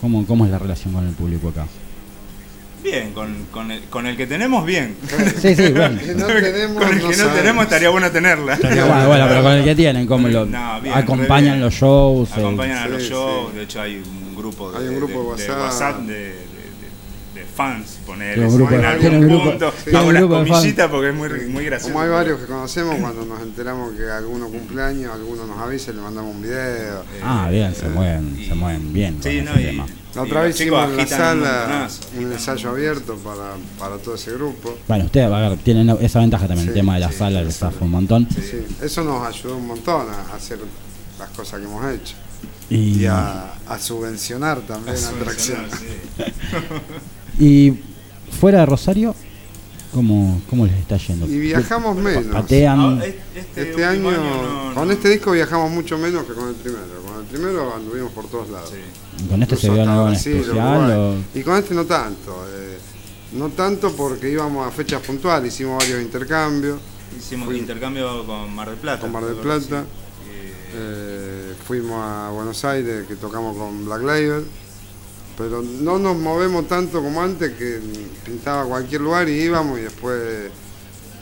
¿Cómo, 0.00 0.26
¿Cómo 0.26 0.44
es 0.46 0.50
la 0.50 0.58
relación 0.58 0.94
con 0.94 1.06
el 1.06 1.14
público 1.14 1.48
acá? 1.48 1.66
Bien, 2.82 3.12
con, 3.12 3.34
con, 3.50 3.70
el, 3.70 3.82
con 3.84 4.06
el 4.06 4.16
que 4.16 4.26
tenemos, 4.26 4.64
bien. 4.64 4.96
Sí, 5.40 5.54
sí, 5.54 5.68
bueno. 5.70 6.00
Que 6.00 6.14
no 6.14 6.26
tenemos, 6.26 6.82
con 6.82 6.92
el 6.94 7.00
que 7.10 7.16
no 7.18 7.26
tenemos 7.28 7.64
estaría 7.64 7.90
bueno 7.90 8.10
tenerla. 8.10 8.58
bueno, 8.62 9.06
bueno, 9.08 9.26
pero 9.28 9.42
con 9.42 9.52
el 9.52 9.64
que 9.64 9.74
tienen, 9.74 10.06
¿cómo 10.06 10.28
lo 10.28 10.46
No, 10.46 10.80
bien, 10.80 10.94
acompañan 10.94 11.60
los 11.60 11.74
shows? 11.74 12.32
Acompañan 12.32 12.78
a 12.78 12.88
los 12.88 13.02
Sí, 13.02 13.10
shows, 13.10 13.50
sí. 13.52 13.56
de 13.58 13.64
hecho 13.64 13.80
hay 13.82 13.96
un 13.96 14.34
grupo 14.34 14.72
de, 14.72 14.78
Hay 14.78 14.88
un 14.88 14.96
grupo 14.96 15.34
de 15.36 15.50
WhatsApp. 15.50 15.98
de, 16.00 16.12
de- 16.14 16.30
de 16.32 16.49
fans, 17.60 17.98
poner 18.06 18.34
Tiene 18.34 18.48
un 18.48 18.56
grupo- 18.56 18.74
en 18.74 18.84
algún 18.84 19.20
grupo- 19.28 19.50
punto, 19.50 19.72
hago 19.98 20.28
comillitas 20.28 20.90
porque 20.90 21.08
es 21.10 21.14
muy, 21.14 21.28
muy 21.48 21.64
gracioso. 21.66 21.92
Como 21.92 22.04
hay 22.04 22.10
varios 22.10 22.40
que 22.40 22.46
conocemos, 22.46 22.96
cuando 22.96 23.24
nos 23.26 23.40
enteramos 23.42 23.92
que 23.94 24.10
alguno 24.10 24.48
cumpleaños, 24.48 25.12
alguno 25.12 25.46
nos 25.46 25.58
avisa 25.58 25.90
y 25.90 25.94
le 25.94 26.00
mandamos 26.00 26.34
un 26.34 26.42
video. 26.42 27.02
Ah, 27.22 27.48
bien, 27.50 27.74
se 27.74 27.88
mueven, 27.88 28.36
y- 28.38 28.46
se 28.46 28.54
mueven 28.54 28.92
bien 28.92 29.14
con 29.14 29.22
Sí, 29.24 29.28
ese 29.38 29.42
no, 29.42 29.60
y, 29.60 29.64
tema. 29.64 29.86
La 30.14 30.22
otra 30.22 30.42
vez 30.42 30.58
hicimos 30.60 30.84
en 30.90 30.96
la 30.96 31.02
un 31.02 31.08
sala 31.08 31.88
un 32.18 32.32
ensayo 32.32 32.70
abierto 32.70 33.16
para, 33.18 33.52
para 33.78 33.96
todo 33.98 34.14
ese 34.16 34.32
grupo. 34.32 34.76
Bueno, 34.88 35.04
ustedes, 35.04 35.30
a 35.30 35.38
ver, 35.48 35.58
tienen 35.58 35.88
esa 36.00 36.18
ventaja 36.20 36.48
también, 36.48 36.68
el 36.68 36.74
tema 36.74 36.94
de 36.94 37.00
la 37.00 37.12
sí, 37.12 37.18
sala, 37.18 37.40
el 37.40 37.46
sí. 37.46 37.52
staff 37.52 37.80
un 37.80 37.90
montón. 37.90 38.26
Sí, 38.34 38.64
eso 38.82 39.04
nos 39.04 39.24
ayudó 39.28 39.56
un 39.56 39.66
montón 39.68 40.06
a 40.10 40.34
hacer 40.34 40.58
las 41.18 41.28
cosas 41.30 41.60
que 41.60 41.66
hemos 41.66 41.84
hecho. 41.94 42.14
Y, 42.70 43.02
Y 43.02 43.06
a, 43.06 43.52
a 43.68 43.78
subvencionar 43.78 44.60
también 44.62 44.96
la 45.00 45.08
atracción. 45.10 45.60
Y 47.38 47.72
fuera 48.40 48.60
de 48.60 48.66
Rosario, 48.66 49.14
¿cómo, 49.92 50.40
cómo 50.50 50.66
les 50.66 50.76
está 50.76 50.96
yendo? 50.96 51.26
Y 51.26 51.38
viajamos 51.38 51.96
menos. 51.96 52.24
Patean. 52.26 52.80
Ah, 53.00 53.04
es- 53.04 53.14
este, 53.36 53.70
Este 53.70 53.86
último 53.88 54.08
año, 54.10 54.18
no- 54.68 54.74
con 54.74 54.86
no. 54.88 54.92
este 54.92 55.08
disco 55.10 55.32
viajamos 55.32 55.70
mucho 55.70 55.98
menos 55.98 56.24
que 56.24 56.32
con 56.34 56.48
el 56.48 56.54
primero. 56.54 56.84
Con 57.06 57.20
el 57.20 57.26
primero 57.26 57.74
anduvimos 57.74 58.12
por 58.12 58.26
todos 58.28 58.48
lados. 58.50 58.70
Sí. 58.70 59.26
¿Con 59.28 59.42
este 59.42 59.56
se 59.56 59.70
vio 59.70 59.82
algo 59.82 60.08
en 60.08 60.14
especial? 60.14 60.90
O- 60.92 61.14
Y 61.38 61.42
con 61.42 61.56
este 61.56 61.74
no 61.74 61.84
tanto. 61.84 62.44
eh, 62.54 62.78
no 63.32 63.48
tanto 63.50 63.92
porque 63.94 64.30
íbamos 64.30 64.66
a 64.66 64.70
fechas 64.70 65.00
puntuales, 65.02 65.52
hicimos 65.54 65.78
varios 65.78 66.02
intercambios. 66.02 66.78
Hicimos 67.18 67.46
Fui- 67.48 67.58
intercambio 67.58 68.24
con 68.24 68.54
Mar 68.54 68.68
del 68.70 68.78
Plata. 68.78 69.00
Con 69.00 69.12
Mar 69.12 69.24
del 69.24 69.36
Plata. 69.36 69.80
Eh, 70.30 70.54
Eh, 70.72 71.54
fuimos 71.66 72.00
a 72.00 72.30
Buenos 72.30 72.64
Aires, 72.64 73.04
que 73.08 73.16
tocamos 73.16 73.56
con 73.56 73.84
Black 73.86 74.02
Label. 74.02 74.44
Pero 75.40 75.62
no 75.62 75.98
nos 75.98 76.16
movemos 76.18 76.68
tanto 76.68 77.02
como 77.02 77.22
antes, 77.22 77.52
que 77.52 77.80
pintaba 78.24 78.64
cualquier 78.64 79.00
lugar 79.00 79.28
y 79.28 79.32
íbamos 79.42 79.78
y 79.78 79.82
después 79.82 80.20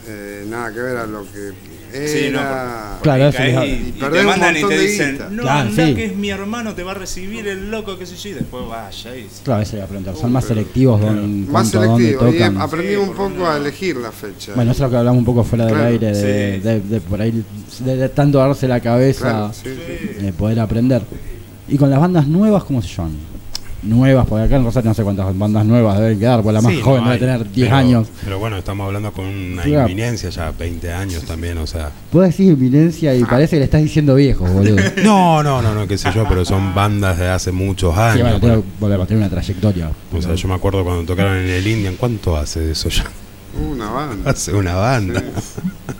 eh, 0.09 0.45
nada 0.49 0.73
que 0.73 0.81
ver 0.81 0.97
a 0.97 1.07
lo 1.07 1.23
que 1.25 1.79
Sí, 1.91 2.29
no, 2.31 2.41
era. 2.41 2.99
Claro, 3.01 3.29
eso 3.29 3.43
y 3.43 3.49
y, 3.49 3.93
te 3.99 4.23
mandan 4.23 4.55
y 4.59 4.63
te 4.63 4.79
dicen, 4.79 5.19
no, 5.31 5.43
Claro, 5.43 5.71
anda 5.71 5.87
sí. 5.87 5.95
que 5.95 6.05
es 6.05 6.17
mi 6.17 6.29
hermano, 6.29 6.75
te 6.75 6.83
va 6.83 6.91
a 6.91 6.95
recibir 6.95 7.49
el 7.49 7.71
loco, 7.71 7.97
qué 7.99 8.05
sé 8.05 8.15
yo, 8.15 8.29
y 8.29 8.33
después 8.35 8.69
vaya 8.69 9.17
y... 9.17 9.27
Claro, 9.43 9.63
eso 9.63 9.73
le 9.73 9.79
iba 9.79 9.85
a 9.87 9.89
preguntar. 9.89 10.15
Son 10.15 10.27
Uh, 10.29 10.33
más 10.35 10.45
selectivos 10.45 11.01
claro. 11.01 11.17
en 11.19 11.45
Más 11.45 11.51
cuanto 11.51 11.81
a 11.81 11.87
dónde 11.87 12.05
selectivo. 12.05 12.29
Y 12.31 12.33
tocan. 12.35 12.61
aprendimos 12.61 13.05
Sí, 13.07 13.11
un 13.11 13.17
poco 13.17 13.49
a 13.49 13.57
elegir 13.57 13.97
la 13.97 14.13
fecha. 14.13 14.53
Bueno, 14.55 14.73
eso 14.73 14.85
es 14.85 14.87
lo 14.87 14.91
que 14.91 14.97
hablamos 14.99 15.19
un 15.21 15.25
poco 15.25 15.45
fuera 15.45 15.65
del 15.65 15.75
Claro, 15.75 15.89
aire, 15.89 16.07
de, 16.09 16.55
sí. 16.57 16.61
de- 16.69 16.81
de 16.81 17.01
por 17.01 17.23
ahí, 17.23 17.43
de, 17.81 17.97
de 17.97 18.09
tanto 18.11 18.37
darse 18.37 18.69
la 18.69 18.81
cabeza, 18.81 19.21
Claro, 19.31 19.53
sí, 19.55 19.71
sí. 20.19 20.23
de 20.25 20.33
poder 20.35 20.61
aprender. 20.61 21.01
Y 21.69 21.79
con 21.79 21.89
las 21.89 22.01
bandas 22.01 22.27
nuevas, 22.27 22.65
¿cómo 22.65 22.83
se 22.83 22.89
llaman? 22.89 23.17
Nuevas, 23.81 24.27
porque 24.27 24.45
acá 24.45 24.57
en 24.57 24.65
Rosario 24.65 24.91
no 24.91 24.95
sé 24.95 25.05
cuántas 25.05 25.39
bandas 25.39 25.65
nuevas 25.65 25.98
deben 26.01 26.19
quedar, 26.19 26.43
porque 26.43 26.55
la 26.55 26.61
más 26.62 26.73
Sí, 26.75 26.81
joven 26.83 27.05
no 27.05 27.11
debe 27.11 27.21
tener 27.21 27.51
10 27.53 27.67
pero- 27.69 27.77
años. 27.77 28.09
Pero 28.25 28.39
bueno, 28.41 28.57
estamos 28.59 28.84
hablando 28.87 29.12
con 29.12 29.25
una 29.27 29.62
Claro. 29.62 29.89
inminencia 29.89 30.31
ya, 30.31 30.51
20 30.51 30.93
años 30.93 31.23
también, 31.23 31.57
o 31.59 31.67
sea. 31.67 31.93
Puedes 32.11 32.31
decir 32.37 32.53
inminencia 32.55 33.15
y 33.15 33.23
parece 33.25 33.53
que 33.56 33.61
le 33.61 33.65
estás 33.67 33.81
diciendo 33.83 34.17
viejo, 34.17 34.45
boludo. 34.47 34.79
Sí, 34.79 34.84
No, 35.05 35.45
no, 35.45 35.62
no, 35.62 35.75
no, 35.75 35.87
qué 35.87 35.97
sé 35.97 36.11
yo, 36.12 36.27
pero 36.29 36.45
son 36.45 36.75
bandas 36.75 37.19
de 37.19 37.29
hace 37.29 37.53
muchos 37.53 37.97
años. 37.97 38.23
bueno, 38.23 38.39
pero- 38.41 38.53
tengo- 38.55 38.65
volvemos, 38.81 39.06
tiene 39.06 39.23
una 39.23 39.31
trayectoria. 39.31 39.91
o 40.12 40.23
sea, 40.23 40.34
yo 40.34 40.49
me 40.49 40.55
acuerdo 40.55 40.83
cuando 40.83 41.05
tocaron 41.05 41.37
en 41.37 41.49
el 41.49 41.67
Indian, 41.67 41.95
¿cuánto 41.97 42.37
hace 42.37 42.59
de 42.61 42.73
eso 42.73 42.89
ya? 42.89 43.05
Una 43.71 43.91
banda. 43.91 44.31
Hace 44.31 44.53
una 44.55 44.75
banda. 44.75 45.21
Sí, 45.21 45.93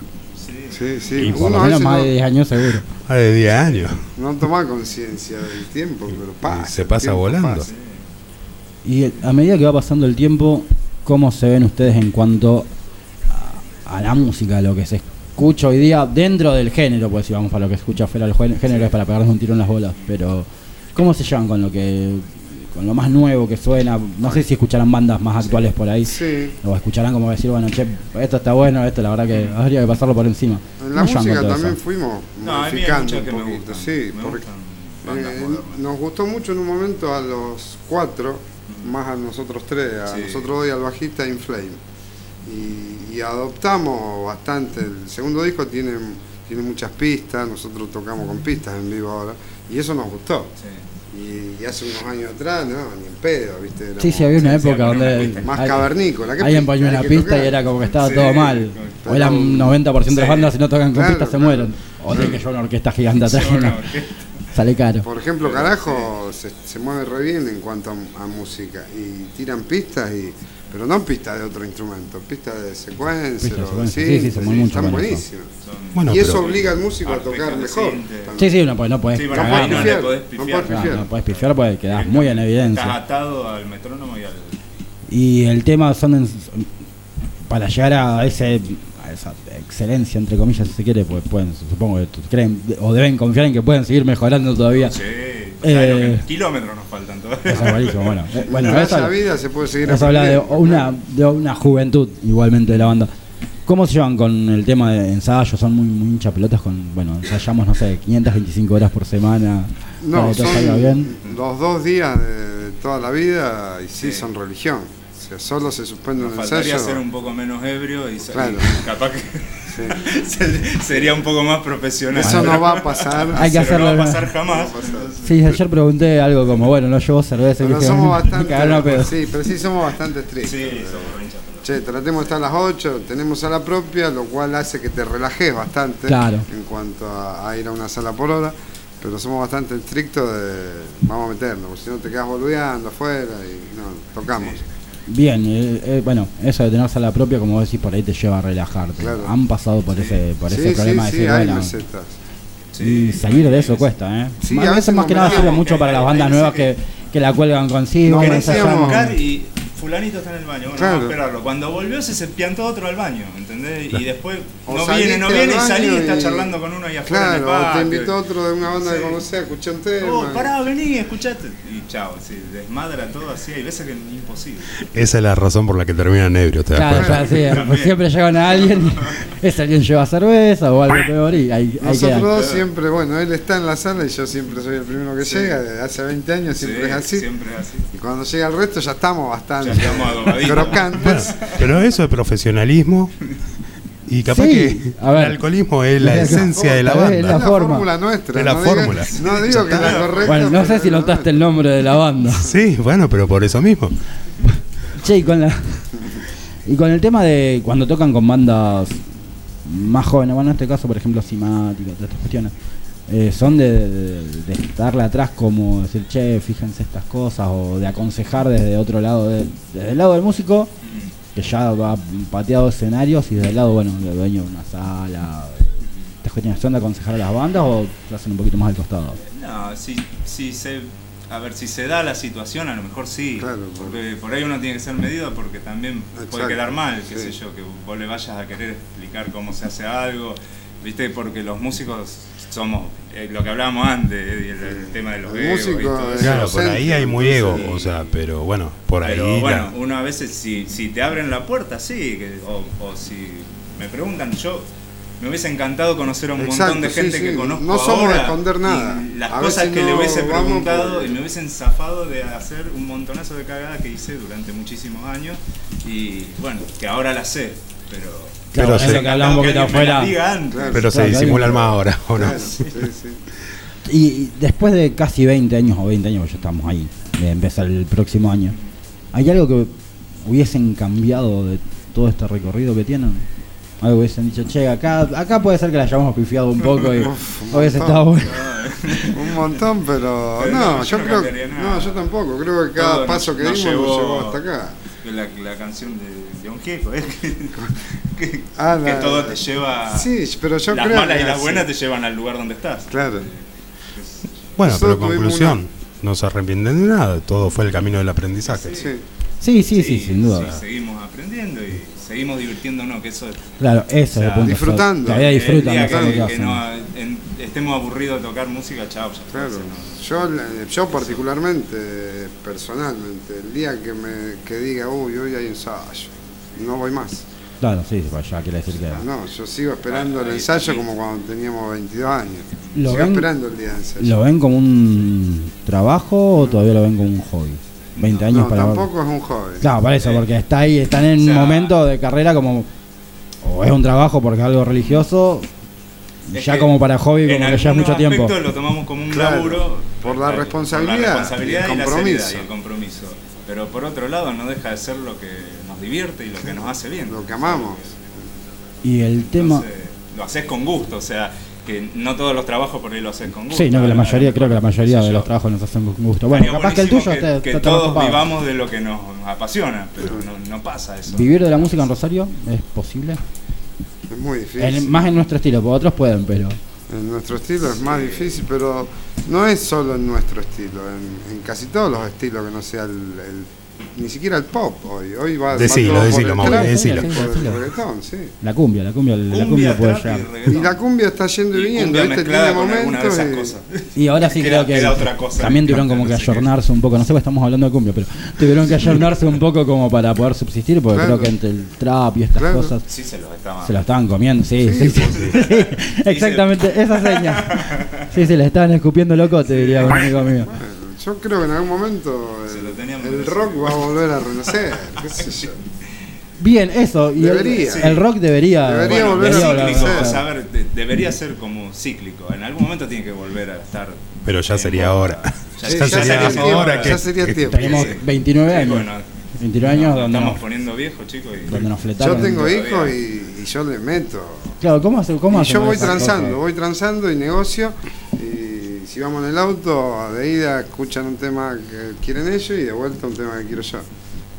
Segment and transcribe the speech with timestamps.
[1.01, 1.15] sí.
[1.17, 2.81] Y por Uno lo a menos más no, de 10 años seguro.
[3.09, 3.91] Hace 10 años.
[4.17, 6.67] no toma conciencia del tiempo, pero pasa.
[6.67, 7.49] se pasa volando.
[7.49, 7.73] pasa.
[8.87, 10.65] Y a medida que va pasando el tiempo,
[11.05, 12.65] ¿cómo se ven ustedes en cuanto
[13.87, 17.11] a, a la música, lo que se escucha hoy día dentro del género?
[17.11, 19.39] Pues si vamos para lo que se escucha fuera del género es para pegarnos un
[19.39, 20.45] tiro en las bolas, pero
[20.95, 22.15] ¿cómo se llevan con lo que
[22.79, 23.99] con lo más nuevo que suena?
[24.19, 26.05] No sé si escucharán bandas más actuales por ahí.
[26.05, 26.53] Sí.
[26.65, 27.85] O escucharán como decir, bueno, che,
[28.21, 30.59] esto está bueno, esto la verdad que habría que pasarlo por encima.
[30.81, 31.83] En la ¿Cómo llevan música también eso?
[31.83, 33.59] fuimos No, a mí hay modificando un que me poquito.
[33.59, 33.75] gustan.
[33.75, 35.47] Sí, me porque eh,
[35.79, 38.39] nos gustó mucho en un momento a los cuatro,
[38.91, 40.21] más a nosotros tres, a Sí.
[40.27, 41.71] nosotros dos y al bajista Inflame.
[42.51, 44.81] Y, y adoptamos bastante.
[44.81, 45.93] El segundo disco tiene,
[46.47, 49.33] tiene muchas pistas, nosotros tocamos con pistas en vivo ahora,
[49.71, 50.47] y eso nos gustó.
[50.57, 50.69] Sí.
[51.19, 53.85] Y, y hace unos años atrás, no, ni en pedo, ¿viste?
[54.01, 55.43] Sí, Éramos sí, había una sí, época había una donde pista.
[55.43, 56.37] Más hay- cavernícola.
[56.37, 57.45] ¿qué Alguien ponía una pista tocar.
[57.45, 58.71] y era como que estaba Sí, todo mal.
[59.07, 61.45] O era un 90% de las bandas si no tocan con Claro, pistas se claro.
[61.45, 61.75] mueren.
[62.05, 63.45] O tienen que llevar una orquesta gigante atrás.
[63.51, 64.15] Una orquesta.
[64.55, 65.03] Sale caro.
[65.03, 69.63] Por ejemplo, carajo se, se mueve re bien en cuanto a, a música y tiran
[69.63, 70.33] pistas y
[70.73, 74.21] pero no pistas de otro instrumento, pistas de secuencia, Pistas de o secuencia, sí, sí,
[74.21, 75.09] sí, se mueve mucho están con eso.
[75.09, 75.45] buenísimas.
[75.65, 77.93] Son- Bueno, y eso obliga al músico a tocar mejor.
[78.39, 79.83] Sí, sí, no, pues no podés Sí, No cagar, ahí no ¿no?
[79.83, 82.95] pifiar, podés no podés no podés pifiar porque quedás muy en Estás evidencia.
[82.95, 84.33] atado al metrónomo y al...
[85.11, 86.29] Y el tema son en-
[87.49, 88.61] para llegar a ese
[89.05, 93.17] a esa excelencia entre comillas si se quiere, pues pueden, supongo que creen o deben
[93.17, 94.91] confiar en que pueden seguir mejorando todavía.
[94.91, 95.01] Sí,
[95.63, 97.53] Eh, kilómetros nos faltan todavía.
[97.53, 98.25] Es buenísimo, bueno.
[98.35, 102.09] Eh, bueno, eso, haya vida se puede seguir eso habla de una, de una juventud
[102.25, 103.09] igualmente de la banda.
[103.65, 105.61] ¿Cómo se llevan con el tema de ensayos?
[105.61, 109.65] Son muy, muy hincha pelotas con, bueno, ensayamos, no sé, 525 horas por semana
[110.11, 111.17] para No, que todo salga son bien.
[111.37, 112.27] los dos días de,
[112.67, 114.13] de toda la vida y sí, Sí.
[114.13, 114.79] son religión.
[115.29, 116.85] Sea, solo se suspende Nos un faltaría ensayo.
[116.93, 118.53] ser un poco menos ebrio y, Claro.
[118.53, 120.27] y capaz que sí.
[120.27, 122.23] se- sería un poco más profesional.
[122.25, 123.29] Eso no va a pasar.
[123.37, 124.57] Hay que Pero no va a hacerlo- pasar jamás.
[124.73, 124.95] No a pasar.
[125.27, 127.65] Sí, ayer pregunté algo como, bueno, no llevo cerveza.
[127.67, 128.83] Pero somos me bastante.
[128.85, 129.05] pedo.
[129.05, 130.51] Sí, pero sí somos bastante estrictos.
[130.51, 134.25] Sí, somos hinchas, pero- Che, tratemos de estar a las 8, tenemos sala propia, lo
[134.25, 136.39] cual hace que te relajes bastante Claro.
[136.51, 138.51] en cuanto a, a ir a una sala por hora,
[139.03, 140.55] pero somos bastante estrictos de
[141.03, 143.85] vamos a meternos, porque si no te quedas boludeando afuera y no,
[144.19, 144.55] tocamos.
[145.11, 148.13] Bien, eh, eh, bueno, eso de tener sala propia, como vos decís, por ahí te
[148.13, 149.03] lleva a relajarte.
[149.03, 149.25] Claro.
[149.29, 151.61] Han pasado por ese, por ese sí, problema sí, de decir, bueno,
[152.81, 154.29] y salir de eso cuesta, ¿eh?
[154.43, 156.77] Sí, Más- a veces más que nada sirve mucho que para las bandas nuevas que,
[157.13, 158.25] que la cuelgan consigo, No,
[159.17, 159.45] y
[159.79, 160.93] fulanito está en el baño, bueno, Claro.
[160.97, 161.43] vamos a esperarlo.
[161.43, 163.93] Cuando volvió se piantó otro al baño, ¿entendés?
[163.93, 166.97] Y después O no viene, no viene y salí y está charlando con uno ahí
[166.97, 167.83] afuera en el Claro, o te patio.
[167.83, 169.03] invitó otro de una banda que Sí.
[169.05, 170.13] conocés a escuchar un tema.
[170.13, 171.49] Oh, pará, vení, escuchate.
[171.71, 174.61] Y chao, sí, desmadra todo así, hay veces que es imposible.
[174.95, 177.27] Esa es la razón por la que terminan ebrios, ¿te das Claro, cuenta?
[177.27, 178.93] sí, pues siempre llegan a alguien,
[179.43, 183.33] ese alguien lleva cerveza o algo peor y ahí, ahí Nosotros dos siempre, bueno, él
[183.33, 185.37] está en la sala y yo siempre soy el primero que Sí.
[185.37, 187.21] llega, hace 20 años siempre Sí, es así.
[187.21, 187.73] Siempre es así.
[187.95, 191.23] Y cuando llega el resto ya estamos bastante Bueno,
[191.59, 193.11] pero eso es profesionalismo
[194.11, 195.25] y capaz Sí, que a ver.
[195.27, 197.39] el alcoholismo es la esencia de la forma, es Es banda.
[197.39, 198.39] la, fórmula nuestra.
[198.41, 199.07] Es la no diga- fórmula.
[199.23, 200.27] no digo que la correcta.
[200.27, 202.33] Bueno, no sé si notaste el nombre de la banda.
[202.33, 203.91] Sí, bueno, pero por eso mismo.
[205.05, 205.53] Che, y con la.
[206.67, 208.89] Y con el tema de cuando tocan con bandas
[209.71, 212.53] más jóvenes, bueno, en este caso, por ejemplo, Simática, todas estas cuestiones,
[213.11, 217.87] eh, son de, de- de estarle atrás como decir, che, fíjense estas cosas, o de
[217.87, 220.69] aconsejar desde otro lado, de- desde el lado del músico,
[221.35, 221.97] que ya va
[222.31, 225.49] pateado escenarios, y desde el lado, bueno, del dueño de una sala,
[226.19, 228.77] estas cuestiones, ¿son de aconsejar a las bandas o lo hacen un poquito más al
[228.77, 229.15] costado?
[229.41, 230.81] No, si, si se.
[231.31, 233.37] A ver, si se da la situación, a lo mejor sí.
[233.39, 237.17] Claro, porque por ahí uno tiene que ser medido porque también puede quedar mal, qué
[237.19, 237.25] sí.
[237.25, 240.35] sé yo, que vos le vayas a querer explicar cómo se hace algo.
[240.85, 241.11] ¿Viste?
[241.11, 242.19] Porque los músicos
[242.51, 245.89] somos eh, lo que hablábamos antes, el, el tema de los El egos y músico
[245.91, 246.25] todo es- eso.
[246.31, 247.65] Claro, por ahí hay muy ego, Sí.
[247.69, 249.17] o sea, pero bueno, por ahí.
[249.17, 252.65] Pero bueno, la- uno a veces si, si te abren la puerta, sí, que- o,
[252.85, 253.29] o si
[253.79, 254.63] me preguntan, yo
[255.21, 257.25] me hubiese encantado conocer a un Exacto, montón de gente sí.
[257.25, 259.03] que conozco No somos ahora, de esconder nada.
[259.03, 262.67] y las A cosas que le hubiese preguntado por- y me hubiesen zafado de hacer
[262.75, 265.37] un montonazo de cagadas que hice durante muchísimos años
[265.87, 267.53] y bueno, que ahora las sé,
[267.91, 268.29] pero...
[268.59, 270.07] Pero eso se- que hablamos un poquito alguien me las afuera.
[270.07, 270.55] diga antes.
[270.55, 270.71] Claro.
[270.73, 272.25] pero se disimulan más ahora, ¿o no?
[272.27, 273.09] Claro, sí, sí.
[273.91, 276.87] Y, después de casi 20 años o 20 años, ya estamos ahí,
[277.21, 278.53] de empezar el próximo año,
[279.13, 279.67] ¿hay algo que
[280.27, 281.59] hubiesen cambiado de
[281.95, 283.13] todo este recorrido que tienen?
[283.81, 286.93] Algo que hubiesen dicho, che, acá, acá puede ser que la hayamos pifiado un poco
[286.93, 287.97] y Uf, un hubiese montón.
[287.97, 288.31] estado bueno.
[289.23, 292.73] Un montón, pero, Pero no, no, yo, yo no creo no, yo tampoco, creo que
[292.79, 294.69] cada Todo paso que dimos nos llevó- llevó hasta acá.
[295.07, 296.05] La, la canción de,
[296.43, 297.03] de un Gieco, ¿eh?
[297.21, 299.97] que, que- Ah, que la- todo te lleva...
[299.99, 301.43] Sí, pero yo las creo malas que y las sí.
[301.43, 302.85] buenas te llevan al lugar donde estás.
[302.85, 303.21] Claro.
[304.57, 305.69] Bueno, pero conclusión,
[306.03, 308.75] no se arrepienten de nada, todo fue el camino del aprendizaje.
[308.75, 309.01] Sí.
[309.41, 310.53] Sí, sí, sí, sin duda.
[310.53, 313.37] sí, seguimos aprendiendo y seguimos divirtiéndonos, que eso es...
[313.61, 314.49] Claro, eso es O sea, el punto.
[314.51, 315.07] disfrutando.
[315.07, 319.21] Todavía disfrutan el día que, que no en- estemos aburridos de tocar música, chao, ya
[319.31, 319.61] Claro, eso
[320.29, 326.09] no- yo, yo particularmente, personalmente, el día que me que diga, uy, hoy hay ensayo,
[326.61, 327.25] no voy más.
[327.61, 328.87] Claro, sí, pues ya quiere decir que...
[329.05, 332.33] No, yo sigo esperando el ensayo como cuando teníamos 22 años.
[332.77, 334.07] ¿Lo sigo ven- esperando el día del ensayo.
[334.17, 337.51] ¿Lo ven como un trabajo o todavía lo ven como un hobby?
[337.97, 338.63] 20 años no, para...
[338.65, 339.55] tampoco es un joven.
[339.61, 342.65] Claro, para eso, porque está ahí, están en O un sea- momento de carrera como...
[343.57, 345.41] O es un trabajo porque es algo religioso,
[346.33, 348.29] Es ya como para hobby, como que ya es mucho tiempo.
[348.29, 349.79] lo tomamos como un Claro, laburo.
[350.01, 352.19] por la claro, responsabilidad por la responsabilidad y el y, la compromiso.
[352.25, 353.07] seriedad y el compromiso.
[353.49, 355.27] Pero por otro lado no deja de ser lo que
[355.89, 357.11] divierte y lo que nos hace bien.
[357.13, 357.77] Lo que amamos.
[358.85, 359.57] Y el tema...
[359.57, 359.79] Entonces,
[360.17, 361.31] lo haces con gusto, o sea,
[361.67, 363.63] que no todos los trabajos por ahí lo haces con gusto.
[363.63, 365.95] Sí, no, que la mayoría, creo que la mayoría de los trabajos nos hacen con
[366.05, 366.29] gusto.
[366.29, 367.13] Bueno, capaz que el tuyo
[367.43, 371.17] que, más todos vivamos de lo que nos apasiona, pero no, no pasa eso.
[371.17, 373.17] ¿Vivir de la música en Rosario es posible?
[374.11, 374.63] Es muy difícil.
[374.63, 376.49] En- más en nuestro estilo, porque otros pueden, pero...
[376.91, 378.89] En nuestro estilo es más difícil, pero
[379.29, 382.85] no es solo en nuestro estilo, en, en casi todos los estilos que no sea
[382.85, 383.45] el, el-
[383.97, 385.15] ni siquiera el pop hoy.
[385.15, 387.03] Hoy va, va Decilo, por decilo, el Mauro, trap, decilo.
[387.03, 388.17] por el reggaetón, sí.
[388.43, 390.21] La cumbia, la cumbia, la cumbia puede y llegar.
[390.47, 392.25] Y la cumbia está yendo y viniendo, ¿viste?
[392.25, 393.61] Tiene momentos esas y- cosas.
[393.97, 395.43] Y ahora sí creo que era otra cosa.
[395.43, 398.07] también tuvieron como que ayornarse un poco, no sé si estamos hablando de cumbia, pero
[398.39, 401.19] tuvieron que ayornarse un poco como para poder subsistir, porque Claro.
[401.19, 402.57] creo que entre el trap y estas Claro.
[402.59, 403.67] cosas Sí, se los estaban.
[403.67, 405.67] se la estaban comiendo, sí, sí, Sí, sí, sí,
[406.05, 407.45] exactamente, esa seña.
[408.15, 410.47] Sí, sí, le estaban escupiendo locote, diría un amigo mío.
[411.09, 415.09] Yo creo que en algún momento el, el rock va a volver a renacer, qué
[415.09, 415.51] sé yo.
[416.41, 417.73] Bien, eso, y el- Debería.
[417.83, 420.03] el, rock debería, Debería Bueno, volver es a cíclico, renacer.
[420.03, 422.27] o sea, a ver, de- debería ser como cíclico.
[422.35, 423.89] En algún momento tiene que volver a estar.
[424.27, 425.01] Pero ya sería boga.
[425.01, 425.23] hora.
[425.63, 427.57] Ya, Ya ya sería sería tiempo, ahora que- ya sería que- tiempo.
[427.57, 427.89] Tenemos Sí.
[428.03, 428.93] 29 Sí, años, bueno,
[429.41, 431.33] 29 años nos donde estamos nos, poniendo viejos, chicos.
[431.35, 432.23] Y, donde nos Yo fletaron.
[432.23, 432.59] tengo todavía.
[432.69, 434.39] hijos y, y yo le meto.
[434.61, 436.37] Claro, ¿cómo, hace, cómo Y yo voy transando, cosas?
[436.41, 437.73] voy transando y negocio.
[438.99, 442.73] Si vamos en el auto, de ida escuchan un tema que quieren ellos y de
[442.73, 443.79] vuelta un tema que quiero yo.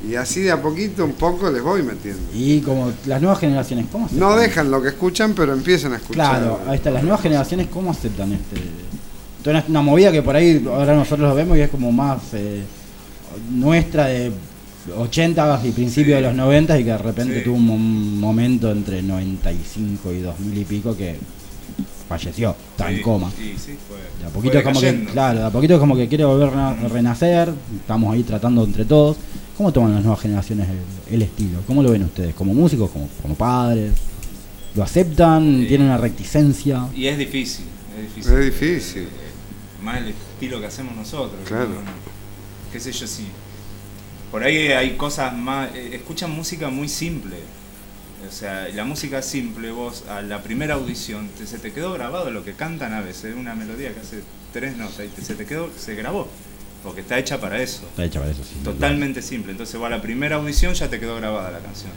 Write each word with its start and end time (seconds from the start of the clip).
Y 0.06 0.16
así 0.16 0.42
de 0.42 0.52
a 0.52 0.62
poquito, 0.62 1.06
un 1.06 1.14
poco 1.14 1.50
les 1.50 1.64
voy 1.64 1.82
metiendo. 1.82 2.22
Y 2.36 2.60
como 2.60 2.92
las 3.06 3.22
nuevas 3.22 3.40
generaciones, 3.40 3.86
¿cómo 3.90 4.08
aceptan? 4.08 4.30
No 4.30 4.36
dejan 4.36 4.70
lo 4.70 4.82
que 4.82 4.90
escuchan, 4.90 5.34
pero 5.34 5.54
empiezan 5.54 5.94
a 5.94 5.96
escuchar. 5.96 6.42
Claro, 6.42 6.60
ahí 6.68 6.76
está, 6.76 6.92
las 6.92 7.04
nuevas 7.04 7.22
generaciones, 7.22 7.68
¿cómo 7.68 7.92
aceptan 7.92 8.34
este? 8.34 8.58
Entonces, 9.38 9.64
una 9.70 9.82
movida 9.82 10.12
que 10.12 10.22
por 10.24 10.36
ahí 10.36 10.62
ahora 10.68 10.94
nosotros 10.94 11.30
lo 11.30 11.36
vemos 11.36 11.58
y 11.58 11.62
es 11.62 11.70
como 11.70 11.94
más 11.94 12.20
eh, 12.34 12.62
nuestra 13.52 14.08
de 14.08 14.34
80 14.94 15.62
y 15.64 15.72
principios 15.72 16.18
de 16.18 16.22
los 16.28 16.36
90 16.36 16.78
y 16.78 16.84
que 16.84 16.90
de 16.92 16.98
repente 16.98 17.38
Sí. 17.38 17.44
tuvo 17.46 17.56
un, 17.56 17.66
mom- 17.66 18.20
momento 18.20 18.70
entre 18.74 19.02
95 19.04 20.12
y 20.12 20.20
2000 20.20 20.58
y 20.58 20.66
pico 20.66 20.98
que 20.98 21.16
falleció, 22.10 22.56
está 22.72 22.90
en 22.90 22.98
Sí, 22.98 23.02
coma. 23.04 23.32
Sí, 23.38 23.56
sí, 23.58 23.78
fue. 23.88 23.98
De 24.20 24.26
a 24.26 24.30
poquito 24.30 24.52
fue 24.54 24.60
es 24.60 24.66
como 24.66 24.82
que, 24.82 25.06
claro, 25.14 25.40
de 25.40 25.46
a 25.46 25.50
poquito 25.52 25.74
es 25.76 25.80
como 25.80 25.96
que 25.96 26.08
quiere 26.10 26.26
volver 26.26 26.50
a 26.50 26.74
renacer, 26.74 27.54
estamos 27.80 28.14
ahí 28.14 28.24
tratando 28.24 28.64
entre 28.66 28.84
todos. 28.84 29.16
¿Cómo 29.56 29.72
toman 29.72 29.94
las 29.94 30.02
nuevas 30.04 30.22
generaciones 30.22 30.68
el, 30.70 31.14
el 31.16 31.22
estilo? 31.22 31.60
¿Cómo 31.68 31.84
lo 31.84 31.92
ven 31.92 32.04
ustedes? 32.04 32.34
¿Como 32.34 32.54
músicos, 32.54 32.90
como, 32.92 33.08
como 33.22 33.36
padres? 33.36 33.92
¿Lo 34.76 34.84
aceptan? 34.84 35.62
Sí. 35.62 35.68
¿Tienen 35.68 35.88
una 35.88 35.98
reticencia? 35.98 36.88
Y 36.96 37.08
es 37.08 37.18
difícil, 37.18 37.66
es 37.98 38.04
difícil. 38.16 38.34
Es 38.40 38.46
difícil. 38.46 39.04
Eh, 39.04 39.84
Más 39.84 39.98
el 40.00 40.08
estilo 40.10 40.60
que 40.60 40.66
hacemos 40.68 40.96
nosotros. 40.96 41.40
Claro. 41.46 41.70
Qué 42.72 42.80
sé 42.80 42.92
yo, 42.92 43.06
sí. 43.08 43.28
Por 44.32 44.44
ahí 44.44 44.68
hay 44.70 44.92
cosas 44.96 45.36
más... 45.36 45.70
eh, 45.76 45.90
escuchan 45.94 46.32
música 46.32 46.70
muy 46.70 46.88
simple. 46.88 47.36
O 48.28 48.32
sea, 48.32 48.68
la 48.70 48.84
música 48.84 49.22
simple, 49.22 49.72
vos 49.72 50.04
a 50.10 50.22
la 50.22 50.44
primera 50.44 50.76
audición, 50.76 51.30
te- 51.38 51.48
se 51.48 51.58
te 51.58 51.72
quedó 51.72 51.94
grabado 51.94 52.30
lo 52.32 52.44
que 52.44 52.54
cantan 52.54 52.94
a 52.94 53.02
veces, 53.02 53.36
una 53.36 53.56
melodía 53.56 53.94
que 53.94 54.00
hace 54.02 54.22
tres 54.54 54.76
notas 54.78 55.06
y 55.06 55.08
te- 55.10 55.22
se 55.22 55.36
te 55.36 55.46
quedó, 55.46 55.70
se 55.78 55.96
grabó. 55.96 56.28
Porque 56.84 57.02
está 57.02 57.18
hecha 57.18 57.40
para 57.40 57.62
eso. 57.62 57.84
Está 57.90 58.06
hecha 58.06 58.20
para 58.20 58.32
eso, 58.32 58.44
sí. 58.44 58.56
Totalmente 58.64 59.22
simple. 59.22 59.52
Entonces 59.52 59.76
vos 59.78 59.88
a 59.88 59.90
la 59.90 60.02
primera 60.02 60.36
audición 60.38 60.74
ya 60.74 60.90
te 60.90 61.00
quedó 61.00 61.16
grabada 61.18 61.52
la 61.52 61.60
canción. 61.60 61.92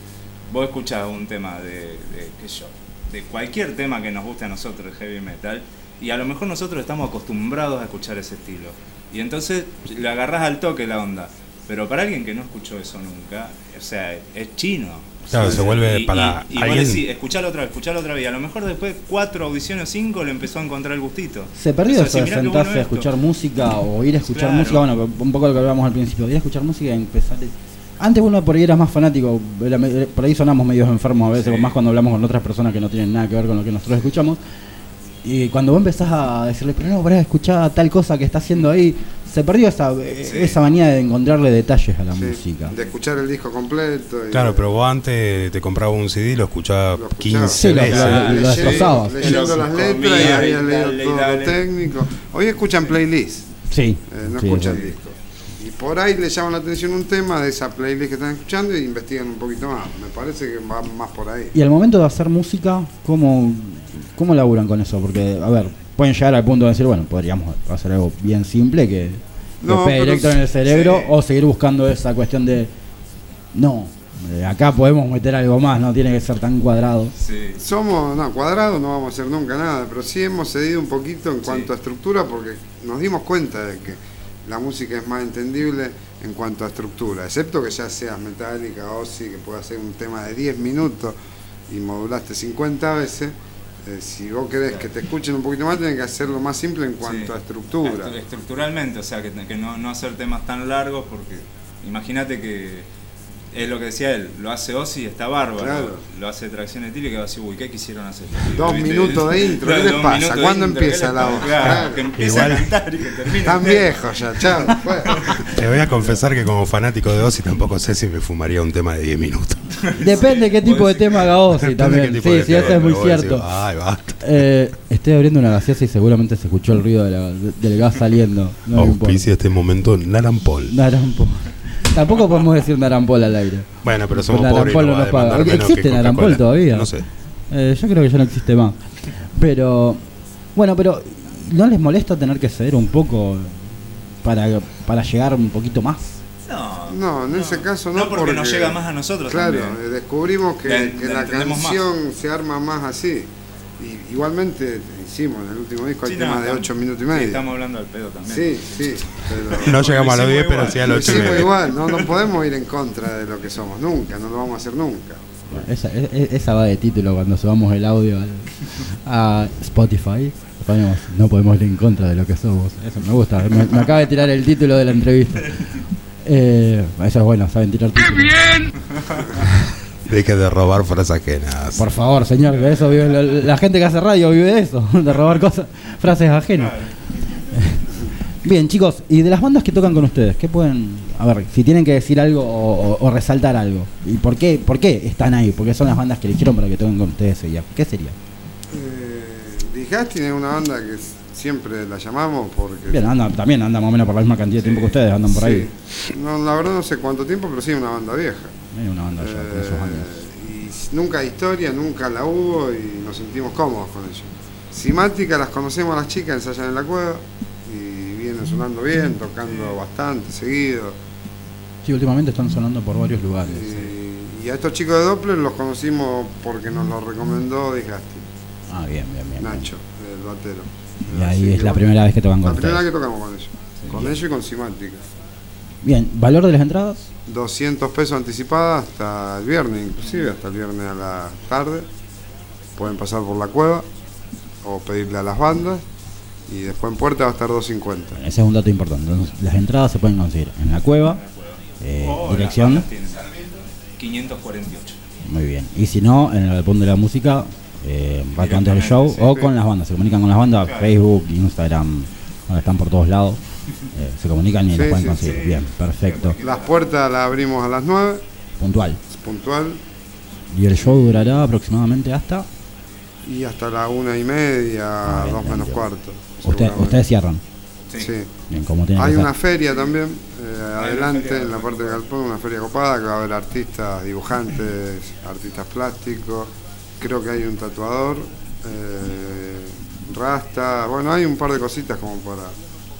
Vos 0.53 0.65
escuchás 0.67 1.07
un 1.09 1.27
tema 1.27 1.59
de, 1.61 1.81
de 1.81 2.31
qué 2.41 2.49
yo, 2.49 2.67
de 3.13 3.23
cualquier 3.25 3.75
tema 3.77 4.03
que 4.03 4.11
nos 4.11 4.25
guste 4.25 4.45
a 4.45 4.49
nosotros, 4.49 4.87
el 4.93 4.95
heavy 4.99 5.21
metal, 5.21 5.63
y 6.01 6.11
a 6.11 6.17
lo 6.17 6.25
mejor 6.25 6.49
nosotros 6.49 6.81
estamos 6.81 7.09
acostumbrados 7.09 7.81
a 7.81 7.85
escuchar 7.85 8.19
ese 8.19 8.35
estilo. 8.35 8.71
Y 9.15 9.21
entonces 9.21 9.65
le 9.97 10.09
agarrás 10.09 10.43
al 10.43 10.59
toque 10.61 10.87
la 10.87 11.01
onda. 11.03 11.29
Pero 11.69 11.89
para 11.89 12.03
alguien 12.03 12.25
que 12.25 12.35
no 12.35 12.43
escuchó 12.43 12.79
eso 12.79 12.99
nunca, 12.99 13.49
o 13.79 13.81
sea, 13.81 14.13
es 14.35 14.57
chino. 14.57 14.89
Claro, 15.31 15.51
se 15.51 15.63
vuelve 15.63 16.01
y- 16.01 16.05
para 16.05 16.45
Y, 16.49 16.53
y 16.53 16.55
vos 16.57 16.63
alguien- 16.65 16.85
decís, 16.87 17.09
escuchalo 17.09 17.49
otra 17.49 17.61
vez, 17.63 17.71
escuchalo 17.71 18.01
otra 18.01 18.15
vez. 18.15 18.27
A 18.27 18.31
lo 18.33 18.41
mejor 18.41 18.65
después 18.65 18.95
cuatro 19.09 19.47
audiciones 19.47 19.85
o 19.85 19.87
cinco 19.91 20.25
le 20.25 20.31
empezó 20.31 20.59
a 20.59 20.63
encontrar 20.63 20.95
el 20.95 21.01
gustito. 21.01 21.45
Se 21.59 21.73
perdió 21.73 21.95
eso 21.95 22.05
de 22.05 22.11
sentarse 22.11 22.41
bueno 22.49 22.59
a 22.59 22.63
esto. 22.63 22.81
escuchar 22.81 23.17
música 23.17 23.71
o 23.79 24.05
ir 24.05 24.15
a 24.15 24.19
escuchar 24.19 24.49
Claro. 24.51 24.55
música, 24.57 24.79
bueno, 24.81 25.09
un 25.19 25.33
poco 25.33 25.47
lo 25.49 25.53
que 25.55 25.59
hablábamos 25.61 25.87
al 25.87 25.93
principio, 25.93 26.29
ir 26.29 26.35
a 26.35 26.39
escuchar 26.39 26.63
música 26.63 26.91
y 26.91 26.95
empezar. 26.95 27.39
Antes 27.99 28.23
uno 28.23 28.45
por 28.45 28.57
ahí 28.57 28.65
era 28.65 28.75
más 28.77 28.91
fanático, 28.91 29.41
era 29.65 29.79
me- 29.79 29.89
por 30.07 30.25
ahí 30.25 30.35
sonamos 30.35 30.67
medios 30.67 30.89
enfermos 30.89 31.29
a 31.31 31.33
veces, 31.39 31.55
Sí. 31.55 31.61
más 31.61 31.73
cuando 31.73 31.91
hablamos 31.91 32.13
con 32.13 32.25
otras 32.25 32.43
personas 32.43 32.73
que 32.73 32.81
no 32.81 32.89
tienen 32.89 33.13
nada 33.13 33.29
que 33.29 33.37
ver 33.37 33.47
con 33.47 33.57
lo 33.57 33.65
que 33.65 33.71
nosotros 33.73 33.99
escuchamos. 33.99 34.39
Y 35.25 35.49
cuando 35.51 35.71
vos 35.73 35.79
empezás 35.79 36.09
a 36.11 36.47
decirle, 36.47 36.75
pero 36.77 36.89
no, 36.89 37.01
pará, 37.03 37.21
escuchá 37.21 37.71
tal 37.71 37.89
cosa 37.91 38.19
que 38.19 38.25
está 38.25 38.39
haciendo 38.39 38.69
ahí, 38.71 38.93
se 39.33 39.45
perdió 39.45 39.69
esa, 39.69 39.93
esa 40.03 40.61
manía 40.61 40.89
de 40.89 41.01
encontrarle 41.01 41.51
detalles 41.51 41.99
a 41.99 42.05
la 42.05 42.15
Sí, 42.15 42.25
música. 42.25 42.71
De 42.77 42.83
escuchar 42.83 43.19
el 43.19 43.29
disco 43.29 43.51
completo. 43.51 44.19
y- 44.29 44.31
Claro, 44.31 44.55
pero 44.55 44.71
vos 44.73 44.87
antes 44.91 45.51
te 45.51 45.61
comprabas 45.61 45.99
un 45.99 46.09
CD 46.11 46.33
y 46.33 46.37
lo 46.37 46.45
escuchabas 46.45 46.99
Lo 47.01 47.09
escuchaba. 47.09 47.41
15 47.47 47.49
Sí, 47.49 47.75
lo- 47.75 47.83
veces. 47.83 47.99
lo- 47.99 48.05
lo 48.11 48.29
Leyendo- 48.29 48.49
destrozabas. 48.49 49.13
Leyendo 49.13 49.43
Lo 49.47 49.57
las 49.57 49.75
letras 49.75 50.21
y 50.21 50.33
había 50.33 50.63
leído 50.63 51.05
todo 51.11 51.17
dale. 51.17 51.39
lo 51.39 51.45
técnico. 51.53 52.07
Hoy 52.35 52.47
escuchan 52.47 52.85
playlist, 52.87 53.41
Sí, 53.71 53.83
eh, 54.13 54.29
no 54.31 54.41
sí, 54.41 54.47
escuchan 54.47 54.77
disco. 54.83 55.01
Y 55.67 55.71
por 55.71 55.99
ahí 55.99 56.17
le 56.17 56.29
llaman 56.29 56.53
la 56.53 56.59
atención 56.59 56.93
un 56.93 57.05
tema 57.05 57.41
de 57.41 57.49
esa 57.49 57.71
playlist 57.71 58.09
que 58.09 58.15
están 58.15 58.33
escuchando 58.33 58.77
y 58.77 58.85
investigan 58.85 59.29
un 59.29 59.35
poquito 59.37 59.69
más. 59.69 59.87
Me 60.01 60.09
parece 60.15 60.47
que 60.47 60.59
va 60.59 60.83
más 60.83 61.11
por 61.11 61.29
ahí. 61.29 61.51
Y 61.55 61.63
al 61.63 61.71
momento 61.71 61.99
de 61.99 62.05
hacer 62.05 62.29
música, 62.29 62.81
¿cómo, 63.07 63.53
¿cómo 64.17 64.35
laburan 64.35 64.67
con 64.69 64.81
eso? 64.81 65.01
Porque, 65.01 65.41
a 65.43 65.49
ver, 65.49 65.67
pueden 65.97 66.15
llegar 66.15 66.35
al 66.35 66.45
punto 66.45 66.65
de 66.65 66.71
decir, 66.71 66.87
bueno, 66.87 67.05
podríamos 67.05 67.55
hacer 67.71 67.93
algo 67.93 68.13
bien 68.23 68.45
simple 68.45 68.89
que, 68.89 69.11
No, 69.63 69.85
pegue 69.85 70.01
directo 70.01 70.31
en 70.31 70.39
el 70.39 70.49
cerebro 70.49 70.99
sí. 71.01 71.05
o 71.09 71.23
seguir 71.23 71.45
buscando 71.45 71.89
esa 71.89 72.15
cuestión 72.15 72.45
de, 72.45 72.67
no, 73.55 73.87
acá 74.49 74.73
podemos 74.73 75.09
meter 75.09 75.35
algo 75.35 75.59
más, 75.61 75.81
no 75.81 75.93
tiene 75.93 76.13
que 76.13 76.21
ser 76.21 76.39
tan 76.39 76.61
cuadrado. 76.61 77.07
Sí. 77.17 77.53
Somos, 77.59 78.17
no, 78.17 78.33
cuadrados 78.33 78.81
no 78.81 78.89
vamos 78.89 79.07
a 79.07 79.23
hacer 79.23 79.27
nunca 79.27 79.57
nada, 79.57 79.87
pero 79.89 80.03
sí 80.03 80.23
hemos 80.23 80.51
cedido 80.51 80.81
un 80.81 80.87
poquito 80.87 81.31
en 81.31 81.39
Sí. 81.39 81.43
cuanto 81.45 81.73
a 81.73 81.77
estructura 81.77 82.25
porque 82.25 82.51
nos 82.85 83.01
dimos 83.01 83.23
cuenta 83.23 83.65
de 83.67 83.79
que 83.79 83.95
la 84.49 84.59
música 84.59 84.97
es 84.99 85.07
más 85.07 85.23
entendible 85.23 85.91
en 86.25 86.33
cuanto 86.35 86.65
a 86.65 86.69
estructura, 86.69 87.25
excepto 87.25 87.63
que 87.63 87.71
ya 87.71 87.89
seas 87.91 88.19
metálica 88.19 88.91
o 88.93 89.05
sí, 89.05 89.25
que 89.25 89.39
pueda 89.39 89.63
ser 89.63 89.79
un 89.79 89.93
tema 89.93 90.25
de 90.25 90.35
10 90.35 90.59
minutos 90.59 91.15
y 91.73 91.77
modulaste 91.77 92.35
50 92.35 92.95
veces. 92.95 93.31
Eh, 93.87 93.99
si 94.01 94.31
vos 94.31 94.49
querés 94.49 94.73
que 94.77 94.89
te 94.89 95.01
escuchen 95.01 95.35
un 95.35 95.43
poquito 95.43 95.65
más, 95.67 95.79
tenés 95.79 95.97
que 95.97 96.03
hacerlo 96.03 96.39
más 96.41 96.57
simple 96.57 96.87
en 96.87 96.93
cuanto 96.95 97.27
Sí. 97.27 97.33
a 97.33 97.37
estructura. 97.39 97.93
Estru- 98.09 98.17
Estructuralmente, 98.19 98.99
o 98.99 99.03
sea, 99.03 99.23
que, 99.23 99.31
que 99.33 99.57
no, 99.57 99.77
no 99.77 99.91
hacer 99.91 100.13
temas 100.17 100.47
tan 100.47 100.69
largos 100.69 101.05
porque 101.11 101.37
imagínate 101.87 102.41
que 102.41 102.81
es 103.55 103.69
lo 103.69 103.79
que 103.79 103.85
decía 103.87 104.13
él, 104.15 104.31
lo 104.41 104.51
hace 104.51 104.75
Ozzy 104.75 105.03
y 105.03 105.05
está 105.07 105.27
bárbaro, 105.29 105.65
Claro. 105.65 105.97
lo 106.19 106.27
hace 106.27 106.49
Tracción 106.49 106.85
Etílica 106.85 107.13
y 107.13 107.17
va 107.17 107.25
a 107.25 107.27
decir, 107.27 107.43
uy, 107.45 107.55
¿qué 107.57 107.71
quisieron 107.71 108.07
hacer? 108.07 108.27
Dos 108.57 108.73
¿Viste? 108.73 108.89
minutos 108.89 109.31
de 109.31 109.45
intro, 109.45 109.69
¿qué 109.69 109.83
les 109.83 109.93
pasa? 109.95 110.35
¿Cuándo 110.41 110.67
intro, 110.67 110.81
¿qué 110.81 110.87
empieza 110.87 111.13
la 111.13 111.25
voz? 111.27 111.45
Claro, 111.45 111.65
Claro. 111.65 111.95
que 111.95 112.01
empieza 112.01 112.35
Igual- 112.39 112.53
a 112.53 112.57
cantar 112.57 112.95
y 112.95 112.99
que 112.99 113.05
termine. 113.11 113.39
Están 113.41 113.65
viejos 113.65 114.19
ya, 114.19 114.39
chao. 114.39 114.67
Te 115.57 115.69
voy 115.69 115.79
a 115.81 115.87
confesar 115.89 116.33
que 116.33 116.45
como 116.45 116.65
fanático 116.65 117.13
de 117.13 117.23
Ozzy 117.23 117.43
tampoco 117.43 117.79
sé 117.79 117.95
si 117.95 118.07
me 118.07 118.21
fumaría 118.23 118.63
un 118.63 118.73
tema 118.73 118.95
de 118.95 119.03
10 119.03 119.19
minutos. 119.19 119.59
Depende 120.05 120.51
qué 120.51 120.63
tipo 120.63 120.87
de 120.87 120.95
tema 120.95 121.23
haga 121.23 121.39
Ozzy 121.39 121.75
también. 121.75 122.13
Sí, 122.15 122.43
sí, 122.47 122.55
eso 122.55 122.69
es 122.75 122.83
muy 122.83 122.95
cierto. 123.03 123.43
Eh, 124.27 124.71
estoy 124.91 125.13
abriendo 125.15 125.41
una 125.41 125.51
gaseosa 125.51 125.85
y 125.85 125.89
seguramente 125.89 126.37
se 126.37 126.47
escuchó 126.47 126.73
el 126.73 126.83
ruido 126.83 127.05
de 127.05 127.11
la- 127.11 127.33
del 127.61 127.79
gas 127.79 127.95
saliendo. 127.97 128.51
No 128.67 128.77
me 128.77 128.83
importa. 128.93 129.05
Auspicia 129.07 129.33
este 129.33 129.49
momento 129.49 129.97
Narampol. 129.97 130.75
Narampo. 130.75 131.27
Tampoco 131.95 132.29
podemos 132.29 132.55
decir 132.55 132.79
Narampol 132.79 133.23
al 133.23 133.37
aire. 133.37 133.59
Bueno, 133.85 134.07
pero 134.09 134.23
somos 134.23 134.41
Pues 134.41 134.53
pobres 134.53 134.73
y 134.73 134.77
Narampol 134.77 134.87
no 134.87 134.93
va 134.93 134.99
a 134.99 135.03
nos 135.03 135.11
paga. 135.11 135.25
demandar 135.25 135.47
menos 135.47 135.61
¿Existe 135.71 135.83
Coca-Cola. 135.83 135.97
Narampol 136.03 136.37
todavía? 136.37 136.77
No 136.77 136.87
sé. 136.87 136.99
Eh, 137.53 137.77
yo 137.81 137.89
creo 137.89 138.03
que 138.03 138.09
ya 138.09 138.19
no 138.19 138.25
existe 138.25 138.57
más. 138.57 138.73
Pero, 139.41 139.97
bueno, 140.57 140.75
pero 140.77 141.03
¿no 141.53 141.67
les 141.67 141.79
molesta 141.81 142.17
tener 142.17 142.39
que 142.41 142.49
ceder 142.49 142.75
un 142.75 142.87
poco 142.87 143.37
para, 144.25 144.47
para 144.87 145.03
llegar 145.03 145.35
un 145.35 145.51
poquito 145.51 145.83
más? 145.83 145.97
No, 146.49 146.91
No, 146.93 147.25
en 147.27 147.41
ese 147.41 147.61
caso 147.61 147.91
no. 147.93 148.01
No, 148.01 148.09
porque, 148.09 148.33
nos 148.33 148.51
llega 148.51 148.71
más 148.73 148.87
a 148.87 148.93
nosotros 148.93 149.31
Claro, 149.31 149.59
también. 149.59 149.87
eh, 149.87 149.89
descubrimos 149.91 150.57
que, 150.61 150.69
La- 150.69 150.91
que 151.01 151.07
la 151.07 151.13
la 151.15 151.21
entendemos 151.23 151.59
más. 151.59 151.67
canción 151.67 152.13
se 152.21 152.29
arma 152.29 152.59
más 152.61 152.83
así. 152.85 153.25
Y, 153.83 154.13
igualmente 154.13 154.81
hicimos 155.07 155.39
en 155.45 155.53
el 155.53 155.59
último 155.59 155.87
disco 155.87 156.07
no, 156.07 156.17
temas 156.17 156.37
de 156.37 156.43
estamos- 156.43 156.59
8 156.61 156.75
minutos 156.75 157.03
y 157.03 157.05
sí, 157.05 157.11
medio. 157.11 157.27
estamos 157.27 157.53
hablando 157.55 157.79
al 157.79 157.85
pedo 157.87 158.09
también. 158.11 158.35
Sí, 158.37 158.61
sí, 158.79 158.95
pero 159.29 159.73
No 159.73 159.83
llegamos 159.83 160.15
a 160.15 160.17
los 160.19 160.27
hicimos 160.27 160.29
10, 160.29 160.47
pero 160.49 160.71
sí 160.71 160.79
a 160.79 160.87
lo 160.87 160.95
los 160.97 161.05
8 161.05 161.13
y 161.13 161.15
hicimos 161.15 161.31
medio. 161.33 161.41
igual, 161.43 161.75
no, 161.75 161.89
no 161.89 161.99
podemos 162.07 162.47
ir 162.47 162.55
en 162.55 162.65
contra 162.65 163.19
de 163.19 163.27
lo 163.27 163.41
que 163.41 163.51
somos 163.51 163.81
nunca, 163.81 164.19
no 164.19 164.29
lo 164.29 164.37
vamos 164.37 164.55
a 164.55 164.57
hacer 164.59 164.75
nunca. 164.75 165.15
Esa, 165.69 165.89
e- 165.89 166.09
e- 166.13 166.29
esa 166.37 166.55
va 166.55 166.65
de 166.65 166.77
título 166.77 167.15
cuando 167.15 167.37
subamos 167.37 167.73
el 167.75 167.85
audio 167.85 168.19
al- 168.19 168.29
a 169.07 169.49
Spotify. 169.63 170.33
Ponemos, 170.67 170.97
no 171.19 171.27
podemos 171.29 171.57
ir 171.57 171.65
en 171.65 171.77
contra 171.77 172.09
de 172.09 172.15
lo 172.15 172.25
que 172.25 172.37
somos. 172.37 172.73
Eso 172.87 173.01
me 173.05 173.13
gusta. 173.13 173.39
Me, 173.51 173.65
me 173.67 173.81
acaba 173.81 173.99
de 173.99 174.07
tirar 174.07 174.31
el 174.31 174.45
título 174.45 174.77
de 174.77 174.85
la 174.85 174.93
entrevista. 174.93 175.41
Eh, 176.27 176.85
eso 177.05 177.19
es 177.19 177.25
bueno, 177.25 177.49
saben 177.49 177.71
tirar 177.71 177.91
títulos. 177.91 178.23
Deje 180.11 180.37
de 180.37 180.51
robar 180.51 180.85
frases 180.85 181.11
ajenas. 181.11 181.77
Por 181.79 181.91
favor, 181.91 182.27
señor, 182.27 182.55
de 182.57 182.73
eso 182.73 182.91
vive 182.91 183.09
la, 183.09 183.23
la 183.23 183.57
gente 183.57 183.79
que 183.79 183.85
hace 183.87 183.99
radio 184.01 184.31
vive 184.31 184.53
de 184.55 184.61
eso, 184.61 184.87
de 184.93 185.13
robar 185.13 185.41
cosas, 185.41 185.67
frases 186.01 186.29
ajenas. 186.31 186.71
Bien, 188.45 188.67
chicos, 188.69 189.03
y 189.09 189.23
de 189.23 189.31
las 189.31 189.41
bandas 189.41 189.63
que 189.63 189.71
tocan 189.73 189.95
con 189.95 190.05
ustedes, 190.05 190.37
¿qué 190.37 190.49
pueden, 190.49 190.91
a 191.19 191.27
ver, 191.27 191.45
si 191.55 191.63
tienen 191.63 191.85
que 191.85 191.93
decir 191.95 192.19
algo 192.21 192.43
o, 192.43 192.93
o- 192.95 193.07
o 193.07 193.11
resaltar 193.11 193.55
algo? 193.57 193.87
¿Y 194.05 194.15
por 194.15 194.37
qué, 194.37 194.61
por 194.65 194.81
qué 194.81 195.01
están 195.07 195.33
ahí? 195.33 195.53
¿Por 195.53 195.65
qué 195.65 195.73
son 195.75 195.87
las 195.87 195.97
bandas 195.97 196.19
que 196.19 196.27
eligieron 196.27 196.57
para 196.57 196.67
que 196.69 196.77
toquen 196.77 196.99
con 196.99 197.09
ustedes 197.11 197.39
ese 197.39 197.47
día? 197.47 197.63
¿Qué 197.77 197.85
sería? 197.85 198.09
Eh, 198.75 199.89
es 200.15 200.33
una 200.33 200.49
banda 200.49 200.77
que 200.79 200.95
s- 200.95 201.13
siempre 201.43 201.87
la 201.89 201.99
llamamos 201.99 202.51
porque... 202.57 202.91
Bien, 202.91 203.05
anda, 203.05 203.29
también 203.31 203.61
anda 203.63 203.81
más 203.81 203.89
o 203.89 203.93
menos 203.93 204.07
por 204.07 204.15
la 204.15 204.21
misma 204.21 204.37
cantidad 204.37 204.61
de 204.61 204.63
tiempo 204.63 204.81
que 204.81 204.87
ustedes, 204.87 205.13
andan 205.13 205.35
por 205.35 205.45
ahí. 205.45 205.69
No, 206.17 206.39
la 206.39 206.55
verdad 206.55 206.75
no 206.75 206.83
sé 206.83 206.99
cuánto 206.99 207.27
tiempo, 207.27 207.49
pero 207.49 207.61
sí 207.61 207.73
es 207.73 207.79
una 207.79 207.91
banda 207.91 208.15
vieja. 208.15 208.47
Hay 208.79 208.89
una 208.89 209.03
banda 209.03 209.25
ya 209.25 209.33
con 209.33 209.61
esos 209.61 209.73
años. 209.73 210.07
Eh, 210.49 210.71
y 210.93 210.97
nunca 210.97 211.19
hay 211.19 211.27
historia, 211.29 211.73
nunca 211.73 212.09
la 212.09 212.25
hubo 212.25 212.73
y 212.73 213.03
nos 213.05 213.17
sentimos 213.17 213.53
cómodos 213.53 213.89
con 213.91 214.05
ellos. 214.05 214.23
Simática 214.71 215.37
las 215.37 215.49
conocemos 215.49 215.95
a 215.95 216.01
las 216.01 216.09
chicas, 216.09 216.37
ensayan 216.37 216.69
en 216.69 216.75
la 216.77 216.83
cueva 216.85 217.17
y 217.75 218.17
vienen 218.23 218.47
sonando 218.47 218.83
bien, 218.83 219.15
tocando 219.15 219.77
bastante, 219.77 220.31
seguido. 220.31 220.93
Sí, 221.85 221.93
últimamente 221.93 222.31
están 222.31 222.49
sonando 222.49 222.81
por 222.81 222.97
varios 222.99 223.21
lugares. 223.21 223.51
Y, 223.51 224.47
y 224.47 224.51
a 224.51 224.55
estos 224.55 224.73
chicos 224.73 224.97
de 224.97 225.05
Doppler 225.05 225.39
los 225.39 225.53
conocimos 225.55 226.25
porque 226.45 226.71
nos 226.71 226.87
lo 226.89 227.01
recomendó 227.01 227.75
Disgusting, 227.75 228.23
Ah, 228.73 228.87
bien, 228.87 229.05
bien, 229.13 229.29
bien. 229.29 229.43
Nacho, 229.43 229.77
el 230.11 230.25
batero. 230.25 230.63
Y 231.19 231.23
ahí 231.23 231.43
Así 231.43 231.53
es 231.55 231.63
la 231.63 231.73
primera 231.75 232.05
vez 232.05 232.15
que 232.15 232.23
tocan 232.23 232.41
con 232.43 232.53
La 232.53 232.57
primera 232.57 232.79
vez 232.81 232.87
que 232.87 232.93
tocamos 232.93 233.21
con 233.21 233.35
ellos. 233.35 233.49
Con 233.91 234.07
ellos 234.07 234.23
y 234.23 234.29
con 234.29 234.43
Simática. 234.43 234.97
Bien, 235.83 236.09
¿valor 236.15 236.47
de 236.47 236.53
las 236.53 236.61
entradas? 236.61 236.97
200 237.35 237.91
pesos 237.91 238.13
anticipada 238.17 238.79
hasta 238.79 239.39
el 239.39 239.45
viernes, 239.47 239.89
inclusive 239.89 240.31
hasta 240.31 240.49
el 240.49 240.55
viernes 240.55 240.87
a 240.87 240.95
la 240.95 241.29
tarde. 241.49 241.83
Pueden 242.79 242.97
pasar 242.97 243.23
por 243.23 243.37
la 243.37 243.47
cueva 243.49 243.83
o 244.65 244.79
pedirle 244.79 245.19
a 245.19 245.23
las 245.23 245.39
bandas. 245.39 245.81
Y 246.53 246.61
después 246.63 246.93
en 246.93 246.99
puerta 246.99 247.25
va 247.25 247.31
a 247.31 247.33
estar 247.33 247.49
250. 247.49 248.27
Ese 248.27 248.41
es 248.43 248.47
un 248.47 248.53
dato 248.53 248.69
importante. 248.69 249.11
Entonces, 249.11 249.43
las 249.43 249.55
entradas 249.55 249.91
se 249.93 249.99
pueden 249.99 250.19
conseguir 250.19 250.51
en 250.63 250.73
la 250.73 250.81
cueva, 250.81 251.17
eh, 251.83 252.07
O 252.09 252.29
las 252.29 252.39
dirección, 252.39 252.75
bandas 252.75 252.89
tienen 252.91 253.09
548. 253.99 254.95
muy 255.31 255.47
bien. 255.47 255.67
Y 255.77 255.87
si 255.87 256.01
no, 256.01 256.33
en 256.33 256.45
el 256.45 256.51
álbum 256.51 256.79
de 256.81 256.87
la 256.87 256.97
música, 256.97 257.45
eh, 257.87 258.25
rato 258.37 258.57
antes 258.57 258.75
del 258.75 258.83
show 258.83 259.15
o 259.21 259.37
con 259.37 259.55
las 259.55 259.65
bandas. 259.65 259.89
Se 259.89 259.95
comunican 259.95 260.21
con 260.21 260.29
las 260.31 260.39
bandas, 260.39 260.67
Claro. 260.67 260.81
Facebook, 260.81 261.25
Instagram, 261.31 262.03
ahora 262.49 262.59
están 262.61 262.77
por 262.77 262.89
todos 262.91 263.09
lados. 263.09 263.35
Eh, 263.99 264.11
se 264.21 264.29
comunican 264.29 264.67
y 264.69 264.73
Sí, 264.73 264.79
los 264.79 264.87
pueden 264.89 265.03
sí, 265.03 265.09
conseguir. 265.09 265.41
sí. 265.43 265.47
Bien, 265.47 265.67
perfecto. 265.79 266.35
Las 266.45 266.59
puertas 266.59 267.11
las 267.11 267.27
abrimos 267.27 267.65
a 267.65 267.69
las 267.69 267.83
9, 267.85 268.21
Puntual. 268.61 268.97
puntual, 269.25 269.73
Y 270.59 270.67
el 270.67 270.77
show 270.77 270.97
durará 271.01 271.43
aproximadamente 271.43 272.13
hasta. 272.13 272.45
y 273.29 273.45
hasta 273.45 273.71
la 273.71 273.89
una 273.89 274.19
y 274.19 274.25
media, 274.25 274.85
Ah, 274.85 275.23
bien, 275.25 275.35
dos 275.37 275.45
menos 275.45 275.67
bien. 275.67 275.75
cuarto. 275.75 276.13
Usted, 276.45 276.71
ustedes 276.79 277.07
cierran. 277.07 277.39
Sí. 277.93 278.25
Bien, 278.51 278.65
como 278.65 278.87
Hay 278.99 279.15
una 279.17 279.33
feria 279.35 279.75
también, 279.77 280.07
eh, 280.41 280.63
adelante 280.77 281.29
feria 281.29 281.43
en 281.45 281.51
la 281.51 281.57
de 281.59 281.63
parte 281.63 281.83
del 281.83 281.93
galpón, 281.93 282.21
una 282.21 282.39
feria 282.39 282.59
copada 282.59 282.99
que 282.99 283.05
va 283.05 283.13
a 283.13 283.19
haber 283.19 283.33
artistas, 283.35 284.03
dibujantes, 284.05 285.13
artistas 285.29 285.67
plásticos, 285.73 286.49
creo 287.03 287.23
que 287.23 287.31
hay 287.31 287.43
un 287.43 287.57
tatuador, 287.57 288.17
eh, 288.17 289.67
rasta, 290.15 290.87
bueno, 290.87 291.13
hay 291.13 291.25
un 291.25 291.37
par 291.37 291.53
de 291.53 291.59
cositas 291.59 291.99
como 291.99 292.17
para, 292.19 292.43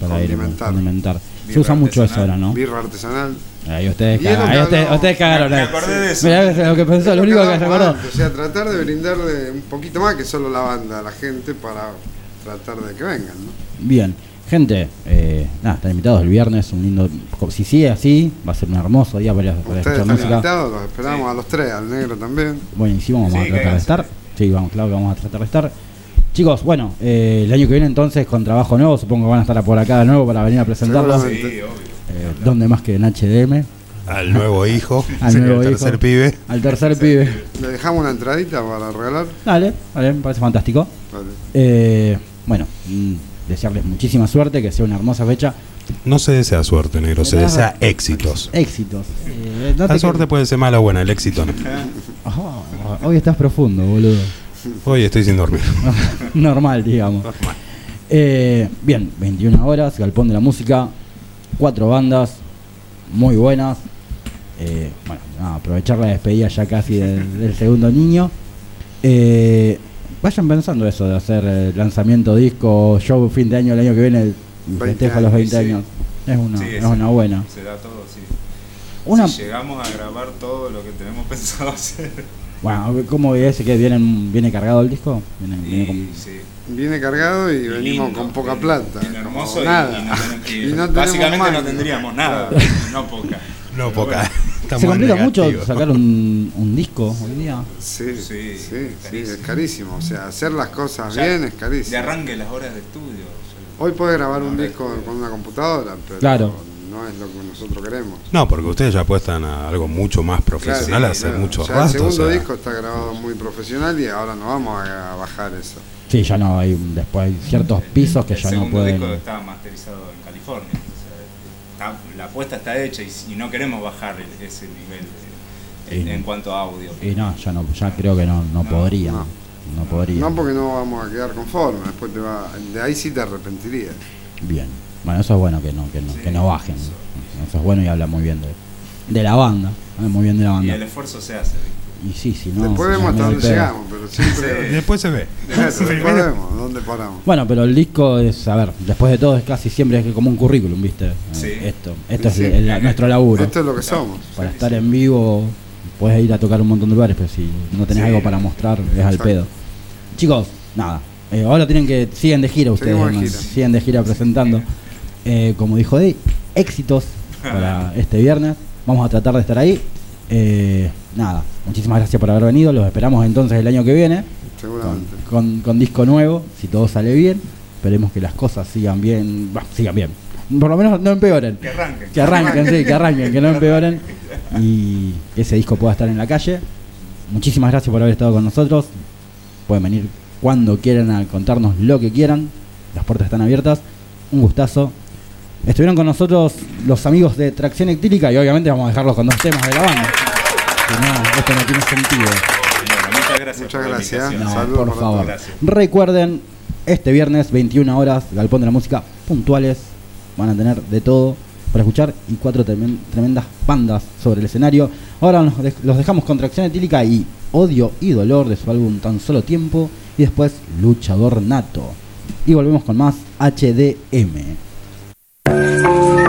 Para 0.01 0.23
ir 0.23 0.37
condimentar. 0.59 1.19
Se 1.51 1.59
usa 1.59 1.75
mucho 1.75 2.05
eso 2.05 2.21
ahora, 2.21 2.37
¿no? 2.37 2.53
Birra 2.53 2.81
artesanal. 2.81 3.37
Ahí 3.69 3.89
ustedes 3.89 4.21
que 4.21 4.29
Ahí 4.29 4.61
ustedes, 4.61 4.91
ustedes 4.91 5.17
cagaron. 5.19 5.51
Me 5.51 5.57
ahí. 5.57 5.67
acordé 5.69 6.01
de 6.01 6.13
eso. 6.13 6.27
Mirá, 6.27 6.69
lo 6.71 6.77
que 6.77 6.85
pensó, 6.85 7.15
lo 7.15 7.23
único 7.23 7.41
que 7.43 7.59
recordó. 7.59 7.89
antes, 7.91 8.15
O 8.15 8.17
sea, 8.17 8.33
tratar 8.33 8.69
de 8.69 8.85
brindarle 8.85 9.51
un 9.53 9.61
poquito 9.63 10.01
más 10.01 10.17
que 10.17 10.25
solo 10.25 10.51
la 10.51 10.61
banda 10.61 10.99
a 10.99 11.03
la 11.03 11.13
gente 11.13 11.55
para 11.55 11.91
tratar 12.45 12.79
de 12.79 12.95
que 12.95 13.05
vengan, 13.05 13.37
¿no? 13.45 13.53
Bien, 13.81 14.15
gente, 14.53 14.87
eh, 15.07 15.47
nada, 15.63 15.77
están 15.77 15.93
invitados 15.93 16.21
el 16.21 16.29
viernes, 16.29 16.71
un 16.75 16.83
lindo. 16.83 17.09
Si 17.49 17.65
sigue 17.65 17.89
así, 17.89 18.31
va 18.47 18.53
a 18.53 18.55
ser 18.55 18.69
un 18.69 18.75
hermoso 18.77 19.17
día 19.19 19.33
para, 19.33 19.55
para 19.55 19.81
escuchar 19.81 19.93
están 20.01 20.09
música. 20.09 20.29
invitados, 20.35 20.73
los 20.73 20.83
esperamos 20.83 21.21
Sí. 21.27 21.31
a 21.31 21.35
los 21.35 21.47
tres, 21.47 21.73
al 21.73 21.89
negro 21.91 22.17
también. 22.17 22.61
Buenísimo, 22.77 23.23
vamos 23.23 23.33
Sí, 23.33 23.39
a 23.39 23.55
tratar 23.55 23.73
de 23.73 23.79
estar. 23.79 24.07
Sí, 24.37 24.51
vamos, 24.51 24.71
claro 24.71 24.89
que 24.91 24.95
vamos 24.95 25.17
a 25.17 25.21
tratar 25.23 25.41
de 25.41 25.45
estar. 25.47 25.73
Chicos, 26.35 26.63
bueno, 26.65 26.93
eh, 27.01 27.45
el 27.47 27.53
año 27.55 27.67
que 27.67 27.73
viene 27.73 27.87
entonces 27.87 28.27
con 28.27 28.45
trabajo 28.45 28.77
nuevo, 28.77 28.99
supongo 28.99 29.25
que 29.27 29.31
van 29.31 29.39
a 29.39 29.43
estar 29.43 29.65
por 29.65 29.79
acá 29.79 30.01
de 30.01 30.05
nuevo 30.05 30.27
para 30.27 30.45
venir 30.45 30.61
a 30.61 30.67
presentarlo. 30.67 31.19
Sí, 31.19 31.27
obvio. 31.43 31.65
Eh, 31.67 32.33
¿Dónde 32.45 32.69
más 32.69 32.83
que 32.83 32.97
en 32.97 33.05
HDM? 33.05 33.65
Al 34.07 34.33
nuevo 34.35 34.67
hijo, 34.77 35.03
Al 35.23 35.41
nuevo 35.41 35.63
el 35.63 35.71
hijo. 35.71 35.79
tercer 35.79 35.99
pibe. 35.99 36.35
Al 36.49 36.61
tercer 36.61 36.99
pibe. 36.99 37.29
Le 37.63 37.69
dejamos 37.69 38.01
una 38.01 38.11
entradita 38.11 38.63
para 38.63 38.91
regalar. 38.93 39.27
Dale, 39.47 39.73
dale, 39.95 40.13
me 40.13 40.21
parece 40.21 40.41
fantástico. 40.41 40.87
Vale. 41.11 41.25
Eh, 41.55 42.19
bueno, 42.47 42.67
mm, 42.89 43.15
desearles 43.53 43.85
muchísima 43.85 44.27
suerte, 44.27 44.61
que 44.61 44.73
sea 44.73 44.85
una 44.85 44.97
hermosa 44.97 45.25
fecha. 45.25 45.55
No 46.05 46.19
se 46.19 46.33
desea 46.33 46.63
suerte, 46.65 47.01
negro, 47.01 47.25
se 47.25 47.37
desea 47.37 47.77
éxitos. 47.81 48.51
Éxitos. 48.53 49.07
Eh, 49.27 49.75
no 49.77 49.87
La 49.87 49.99
suerte 49.99 50.27
puede 50.27 50.47
ser 50.47 50.59
mala 50.59 50.79
o 50.79 50.83
buena, 50.83 51.03
el 51.03 51.11
éxito 51.11 51.45
no. 51.45 51.53
Oh, 52.25 53.07
hoy 53.07 53.17
estás 53.17 53.37
profundo, 53.37 53.85
boludo. 53.85 54.21
Hoy 54.85 55.03
estoy 55.05 55.25
sin 55.25 55.37
dormir. 55.37 55.61
Normal, 56.35 56.85
digamos. 56.85 57.25
Eh, 58.09 58.69
bien, 58.83 59.11
21 59.19 59.67
horas, 59.67 59.99
Galpón 59.99 60.29
de 60.29 60.35
la 60.35 60.41
Música, 60.41 60.89
cuatro 61.59 61.89
bandas 61.89 62.37
muy 63.13 63.37
buenas. 63.37 63.79
Eh, 64.61 64.91
bueno, 65.07 65.23
aprovechar 65.57 65.99
la 65.99 66.07
despedida 66.07 66.49
ya 66.49 66.67
casi 66.67 66.95
del, 66.97 67.39
del 67.39 67.55
segundo 67.55 67.91
niño. 67.91 68.31
Eh, 69.03 69.79
vayan 70.23 70.49
pensando 70.49 70.87
eso 70.87 71.07
de 71.09 71.17
hacer 71.17 71.45
eh, 71.47 71.73
lanzamiento 71.75 72.37
disco, 72.37 72.99
show 73.01 73.29
fin 73.29 73.49
de 73.49 73.57
año 73.57 73.75
el 73.75 73.81
año 73.81 73.95
que 73.95 74.01
viene, 74.01 74.23
el 74.23 74.35
20 74.67 74.87
festejo 74.87 75.19
a 75.19 75.21
los 75.23 75.33
20 75.33 75.57
años, 75.59 75.83
sí. 75.85 76.31
años. 76.31 76.41
Es 76.41 76.47
una, 76.47 76.59
Sí, 76.59 76.65
es 76.77 76.85
una 76.85 77.07
buena. 77.09 77.45
Se 77.53 77.63
da 77.65 77.77
todo, 77.77 78.05
sí. 78.13 78.21
Una, 79.05 79.27
Si 79.27 79.43
llegamos 79.43 79.87
a 79.87 79.91
grabar 79.93 80.29
todo 80.39 80.71
lo 80.71 80.83
que 80.85 80.91
tenemos 80.93 81.27
pensado 81.29 81.71
hacer. 81.71 82.11
bueno, 82.63 82.95
¿cómo 83.09 83.35
ese 83.35 83.65
que 83.65 83.77
viene, 83.77 83.99
viene 84.33 84.53
cargado 84.53 84.81
el 84.83 84.89
disco? 84.91 85.21
Viene, 85.41 85.57
viene 85.67 85.87
con- 85.87 86.09
sí. 86.17 86.31
Viene 86.69 87.01
cargado 87.01 87.53
y, 87.53 87.57
Y 87.57 87.69
venimos 87.69 88.07
lindo, 88.07 88.21
con 88.23 88.31
poca 88.33 88.55
y- 88.55 88.61
plata. 88.61 89.01
y 89.03 89.17
hermoso 89.17 89.63
y- 89.63 89.65
nada. 89.65 89.99
y 89.99 90.05
no 90.05 90.15
y 90.47 90.71
tenemos 90.71 90.95
básicamente 90.95 91.51
no 91.51 91.63
tendríamos 91.65 92.15
nada, 92.15 92.51
no 92.93 93.07
poca. 93.09 93.41
No, 93.77 93.91
poca. 93.91 94.17
bueno, 94.19 94.52
Estamos 94.77 94.81
Se 94.81 94.87
complica 94.87 95.17
mucho 95.17 95.65
sacar 95.67 95.91
un, 95.91 96.53
un 96.57 96.77
disco 96.77 97.15
hoy 97.23 97.31
día. 97.43 97.63
Sí, 97.79 98.17
sí, 98.17 98.57
Sí, 98.59 98.89
sí, 99.11 99.19
es 99.19 99.37
carísimo. 99.45 99.97
O 99.97 100.01
sea, 100.03 100.27
hacer 100.29 100.53
las 100.53 100.69
cosas 100.69 101.15
Ya, 101.15 101.25
bien 101.27 101.45
es 101.45 101.53
De 101.53 101.57
carísimo. 101.59 101.99
arranque 101.99 102.37
las 102.37 102.51
horas 102.51 102.73
de 102.75 102.81
estudio. 102.81 103.25
Hoy 103.79 103.93
podés 103.93 104.17
grabar 104.19 104.43
un 104.43 104.57
disco 104.57 104.91
con 105.05 105.17
una 105.17 105.29
computadora, 105.29 105.97
pero 106.07 106.21
Claro. 106.21 106.53
no 106.91 107.07
es 107.07 107.15
lo 107.19 107.27
que 107.27 107.47
nosotros 107.49 107.85
queremos. 107.85 108.19
No, 108.33 108.49
porque 108.49 108.67
ustedes 108.67 108.95
ya 108.95 109.01
apuestan 109.01 109.45
a 109.45 109.69
algo 109.69 109.89
mucho 109.89 110.23
más 110.23 110.41
profesional, 110.43 110.87
Claro, 110.89 111.07
a 111.07 111.11
hacer 111.11 111.31
claro. 111.31 111.39
mucho 111.41 111.63
O 111.63 111.67
sea, 111.67 111.83
el 111.85 111.89
segundo 111.91 112.15
o 112.15 112.29
sea, 112.29 112.39
disco 112.39 112.55
está 112.55 112.73
grabado 112.73 113.15
muy 113.15 113.35
profesional 113.35 113.99
y 114.01 114.07
ahora 114.07 114.35
no 114.35 114.47
vamos 114.47 114.89
a, 114.89 115.17
bajar 115.17 115.53
eso. 115.55 115.81
Sí, 116.09 116.23
ya 116.23 116.37
no, 116.39 116.59
hay 116.59 116.79
después 116.95 117.27
hay 117.27 117.39
ciertos 117.49 117.83
pisos 117.95 118.25
que 118.25 118.35
el 118.35 118.39
ya 118.41 118.45
no 118.45 118.57
segundo 118.57 118.77
pueden. 118.79 118.99
disco 119.01 119.15
está 119.15 119.41
masterizado 119.41 119.97
en 120.17 120.25
California. 120.25 120.69
Está- 121.91 122.17
la 122.17 122.25
apuesta 122.25 122.57
está 122.57 122.83
hecha 122.83 123.03
y, 123.03 123.11
y 123.33 123.35
no 123.37 123.51
queremos 123.51 123.83
bajar 123.83 124.17
el- 124.21 124.47
ese 124.47 124.67
nivel 124.69 125.01
de- 125.89 125.97
en, 126.01 126.09
Y- 126.09 126.11
en 126.11 126.23
cuanto 126.23 126.55
a 126.55 126.61
audio. 126.63 126.91
Y 127.03 127.15
no, 127.15 127.37
ya 127.37 127.53
no, 127.53 127.65
ya 127.75 127.95
creo 127.95 128.17
que 128.17 128.25
no, 128.27 128.43
no, 128.53 128.63
No, 128.63 128.69
podrían. 128.71 129.15
No, 129.15 129.27
no. 129.77 129.85
podrían. 129.85 130.21
No 130.21 130.35
porque 130.35 130.55
no 130.55 130.75
vamos 130.75 131.07
a 131.07 131.11
quedar 131.11 131.33
conformes, 131.33 131.85
después 131.85 132.13
te 132.13 132.21
va, 132.21 132.49
de 132.73 132.81
ahí 132.83 132.95
sí 132.95 133.11
te 133.11 133.21
arrepentirías. 133.21 133.95
Bien. 134.43 134.67
Bueno, 135.05 135.21
eso 135.21 135.35
es 135.35 135.41
bueno 135.41 135.61
que 135.61 135.73
no, 135.73 135.91
que 135.91 136.01
no, 136.01 136.13
Sí, 136.13 136.19
que 136.21 136.31
no 136.31 136.47
bajen. 136.47 136.77
eso. 136.77 136.93
Eso 137.49 137.59
es 137.59 137.65
bueno 137.65 137.83
y 137.83 137.89
habla 137.89 138.07
muy 138.07 138.23
bien 138.23 138.41
de, 138.41 138.49
de 139.13 139.23
la 139.23 139.35
banda. 139.35 139.71
Muy 139.99 140.25
bien 140.25 140.39
de 140.39 140.45
la 140.45 140.51
Y 140.51 140.55
banda. 140.55 140.75
el 140.77 140.83
esfuerzo 140.85 141.21
se 141.21 141.35
hace. 141.37 141.57
Y 142.09 142.13
sí, 142.15 142.33
si 142.35 142.51
no. 142.51 142.65
después 142.65 142.89
vemos 142.91 143.11
hasta 143.11 143.25
dónde 143.27 143.49
llegamos, 143.49 143.83
pero 143.89 144.09
siempre. 144.09 144.69
Sí. 144.69 144.75
Después 144.75 145.01
se 145.01 145.11
ve. 145.11 145.27
Después 145.49 145.89
vemos 146.15 146.57
dónde 146.57 146.81
paramos. 146.81 147.25
Bueno, 147.25 147.47
pero 147.47 147.63
el 147.65 147.75
disco 147.75 148.19
es, 148.19 148.49
a 148.49 148.57
ver, 148.57 148.73
después 148.87 149.13
de 149.13 149.19
todo 149.19 149.37
es 149.37 149.45
casi 149.45 149.71
siempre 149.71 150.01
es 150.01 150.07
como 150.15 150.29
un 150.31 150.37
currículum, 150.37 150.83
¿viste? 150.83 151.07
Eh, 151.07 151.13
Sí. 151.33 151.49
Esto, 151.63 151.95
esto 152.09 152.31
Sí, 152.31 152.45
es 152.45 152.55
el- 152.55 152.69
el- 152.71 152.83
nuestro 152.83 153.07
laburo. 153.07 153.45
Esto 153.45 153.61
es 153.61 153.67
lo 153.67 153.77
que 153.77 153.83
somos. 153.83 154.19
para 154.37 154.49
Sí, 154.49 154.55
estar 154.55 154.71
sí. 154.71 154.77
en 154.77 154.91
vivo 154.91 155.45
puedes 156.01 156.25
ir 156.25 156.33
a 156.33 156.39
tocar 156.39 156.61
un 156.61 156.67
montón 156.69 156.89
de 156.89 156.95
lugares, 156.97 157.17
pero 157.17 157.29
si 157.29 157.49
no 157.79 157.87
tenés 157.87 158.03
Sí. 158.03 158.09
algo 158.09 158.23
para 158.23 158.39
mostrar 158.39 158.81
es 158.97 159.05
al 159.05 159.19
pedo. 159.19 159.47
Chicos, 160.17 160.49
nada. 160.75 161.01
eh, 161.31 161.45
ahora 161.45 161.67
tienen 161.67 161.87
que 161.87 162.09
siguen 162.13 162.41
de 162.41 162.49
gira 162.49 162.73
ustedes, 162.73 163.33
siguen 163.33 163.71
de 163.73 163.81
gira 163.81 164.03
presentando. 164.03 164.61
Eh, 165.25 165.55
como 165.57 165.77
dijo 165.77 165.99
Eddie, 166.01 166.17
éxitos 166.57 167.05
para 167.43 167.95
este 167.97 168.19
viernes. 168.21 168.57
Vamos 168.87 169.07
a 169.07 169.09
tratar 169.09 169.35
de 169.35 169.41
estar 169.41 169.57
ahí. 169.57 169.81
Eh, 170.31 170.91
nada, 171.17 171.43
muchísimas 171.67 171.99
gracias 171.99 172.19
por 172.21 172.31
haber 172.31 172.45
venido. 172.45 172.73
Los 172.73 172.87
esperamos 172.87 173.25
entonces 173.27 173.59
el 173.59 173.67
año 173.67 173.85
que 173.85 173.95
viene 173.95 174.17
con, 174.17 174.61
Seguramente. 174.61 175.17
con- 175.29 175.61
con 175.61 175.79
disco 175.79 176.07
nuevo, 176.07 176.43
si 176.61 176.69
todo 176.69 176.89
sale 176.89 177.15
bien. 177.15 177.41
Esperemos 177.77 178.13
que 178.13 178.21
las 178.21 178.33
cosas 178.33 178.67
sigan 178.69 179.01
bien, 179.01 179.51
bah, 179.53 179.65
sigan 179.75 179.95
bien. 179.95 180.11
Por 180.61 180.71
lo 180.71 180.77
menos 180.77 181.01
no 181.01 181.11
empeoren. 181.11 181.57
Que 181.57 181.69
arranquen. 181.69 182.09
Que 182.13 182.21
arranquen, 182.21 182.67
sí, 182.67 182.85
que 182.85 182.93
arranquen, 182.93 183.33
que 183.33 183.41
no 183.41 183.49
empeoren. 183.55 184.01
Y 184.61 185.13
que 185.35 185.43
ese 185.43 185.57
disco 185.57 185.77
pueda 185.77 185.93
estar 185.93 186.09
en 186.09 186.17
la 186.19 186.27
calle. 186.27 186.61
Muchísimas 187.33 187.71
gracias 187.71 187.91
por 187.93 188.01
haber 188.03 188.13
estado 188.13 188.33
con 188.35 188.45
nosotros. 188.45 188.87
Pueden 189.67 189.83
venir 189.83 190.07
cuando 190.41 190.77
quieran 190.79 191.11
a 191.11 191.25
contarnos 191.27 191.79
lo 191.81 191.99
que 191.99 192.11
quieran. 192.13 192.49
Las 192.95 193.05
puertas 193.05 193.27
están 193.27 193.41
abiertas. 193.41 193.81
Un 194.31 194.43
gustazo. 194.43 194.93
Estuvieron 195.67 195.95
con 195.95 196.07
nosotros 196.07 196.55
los 196.87 197.07
amigos 197.07 197.37
de 197.37 197.53
Tracción 197.53 197.89
Etílica 197.89 198.33
y 198.33 198.37
obviamente 198.37 198.71
vamos 198.71 198.87
a 198.87 198.89
dejarlos 198.89 199.15
con 199.15 199.27
dos 199.27 199.37
temas 199.39 199.63
de 199.69 199.75
la 199.75 199.81
banda. 199.83 200.13
Si 200.89 200.95
no, 200.95 201.39
esto 201.39 201.55
no 201.55 201.61
tiene 201.67 201.83
sentido. 201.83 202.23
Bueno, 202.25 203.13
muchas 203.13 203.39
gracias. 203.41 203.63
Muchas 203.63 203.87
gracias. 203.87 204.33
No, 204.35 204.75
por 204.75 204.99
favor. 204.99 205.27
Gracias. 205.27 205.51
Recuerden, 205.63 206.41
este 206.85 207.13
viernes, 207.13 207.53
21 207.53 207.97
horas, 207.97 208.25
Galpón 208.33 208.61
de 208.63 208.67
la 208.67 208.71
Música, 208.73 209.03
puntuales. 209.29 209.79
Van 210.37 210.49
a 210.49 210.55
tener 210.57 210.83
de 210.83 211.01
todo 211.01 211.37
para 211.73 211.83
escuchar 211.85 212.13
y 212.29 212.35
cuatro 212.35 212.65
tremen- 212.65 212.99
tremendas 213.13 213.45
bandas 213.67 214.03
sobre 214.23 214.41
el 214.41 214.47
escenario. 214.47 214.91
Ahora 215.21 215.43
los 215.85 215.97
dejamos 215.97 216.25
con 216.25 216.39
Tracción 216.39 216.67
Etílica 216.67 217.05
y 217.05 217.25
Odio 217.53 217.93
y 218.01 218.11
Dolor 218.11 218.49
de 218.49 218.57
su 218.57 218.69
álbum 218.71 218.99
Tan 218.99 219.21
Solo 219.21 219.43
Tiempo. 219.43 219.89
Y 220.19 220.23
después 220.23 220.55
Luchador 220.81 221.41
Nato. 221.41 221.93
Y 222.47 222.55
volvemos 222.55 222.83
con 222.83 222.97
más 222.97 223.15
HDM. 223.39 224.57
Música 225.49 226.22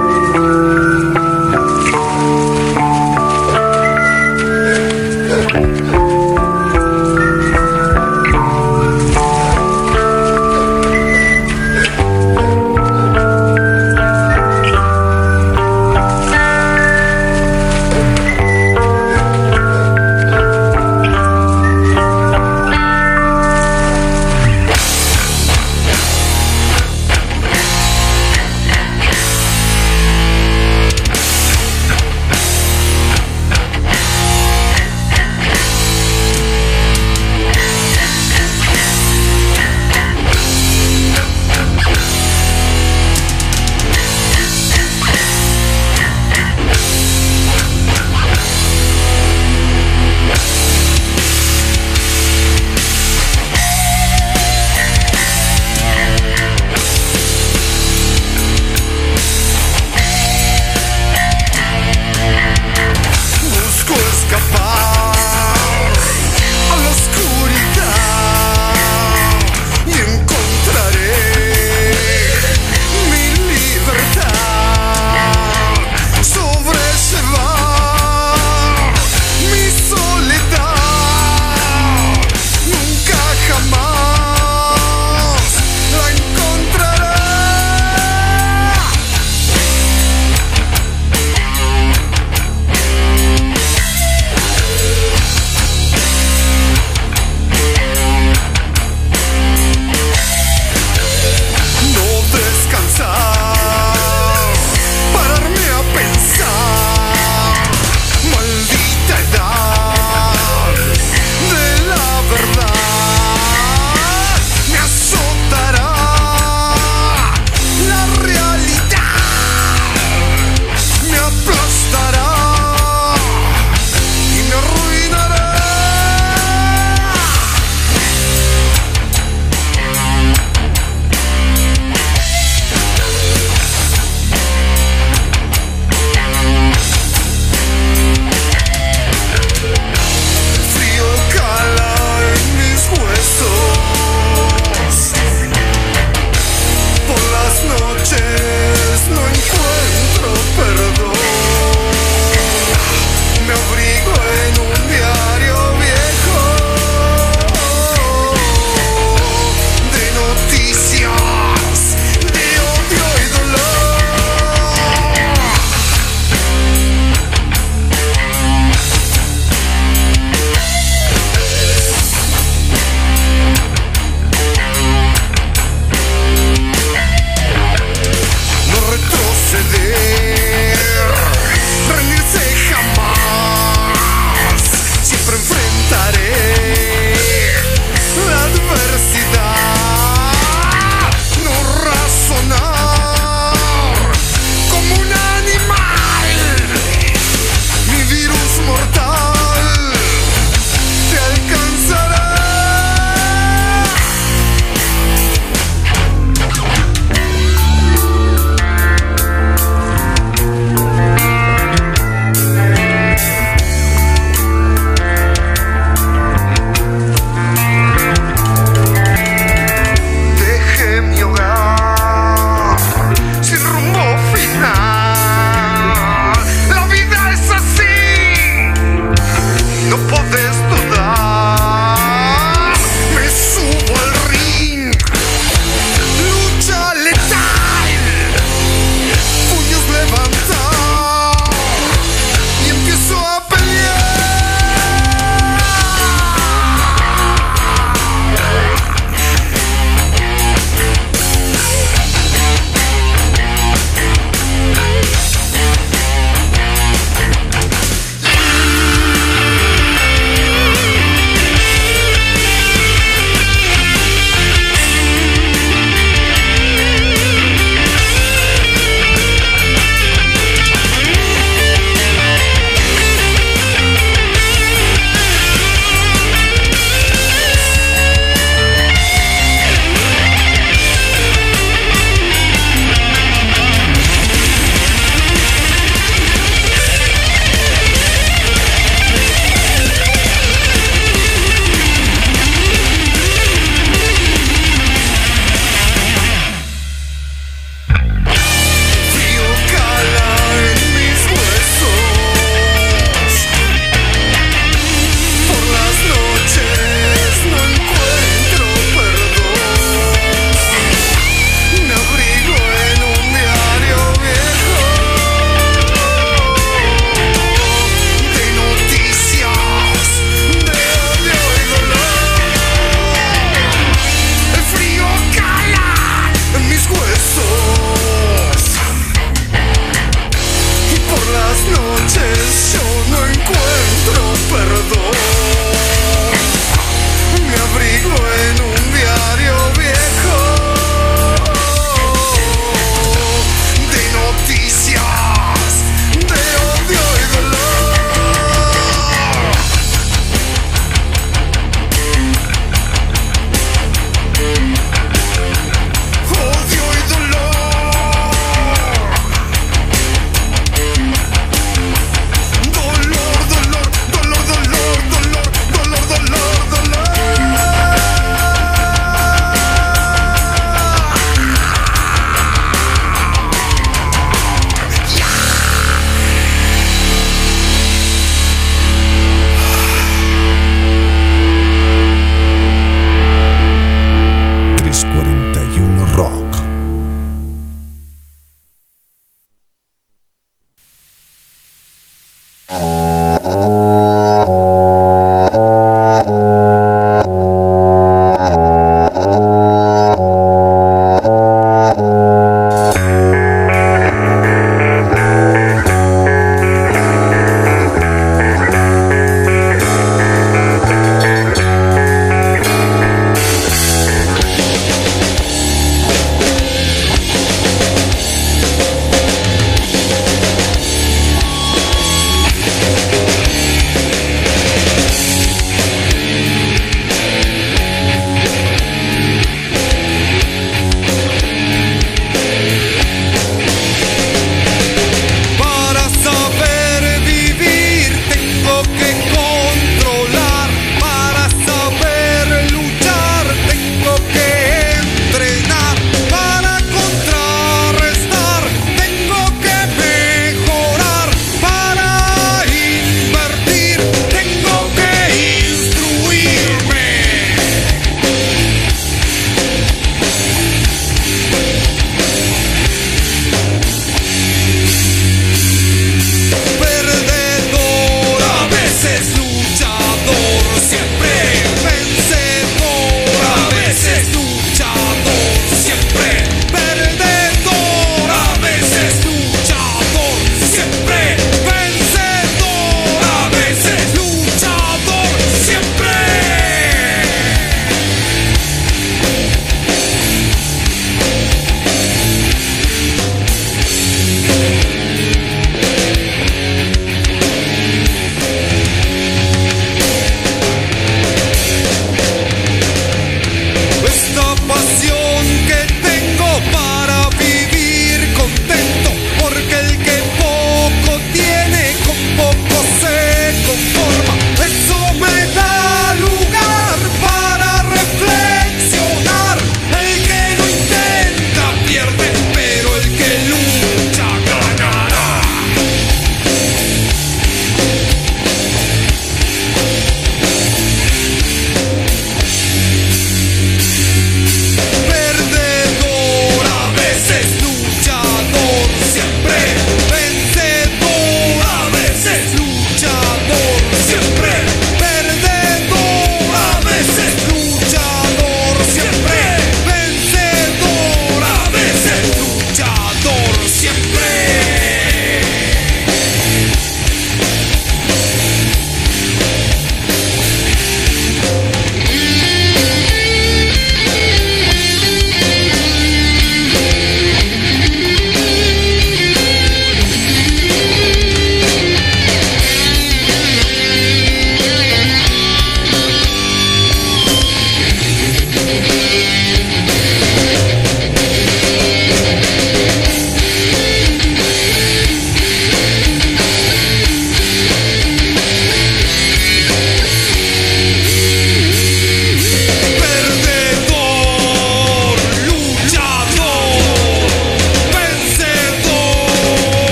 canción. 504.94 505.23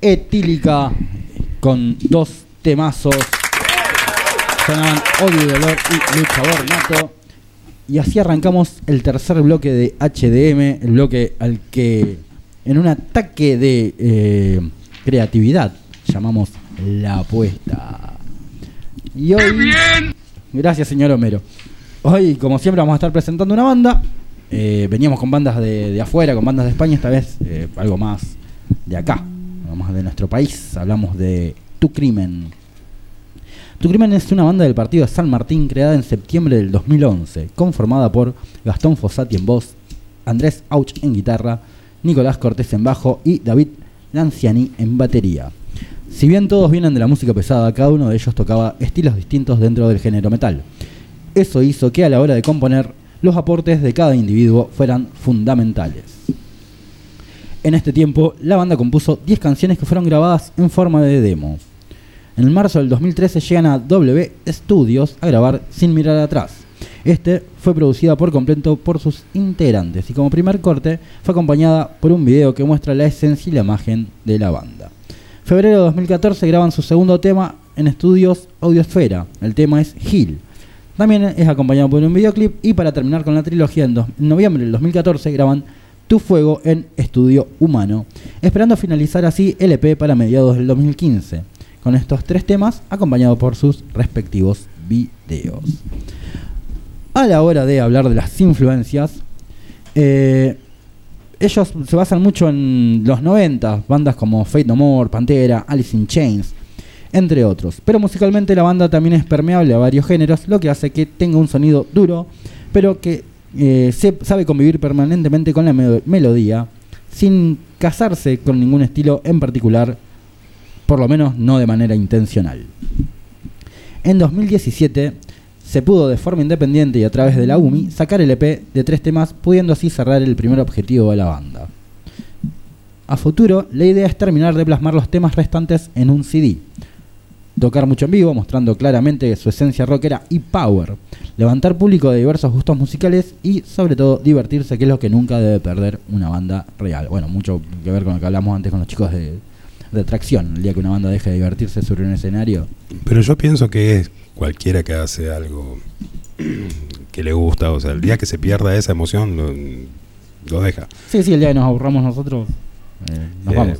Etílica 0.00 0.90
con 1.60 1.98
dos 2.00 2.44
temazos. 2.62 3.14
Sonaban 4.66 4.98
Odio 5.22 5.42
y 5.42 5.46
Dolor 5.46 5.76
y 5.90 6.18
Luchador 6.18 6.70
Nato. 6.70 7.12
Y 7.86 7.98
así 7.98 8.18
arrancamos 8.18 8.78
el 8.86 9.02
tercer 9.02 9.42
bloque 9.42 9.70
de 9.70 9.94
HDM, 10.00 10.82
el 10.82 10.92
bloque 10.92 11.34
al 11.38 11.60
que 11.70 12.16
en 12.64 12.78
un 12.78 12.86
ataque 12.86 13.58
de 13.58 13.94
eh, 13.98 14.70
creatividad 15.04 15.74
llamamos 16.06 16.48
la 16.86 17.18
apuesta. 17.18 18.14
Y 19.14 19.34
hoy, 19.34 19.70
gracias 20.54 20.88
señor 20.88 21.10
Homero. 21.10 21.42
Hoy, 22.00 22.36
como 22.36 22.58
siempre, 22.58 22.80
vamos 22.80 22.94
a 22.94 22.96
estar 22.96 23.12
presentando 23.12 23.52
una 23.52 23.64
banda. 23.64 24.02
Eh, 24.50 24.88
veníamos 24.90 25.20
con 25.20 25.30
bandas 25.30 25.58
de, 25.58 25.90
de 25.90 26.00
afuera, 26.00 26.34
con 26.34 26.42
bandas 26.42 26.64
de 26.64 26.70
España, 26.70 26.94
esta 26.94 27.10
vez 27.10 27.36
eh, 27.44 27.68
algo 27.76 27.98
más 27.98 28.36
de 28.86 28.96
acá, 28.96 29.22
más 29.74 29.92
de 29.92 30.02
nuestro 30.02 30.28
país. 30.28 30.76
Hablamos 30.76 31.16
de 31.16 31.54
Tu 31.78 31.90
Crimen. 31.92 32.50
Tu 33.78 33.88
Crimen 33.88 34.12
es 34.12 34.30
una 34.30 34.44
banda 34.44 34.64
del 34.64 34.74
partido 34.74 35.04
de 35.04 35.12
San 35.12 35.28
Martín 35.28 35.68
creada 35.68 35.94
en 35.94 36.02
septiembre 36.02 36.56
del 36.56 36.70
2011, 36.70 37.48
conformada 37.54 38.12
por 38.12 38.34
Gastón 38.64 38.96
Fossati 38.96 39.36
en 39.36 39.46
voz, 39.46 39.74
Andrés 40.24 40.62
Auch 40.68 41.02
en 41.02 41.14
guitarra, 41.14 41.60
Nicolás 42.02 42.38
Cortés 42.38 42.72
en 42.72 42.84
bajo 42.84 43.20
y 43.24 43.40
David 43.40 43.68
Lanciani 44.12 44.70
en 44.78 44.96
batería. 44.98 45.50
Si 46.10 46.28
bien 46.28 46.46
todos 46.46 46.70
vienen 46.70 46.94
de 46.94 47.00
la 47.00 47.06
música 47.06 47.34
pesada, 47.34 47.72
cada 47.72 47.88
uno 47.88 48.08
de 48.08 48.14
ellos 48.14 48.34
tocaba 48.34 48.76
estilos 48.78 49.16
distintos 49.16 49.58
dentro 49.58 49.88
del 49.88 49.98
género 49.98 50.30
metal. 50.30 50.62
Eso 51.34 51.62
hizo 51.62 51.90
que 51.90 52.04
a 52.04 52.08
la 52.10 52.20
hora 52.20 52.34
de 52.34 52.42
componer, 52.42 52.92
los 53.22 53.36
aportes 53.36 53.80
de 53.80 53.94
cada 53.94 54.14
individuo 54.14 54.68
fueran 54.72 55.08
fundamentales. 55.14 56.04
En 57.64 57.74
este 57.74 57.92
tiempo, 57.92 58.34
la 58.40 58.56
banda 58.56 58.76
compuso 58.76 59.20
10 59.24 59.38
canciones 59.38 59.78
que 59.78 59.86
fueron 59.86 60.04
grabadas 60.04 60.52
en 60.56 60.68
forma 60.68 61.00
de 61.00 61.20
demo. 61.20 61.58
En 62.36 62.52
marzo 62.52 62.80
del 62.80 62.88
2013 62.88 63.38
llegan 63.38 63.66
a 63.66 63.78
W 63.78 64.32
Studios 64.48 65.16
a 65.20 65.28
grabar 65.28 65.62
Sin 65.70 65.94
mirar 65.94 66.18
atrás. 66.18 66.54
Este 67.04 67.40
fue 67.60 67.72
producida 67.72 68.16
por 68.16 68.32
completo 68.32 68.74
por 68.74 68.98
sus 68.98 69.22
integrantes 69.32 70.10
y 70.10 70.12
como 70.12 70.28
primer 70.28 70.60
corte 70.60 70.98
fue 71.22 71.32
acompañada 71.32 71.88
por 72.00 72.10
un 72.10 72.24
video 72.24 72.52
que 72.52 72.64
muestra 72.64 72.96
la 72.96 73.04
esencia 73.04 73.50
y 73.50 73.54
la 73.54 73.60
imagen 73.60 74.08
de 74.24 74.40
la 74.40 74.50
banda. 74.50 74.90
Febrero 75.44 75.78
de 75.78 75.84
2014 75.84 76.48
graban 76.48 76.72
su 76.72 76.82
segundo 76.82 77.20
tema 77.20 77.54
en 77.76 77.86
estudios 77.86 78.48
Audiosfera. 78.60 79.26
El 79.40 79.54
tema 79.54 79.80
es 79.80 79.94
Hill. 80.12 80.38
También 80.96 81.22
es 81.36 81.48
acompañado 81.48 81.88
por 81.88 82.02
un 82.02 82.12
videoclip 82.12 82.56
y 82.62 82.72
para 82.72 82.90
terminar 82.90 83.22
con 83.22 83.36
la 83.36 83.42
trilogía 83.44 83.84
en, 83.84 83.96
en 83.96 84.28
noviembre 84.28 84.64
del 84.64 84.72
2014 84.72 85.30
graban 85.30 85.64
Tu 86.12 86.18
Fuego 86.18 86.60
en 86.62 86.84
Estudio 86.98 87.48
Humano, 87.58 88.04
esperando 88.42 88.76
finalizar 88.76 89.24
así 89.24 89.56
el 89.58 89.72
EP 89.72 89.96
para 89.96 90.14
mediados 90.14 90.58
del 90.58 90.66
2015, 90.66 91.40
con 91.82 91.94
estos 91.94 92.22
tres 92.22 92.44
temas 92.44 92.82
acompañados 92.90 93.38
por 93.38 93.56
sus 93.56 93.82
respectivos 93.94 94.66
videos. 94.86 95.64
A 97.14 97.26
la 97.26 97.40
hora 97.40 97.64
de 97.64 97.80
hablar 97.80 98.10
de 98.10 98.14
las 98.14 98.38
influencias, 98.42 99.22
eh, 99.94 100.58
ellos 101.40 101.72
se 101.88 101.96
basan 101.96 102.20
mucho 102.20 102.50
en 102.50 103.04
los 103.06 103.22
90, 103.22 103.84
bandas 103.88 104.14
como 104.14 104.44
Fate 104.44 104.66
No 104.66 104.76
More, 104.76 105.08
Pantera, 105.08 105.64
Alice 105.66 105.96
in 105.96 106.06
Chains, 106.06 106.52
entre 107.10 107.42
otros. 107.42 107.80
Pero 107.82 107.98
musicalmente 107.98 108.54
la 108.54 108.64
banda 108.64 108.90
también 108.90 109.14
es 109.14 109.24
permeable 109.24 109.72
a 109.72 109.78
varios 109.78 110.04
géneros, 110.04 110.46
lo 110.46 110.60
que 110.60 110.68
hace 110.68 110.90
que 110.90 111.06
tenga 111.06 111.38
un 111.38 111.48
sonido 111.48 111.86
duro, 111.90 112.26
pero 112.70 113.00
que 113.00 113.31
eh, 113.56 113.92
se 113.96 114.16
sabe 114.22 114.44
convivir 114.46 114.78
permanentemente 114.80 115.52
con 115.52 115.64
la 115.64 115.72
me- 115.72 116.02
melodía, 116.06 116.66
sin 117.10 117.58
casarse 117.78 118.38
con 118.38 118.58
ningún 118.58 118.82
estilo 118.82 119.20
en 119.24 119.40
particular, 119.40 119.96
por 120.86 120.98
lo 121.00 121.08
menos 121.08 121.36
no 121.36 121.58
de 121.58 121.66
manera 121.66 121.94
intencional. 121.94 122.64
En 124.04 124.18
2017 124.18 125.12
se 125.64 125.82
pudo 125.82 126.08
de 126.08 126.16
forma 126.16 126.42
independiente 126.42 126.98
y 126.98 127.04
a 127.04 127.10
través 127.10 127.36
de 127.36 127.46
la 127.46 127.56
UMI 127.58 127.90
sacar 127.90 128.20
el 128.20 128.30
EP 128.30 128.62
de 128.74 128.84
tres 128.84 129.00
temas, 129.00 129.32
pudiendo 129.32 129.72
así 129.72 129.90
cerrar 129.90 130.22
el 130.22 130.36
primer 130.36 130.60
objetivo 130.60 131.10
de 131.10 131.16
la 131.16 131.26
banda. 131.26 131.68
A 133.06 133.16
futuro, 133.16 133.66
la 133.72 133.84
idea 133.84 134.06
es 134.06 134.16
terminar 134.16 134.54
de 134.54 134.64
plasmar 134.64 134.94
los 134.94 135.08
temas 135.08 135.36
restantes 135.36 135.90
en 135.94 136.08
un 136.10 136.24
CD. 136.24 136.58
Tocar 137.60 137.86
mucho 137.86 138.06
en 138.06 138.10
vivo, 138.12 138.32
mostrando 138.34 138.76
claramente 138.76 139.34
su 139.36 139.48
esencia 139.50 139.84
rockera 139.84 140.22
y 140.30 140.38
power. 140.38 140.94
Levantar 141.36 141.76
público 141.76 142.10
de 142.10 142.18
diversos 142.18 142.50
gustos 142.50 142.76
musicales 142.78 143.34
y, 143.42 143.60
sobre 143.60 143.94
todo, 143.94 144.18
divertirse, 144.18 144.78
que 144.78 144.84
es 144.84 144.88
lo 144.88 144.98
que 144.98 145.10
nunca 145.10 145.38
debe 145.38 145.60
perder 145.60 146.00
una 146.10 146.28
banda 146.30 146.66
real. 146.78 147.08
Bueno, 147.08 147.28
mucho 147.28 147.60
que 147.84 147.90
ver 147.90 148.04
con 148.04 148.14
lo 148.14 148.20
que 148.20 148.26
hablamos 148.26 148.56
antes 148.56 148.70
con 148.70 148.78
los 148.80 148.88
chicos 148.88 149.12
de, 149.12 149.34
de 149.92 150.04
Tracción. 150.04 150.54
El 150.56 150.62
día 150.62 150.72
que 150.72 150.80
una 150.80 150.90
banda 150.90 151.10
deje 151.10 151.28
de 151.30 151.36
divertirse 151.36 151.82
sobre 151.82 152.04
un 152.04 152.12
escenario, 152.14 152.66
Pero 153.04 153.20
yo 153.20 153.36
pienso 153.36 153.68
que 153.68 153.96
es 154.00 154.10
cualquiera 154.34 154.82
que 154.82 154.94
hace 154.94 155.30
algo 155.30 155.78
que 157.12 157.22
le 157.22 157.32
gusta, 157.34 157.70
o 157.70 157.78
sea, 157.80 157.92
el 157.92 158.00
día 158.00 158.16
que 158.16 158.24
se 158.26 158.38
pierda 158.38 158.74
esa 158.74 158.92
emoción 158.92 159.36
lo, 159.36 159.52
lo 160.50 160.62
deja. 160.62 160.88
Sí, 161.10 161.22
sí, 161.22 161.34
el 161.34 161.40
día 161.40 161.50
que 161.50 161.54
nos 161.54 161.64
aburramos 161.64 162.02
nosotros, 162.02 162.48
eh, 163.10 163.28
nos 163.44 163.54
Eh, 163.54 163.56
vamos. 163.58 163.78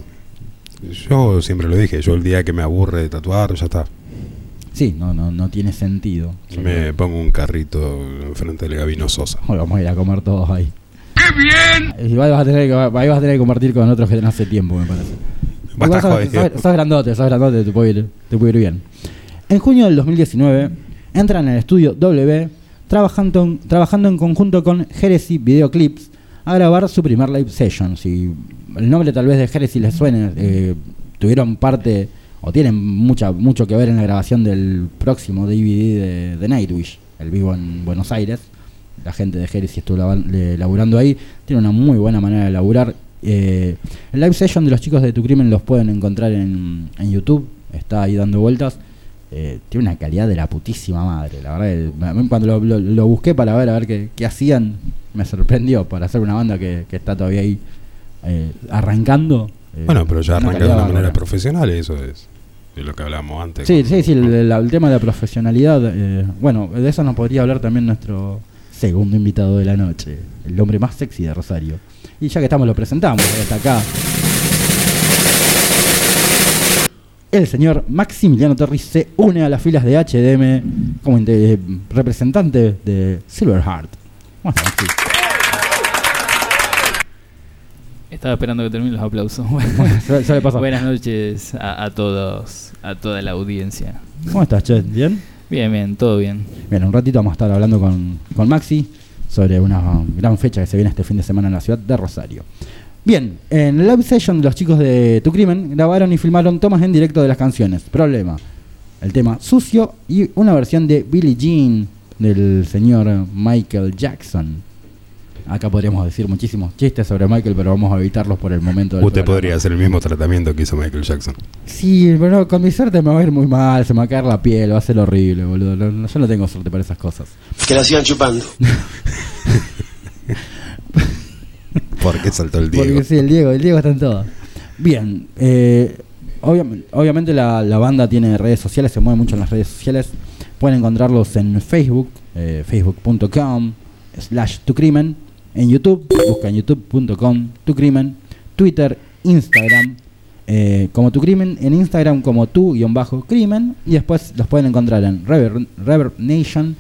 Yo 0.91 1.41
siempre 1.43 1.69
lo 1.69 1.77
dije, 1.77 2.01
yo 2.03 2.15
el 2.15 2.23
día 2.23 2.45
que 2.45 2.53
me 2.53 2.63
aburre 2.63 3.03
de 3.03 3.09
tatuar, 3.09 3.55
ya 3.55 3.65
está. 3.67 3.85
Sí, 4.73 4.95
no, 4.99 5.13
no, 5.15 5.31
no 5.31 5.49
tiene 5.49 5.73
sentido. 5.73 6.35
Me 6.63 6.93
pongo 6.95 7.21
un 7.21 7.31
carrito 7.31 8.01
enfrente 8.23 8.69
del 8.69 8.79
Gabino 8.79 9.09
Sosa. 9.09 9.39
Vamos 9.49 9.79
a 9.79 9.83
ir 9.83 9.89
a 9.89 9.95
comer 9.95 10.23
todos 10.23 10.49
ahí. 10.51 10.69
¡Qué 11.15 11.23
bien! 12.01 12.11
Igual 12.11 12.31
vas 12.33 12.41
a 12.41 12.45
tener 12.45 12.67
que, 12.69 12.75
ahí 12.75 13.09
vas 13.09 13.19
a 13.19 13.21
tener 13.21 13.35
que 13.37 13.39
compartir 13.39 13.75
con 13.75 13.89
otros 13.89 14.09
que 14.09 14.21
no 14.21 14.29
hace 14.29 14.47
tiempo, 14.47 14.77
me 14.77 14.87
parece. 14.87 15.13
Va 15.81 15.87
a 15.87 15.87
Igual 15.87 15.91
estar 15.91 16.03
sos, 16.03 16.13
jodido. 16.29 16.43
sos- 16.53 16.63
sos 16.63 16.73
grandote, 16.73 17.15
sos 17.15 17.27
grandote, 17.27 17.65
te 17.65 17.71
puede 17.73 17.91
ir, 17.91 18.07
te 18.29 18.39
puede 18.39 18.51
ir 18.53 18.59
bien. 18.59 18.83
En 19.49 19.59
junio 19.59 19.85
del 19.87 19.97
2019 19.97 20.71
entran 21.15 21.47
en 21.47 21.53
el 21.53 21.59
estudio 21.59 21.93
W 21.95 22.49
trabajando, 22.89 23.43
en- 23.45 23.59
trabajando 23.59 24.09
en 24.09 24.17
conjunto 24.17 24.65
con 24.65 24.87
Heresy 25.01 25.39
Videoclips 25.39 26.11
a 26.45 26.55
grabar 26.55 26.89
su 26.89 27.03
primer 27.03 27.31
live 27.31 27.51
session. 27.51 27.97
Si 27.97 28.33
el 28.77 28.91
nombre 28.91 29.13
tal 29.13 29.27
vez 29.27 29.39
de 29.39 29.45
Heresy 29.45 29.81
les 29.81 29.95
suene, 29.95 30.33
eh, 30.37 30.75
tuvieron 31.19 31.57
parte 31.57 32.09
o 32.41 32.53
tienen 32.53 32.75
mucha, 32.75 33.31
mucho 33.33 33.67
que 33.67 33.77
ver 33.77 33.89
en 33.89 33.97
la 33.97 34.03
grabación 34.03 34.43
del 34.43 34.89
próximo 34.99 35.47
DVD 35.47 36.01
de, 36.01 36.37
de 36.37 36.49
Nightwish, 36.49 36.99
el 37.19 37.31
vivo 37.31 37.55
en 37.55 37.85
Buenos 37.85 38.11
Aires. 38.13 38.41
La 39.05 39.13
gente 39.13 39.39
de 39.39 39.49
Heresy 39.53 39.81
estuvo 39.81 39.97
laburando 39.97 40.99
ahí. 40.99 41.17
Tiene 41.45 41.61
una 41.61 41.73
muy 41.73 41.99
buena 41.99 42.21
manera 42.21 42.45
de 42.45 42.51
laburar. 42.51 42.95
Eh, 43.23 43.77
el 44.13 44.21
live 44.21 44.35
session 44.35 44.65
de 44.65 44.71
los 44.71 44.81
chicos 44.81 45.01
de 45.03 45.13
Tu 45.13 45.23
Crimen 45.23 45.49
los 45.51 45.63
pueden 45.63 45.89
encontrar 45.89 46.33
en, 46.33 46.89
en 46.99 47.11
YouTube. 47.11 47.47
Está 47.73 48.03
ahí 48.03 48.15
dando 48.15 48.41
vueltas. 48.41 48.79
Eh, 49.35 49.61
tiene 49.71 49.89
una 49.89 49.97
calidad 49.97 50.29
de 50.29 50.37
la 50.37 50.47
putísima 50.47 51.05
madre. 51.07 51.41
La 51.43 51.57
verdad, 51.57 51.91
que 52.23 52.29
cuando 52.29 52.47
lo, 52.47 52.61
lo- 52.61 52.79
lo 52.79 53.07
busqué 53.07 53.35
para 53.35 53.57
ver 53.57 53.71
a 53.71 53.73
ver 53.73 53.87
qué, 53.87 54.11
qué 54.15 54.27
hacían, 54.27 54.75
me 55.15 55.25
sorprendió 55.25 55.85
para 55.89 56.05
hacer 56.07 56.21
una 56.21 56.35
banda 56.35 56.59
que, 56.59 56.85
que 56.89 56.97
está 56.97 57.17
todavía 57.17 57.41
ahí 57.41 57.59
eh, 58.25 58.53
arrancando. 58.71 59.51
eh, 59.77 59.85
Bueno, 59.87 60.05
pero 60.07 60.21
ya 60.21 60.37
arranca 60.37 60.59
de 60.59 60.67
una 60.67 60.85
manera 60.87 61.13
profesional, 61.15 61.71
eso 61.71 61.97
es 61.97 62.29
de 62.77 62.83
lo 62.85 62.95
que 62.95 63.03
hablábamos 63.05 63.43
antes. 63.43 63.67
Sí, 63.67 63.81
con- 63.83 63.91
sí, 63.91 64.03
sí, 64.03 64.13
el, 64.13 64.33
el- 64.35 64.53
el 64.53 64.71
tema 64.71 64.89
de 64.89 64.95
la 64.97 65.01
profesionalidad. 65.01 65.81
eh, 65.95 66.27
bueno, 66.41 66.69
de 66.69 66.87
eso 66.89 67.03
nos 67.03 67.15
podría 67.15 67.41
hablar 67.41 67.59
también 67.61 67.87
nuestro 67.87 68.41
segundo 68.71 69.17
invitado 69.17 69.57
de 69.57 69.65
la 69.65 69.77
noche, 69.79 70.19
el 70.47 70.61
hombre 70.61 70.79
más 70.79 70.95
sexy 70.95 71.23
de 71.23 71.33
Rosario. 71.33 71.77
Y 72.21 72.29
ya 72.29 72.39
que 72.41 72.45
estamos, 72.47 72.67
lo 72.67 72.75
presentamos, 72.75 73.23
ya 73.37 73.43
está 73.43 73.55
acá. 73.55 74.22
El 77.33 77.47
señor 77.47 77.85
Maximiliano 77.89 78.55
Torres 78.55 78.83
se 78.83 79.09
une 79.17 79.43
a 79.43 79.49
las 79.49 79.63
filas 79.63 79.83
de 79.85 79.97
HDM 79.97 81.01
como 81.03 81.17
inte- 81.19 81.59
representante 81.89 82.77
de 82.85 83.21
Silverheart. 83.27 83.89
Estaba 88.11 88.35
esperando 88.35 88.63
que 88.65 88.69
terminen 88.71 88.95
los 88.95 89.03
aplausos. 89.03 89.47
Buenas 90.59 90.83
noches 90.83 91.55
a, 91.55 91.85
a 91.85 91.91
todos, 91.91 92.73
a 92.83 92.95
toda 92.97 93.23
la 93.23 93.31
audiencia. 93.31 93.95
¿Cómo 94.27 94.43
estás, 94.43 94.63
Che? 94.65 94.83
¿Bien? 94.83 95.19
Bien, 95.49 95.73
bien, 95.73 95.97
todo 95.97 96.19
bien. 96.19 96.45
Bien, 96.69 96.85
un 96.85 96.93
ratito 96.93 97.19
vamos 97.19 97.31
a 97.31 97.35
estar 97.35 97.51
hablando 97.51 97.81
con, 97.81 98.19
con 98.37 98.47
Maxi 98.47 98.87
sobre 99.31 99.59
una 99.59 99.81
gran 100.19 100.37
fecha 100.37 100.61
que 100.61 100.67
se 100.67 100.77
viene 100.77 100.91
este 100.91 101.03
fin 101.03 101.17
de 101.17 101.23
semana 101.23 101.49
en 101.49 101.55
la 101.55 101.61
ciudad 101.63 101.79
de 101.79 101.97
Rosario. 101.97 102.45
Bien, 103.05 103.39
en 103.51 103.81
el 103.81 103.87
live 103.89 104.03
session 104.03 104.41
los 104.43 104.55
chicos 104.55 104.79
de 104.79 105.21
Tu 105.25 105.33
Crimen 105.33 105.77
grabaron 105.77 106.13
y 106.13 106.19
filmaron 106.19 106.61
tomas 106.61 106.83
en 106.83 106.93
directo 106.93 107.21
de 107.21 107.29
las 107.29 107.37
canciones. 107.37 107.83
Problema, 107.83 108.37
el 109.01 109.13
tema 109.13 109.39
Sucio 109.41 109.95
y 110.09 110.31
una 110.37 110.55
versión 110.55 110.87
de 110.87 111.03
Billie 111.03 111.35
Jean 111.35 111.89
del 112.19 112.65
señor 112.71 113.27
Michael 113.35 113.97
Jackson. 113.97 114.63
Acá 115.49 115.69
podríamos 115.69 116.05
decir 116.05 116.29
muchísimos 116.29 116.77
chistes 116.77 117.05
sobre 117.09 117.27
Michael, 117.27 117.57
pero 117.57 117.71
vamos 117.71 117.93
a 117.93 117.99
evitarlos 117.99 118.39
por 118.39 118.53
el 118.53 118.61
momento. 118.61 118.95
del 118.97 119.05
Usted 119.05 119.23
programa. 119.25 119.35
podría 119.41 119.57
hacer 119.57 119.73
el 119.73 119.79
mismo 119.79 119.99
tratamiento 120.01 120.55
que 120.55 120.63
hizo 120.63 120.77
Michael 120.77 121.03
Jackson. 121.03 121.35
Sí, 121.67 122.15
pero 122.21 122.47
con 122.47 122.63
mi 122.63 122.71
suerte 122.71 123.03
me 123.03 123.13
va 123.13 123.19
a 123.19 123.23
ir 123.25 123.33
muy 123.33 123.49
mal, 123.49 123.85
se 123.85 123.93
me 123.93 123.99
va 123.99 124.05
a 124.05 124.09
caer 124.09 124.23
la 124.25 124.41
piel, 124.41 124.73
va 124.73 124.79
a 124.79 124.81
ser 124.81 125.01
horrible, 125.01 125.45
boludo. 125.45 125.75
Yo 125.75 126.19
no 126.21 126.29
tengo 126.29 126.47
suerte 126.47 126.71
para 126.71 126.83
esas 126.85 126.97
cosas. 126.97 127.27
Que 127.67 127.75
la 127.75 127.83
sigan 127.83 128.05
chupando. 128.05 128.45
¿Por 132.03 132.21
qué 132.21 132.31
saltó 132.31 132.59
el 132.59 132.71
Diego? 132.71 132.87
Porque 132.87 133.05
sí, 133.05 133.17
el 133.17 133.29
Diego, 133.29 133.51
el 133.51 133.61
Diego 133.63 133.79
está 133.79 133.91
en 133.91 133.99
todo. 133.99 134.25
Bien, 134.79 135.29
eh, 135.37 135.97
obviam- 136.41 136.83
obviamente 136.93 137.33
la, 137.33 137.63
banda 137.79 138.09
tiene 138.09 138.37
redes 138.39 138.61
sociales, 138.61 138.93
se 138.93 139.01
mueve 139.01 139.17
mucho 139.19 139.35
en 139.37 139.41
las 139.41 139.51
redes 139.51 139.69
sociales. 139.69 140.11
Pueden 140.59 140.79
encontrarlos 140.79 141.35
en 141.37 141.61
Facebook, 141.61 142.09
eh, 142.35 142.65
facebook.com 142.67 143.73
slash 144.19 144.59
tucrimen. 144.65 145.17
En 145.55 145.69
YouTube, 145.69 146.07
buscan 146.29 146.55
youtube.com 146.55 147.49
tucrimen. 147.65 148.17
Twitter, 148.57 148.97
Instagram, 149.25 149.97
eh, 150.47 150.89
como 150.93 151.11
tu 151.11 151.21
crimen, 151.21 151.59
en 151.61 151.75
Instagram 151.75 152.23
como 152.23 152.47
tu-crimen. 152.47 153.75
Y 153.87 153.93
después 153.93 154.33
los 154.37 154.47
pueden 154.47 154.67
encontrar 154.67 155.03
en 155.05 155.25
Reverb, 155.27 155.67
Reverb 155.79 156.13
Nation, 156.19 156.77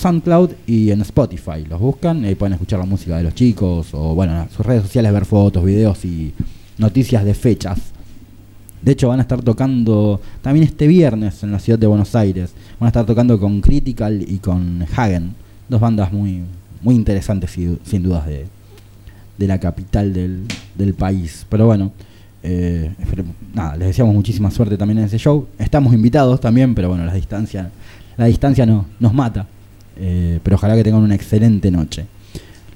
SoundCloud 0.00 0.50
y 0.66 0.90
en 0.90 1.02
Spotify. 1.02 1.64
Los 1.68 1.78
buscan 1.80 2.24
y 2.24 2.34
pueden 2.34 2.54
escuchar 2.54 2.78
la 2.78 2.86
música 2.86 3.16
de 3.16 3.22
los 3.22 3.34
chicos 3.34 3.88
o 3.92 4.14
bueno, 4.14 4.42
en 4.42 4.50
sus 4.50 4.64
redes 4.64 4.82
sociales 4.82 5.12
ver 5.12 5.24
fotos, 5.24 5.64
videos 5.64 6.04
y 6.04 6.32
noticias 6.78 7.24
de 7.24 7.34
fechas. 7.34 7.78
De 8.82 8.92
hecho 8.92 9.08
van 9.08 9.18
a 9.18 9.22
estar 9.22 9.42
tocando 9.42 10.20
también 10.40 10.64
este 10.64 10.86
viernes 10.86 11.42
en 11.42 11.52
la 11.52 11.58
ciudad 11.58 11.78
de 11.78 11.86
Buenos 11.86 12.14
Aires. 12.14 12.54
Van 12.78 12.86
a 12.86 12.88
estar 12.88 13.04
tocando 13.04 13.38
con 13.38 13.60
Critical 13.60 14.24
y 14.26 14.38
con 14.38 14.86
Hagen. 14.96 15.34
Dos 15.68 15.80
bandas 15.80 16.12
muy, 16.12 16.42
muy 16.80 16.94
interesantes 16.94 17.50
sin 17.50 18.02
dudas 18.02 18.26
de, 18.26 18.46
de 19.36 19.46
la 19.46 19.60
capital 19.60 20.12
del, 20.14 20.46
del 20.76 20.94
país. 20.94 21.46
Pero 21.50 21.66
bueno, 21.66 21.92
eh, 22.42 22.90
nada, 23.52 23.76
les 23.76 23.88
deseamos 23.88 24.14
muchísima 24.14 24.50
suerte 24.50 24.78
también 24.78 24.98
en 24.98 25.04
ese 25.04 25.18
show. 25.18 25.46
Estamos 25.58 25.92
invitados 25.92 26.40
también, 26.40 26.74
pero 26.74 26.88
bueno, 26.88 27.04
la 27.04 27.12
distancia, 27.12 27.70
la 28.16 28.24
distancia 28.24 28.64
no, 28.64 28.86
nos 28.98 29.12
mata. 29.12 29.46
Eh, 29.96 30.40
pero 30.42 30.56
ojalá 30.56 30.76
que 30.76 30.84
tengan 30.84 31.02
una 31.02 31.14
excelente 31.14 31.70
noche. 31.70 32.06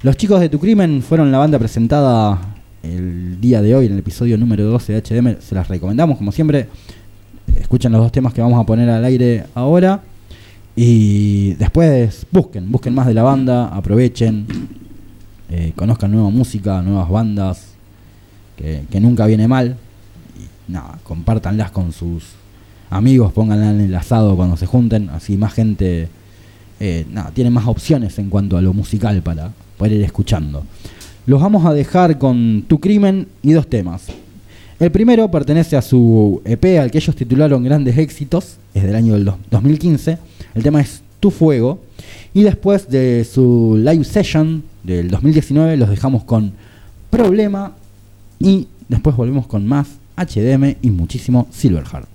Los 0.03 0.17
chicos 0.17 0.41
de 0.41 0.49
Tu 0.49 0.59
Crimen 0.59 1.03
fueron 1.03 1.33
la 1.33 1.39
banda 1.39 1.59
presentada 1.59 2.39
el 2.83 3.41
día 3.41 3.63
de 3.63 3.75
hoy 3.75 3.87
en 3.87 3.93
el 3.93 3.99
episodio 4.01 4.37
número 4.37 4.65
12 4.65 4.93
de 4.93 5.01
HDM. 5.01 5.41
Se 5.41 5.55
las 5.55 5.69
recomendamos, 5.69 6.19
como 6.19 6.33
siempre. 6.33 6.69
Escuchen 7.57 7.93
los 7.93 8.01
dos 8.03 8.13
temas 8.13 8.35
que 8.35 8.41
vamos 8.41 8.61
a 8.61 8.67
poner 8.67 8.89
al 8.91 9.05
aire 9.05 9.45
ahora. 9.55 10.03
Y 10.77 11.55
después 11.55 12.27
busquen, 12.31 12.71
busquen 12.71 12.95
más 12.95 13.07
de 13.07 13.15
la 13.15 13.23
banda, 13.23 13.69
aprovechen, 13.69 14.47
eh, 15.51 15.73
conozcan 15.77 16.11
nueva 16.11 16.31
música, 16.31 16.83
nuevas 16.83 17.09
bandas, 17.09 17.75
que, 18.57 19.01
nunca 19.01 19.27
viene 19.27 19.47
mal. 19.47 19.77
Y 20.37 20.73
nada, 20.73 20.99
compártanlas 21.05 21.71
con 21.71 21.93
sus 21.93 22.25
amigos, 22.91 23.33
pónganla 23.33 23.71
en 23.71 23.81
el 23.83 23.95
asado 23.95 24.37
cuando 24.37 24.57
se 24.57 24.67
junten, 24.67 25.11
así 25.11 25.37
más 25.37 25.53
gente 25.53 26.09
eh, 26.81 27.07
nada, 27.13 27.31
tiene 27.35 27.51
más 27.51 27.67
opciones 27.67 28.19
en 28.19 28.31
cuanto 28.31 28.57
a 28.57 28.63
lo 28.63 28.73
musical 28.73 29.23
para 29.23 29.53
poder 29.79 29.95
ir 29.95 30.03
escuchando. 30.03 30.65
Los 31.27 31.41
vamos 31.41 31.65
a 31.65 31.73
dejar 31.73 32.19
con 32.19 32.65
Tu 32.69 32.79
Crimen 32.81 33.27
y 33.43 33.53
dos 33.53 33.67
temas. 33.69 34.03
El 34.81 34.91
primero 34.91 35.31
pertenece 35.31 35.77
a 35.77 35.83
su 35.83 36.43
EP 36.45 36.79
al 36.81 36.91
que 36.91 36.99
ellos 36.99 37.15
titularon 37.17 37.63
Grandes 37.65 37.97
Éxitos, 37.97 38.57
es 38.75 38.83
del 38.83 38.95
año 38.97 39.15
del 39.15 39.25
dos- 39.25 39.37
2015. 39.51 40.19
El 40.55 40.63
tema 40.63 40.81
es 40.81 41.01
Tu 41.21 41.31
Fuego. 41.31 41.81
Y 42.35 42.43
después 42.43 42.89
de 42.91 43.25
su 43.25 43.77
live 43.79 44.05
session 44.05 44.65
del 44.83 45.09
2019 45.11 45.77
los 45.77 45.89
dejamos 45.89 46.25
con 46.25 46.53
Problema 47.11 47.73
y 48.41 48.67
después 48.89 49.15
volvemos 49.17 49.47
con 49.47 49.65
más 49.67 49.87
HDM 50.17 50.77
y 50.83 50.91
muchísimo 50.91 51.47
Silverheart. 51.53 52.09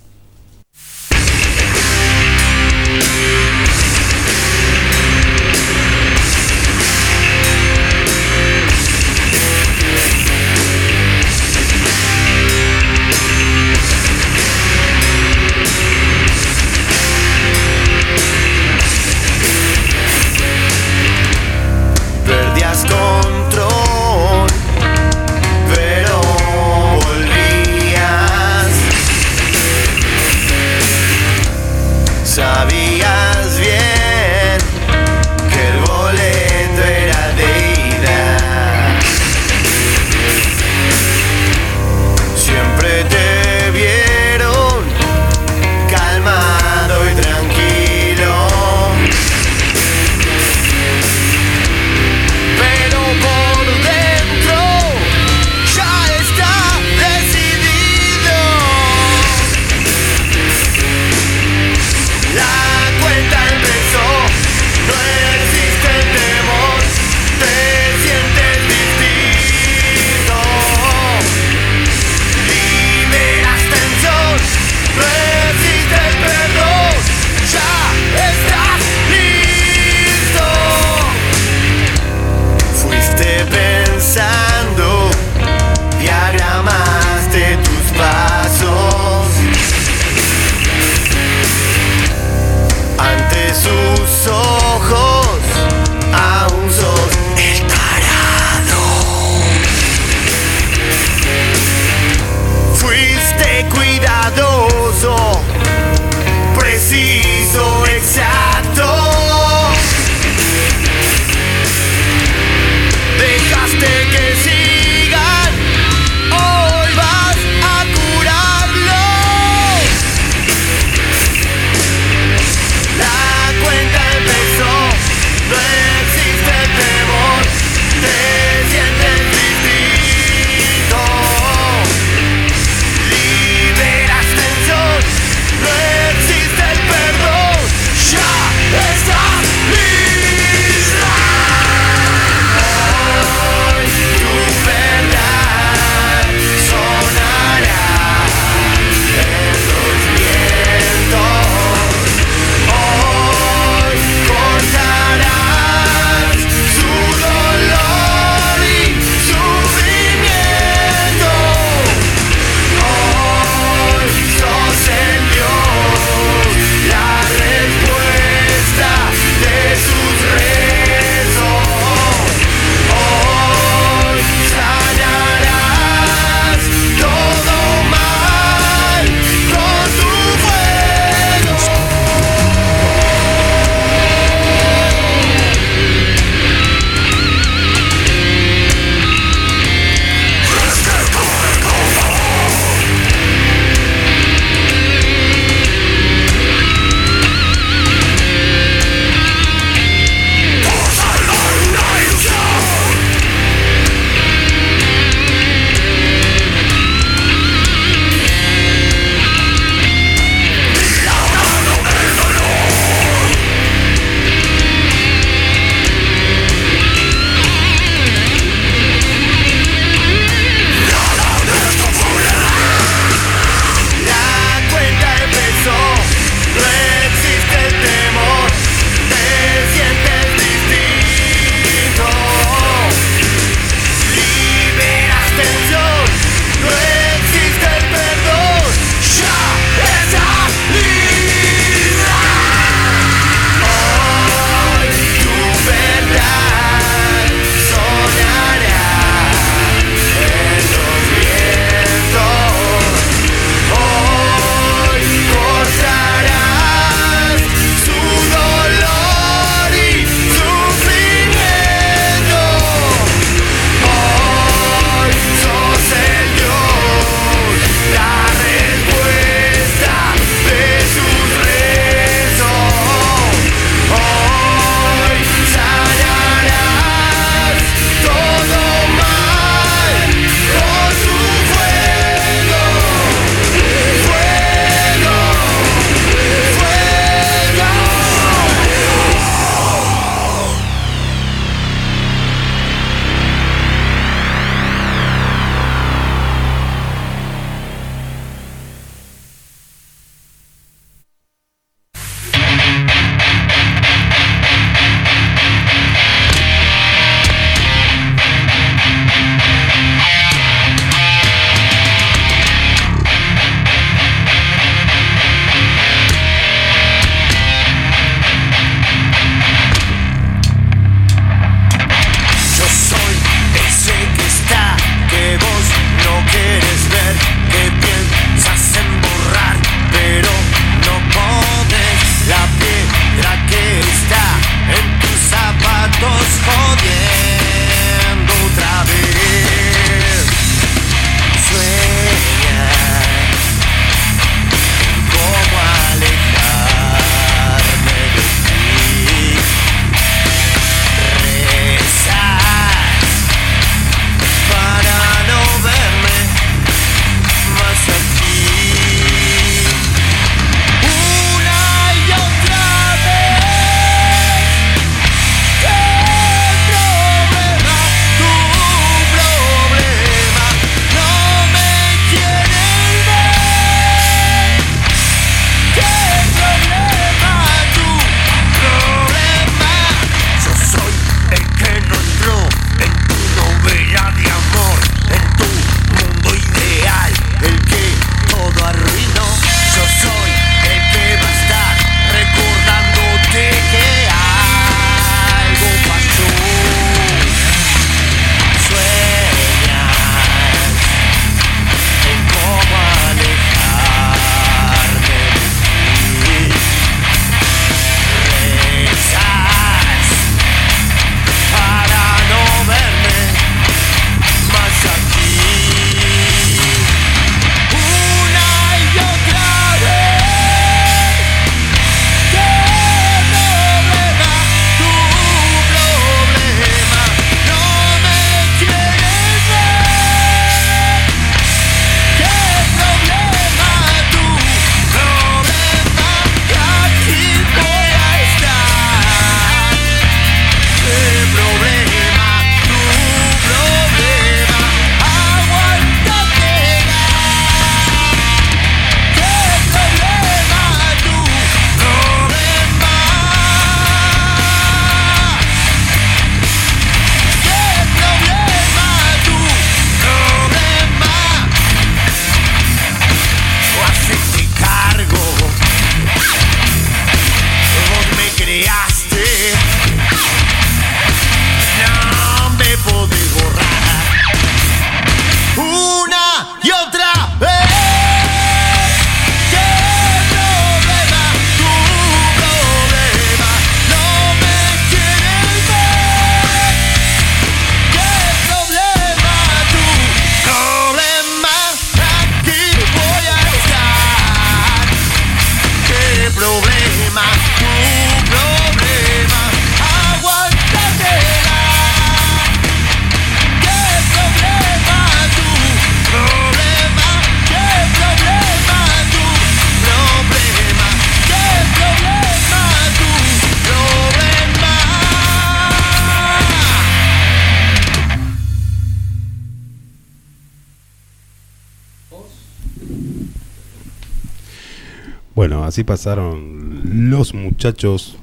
Bueno, 525.39 525.63
así 525.63 525.85
pasaron 525.85 526.81
los 527.09 527.33
muchachos. 527.33 528.17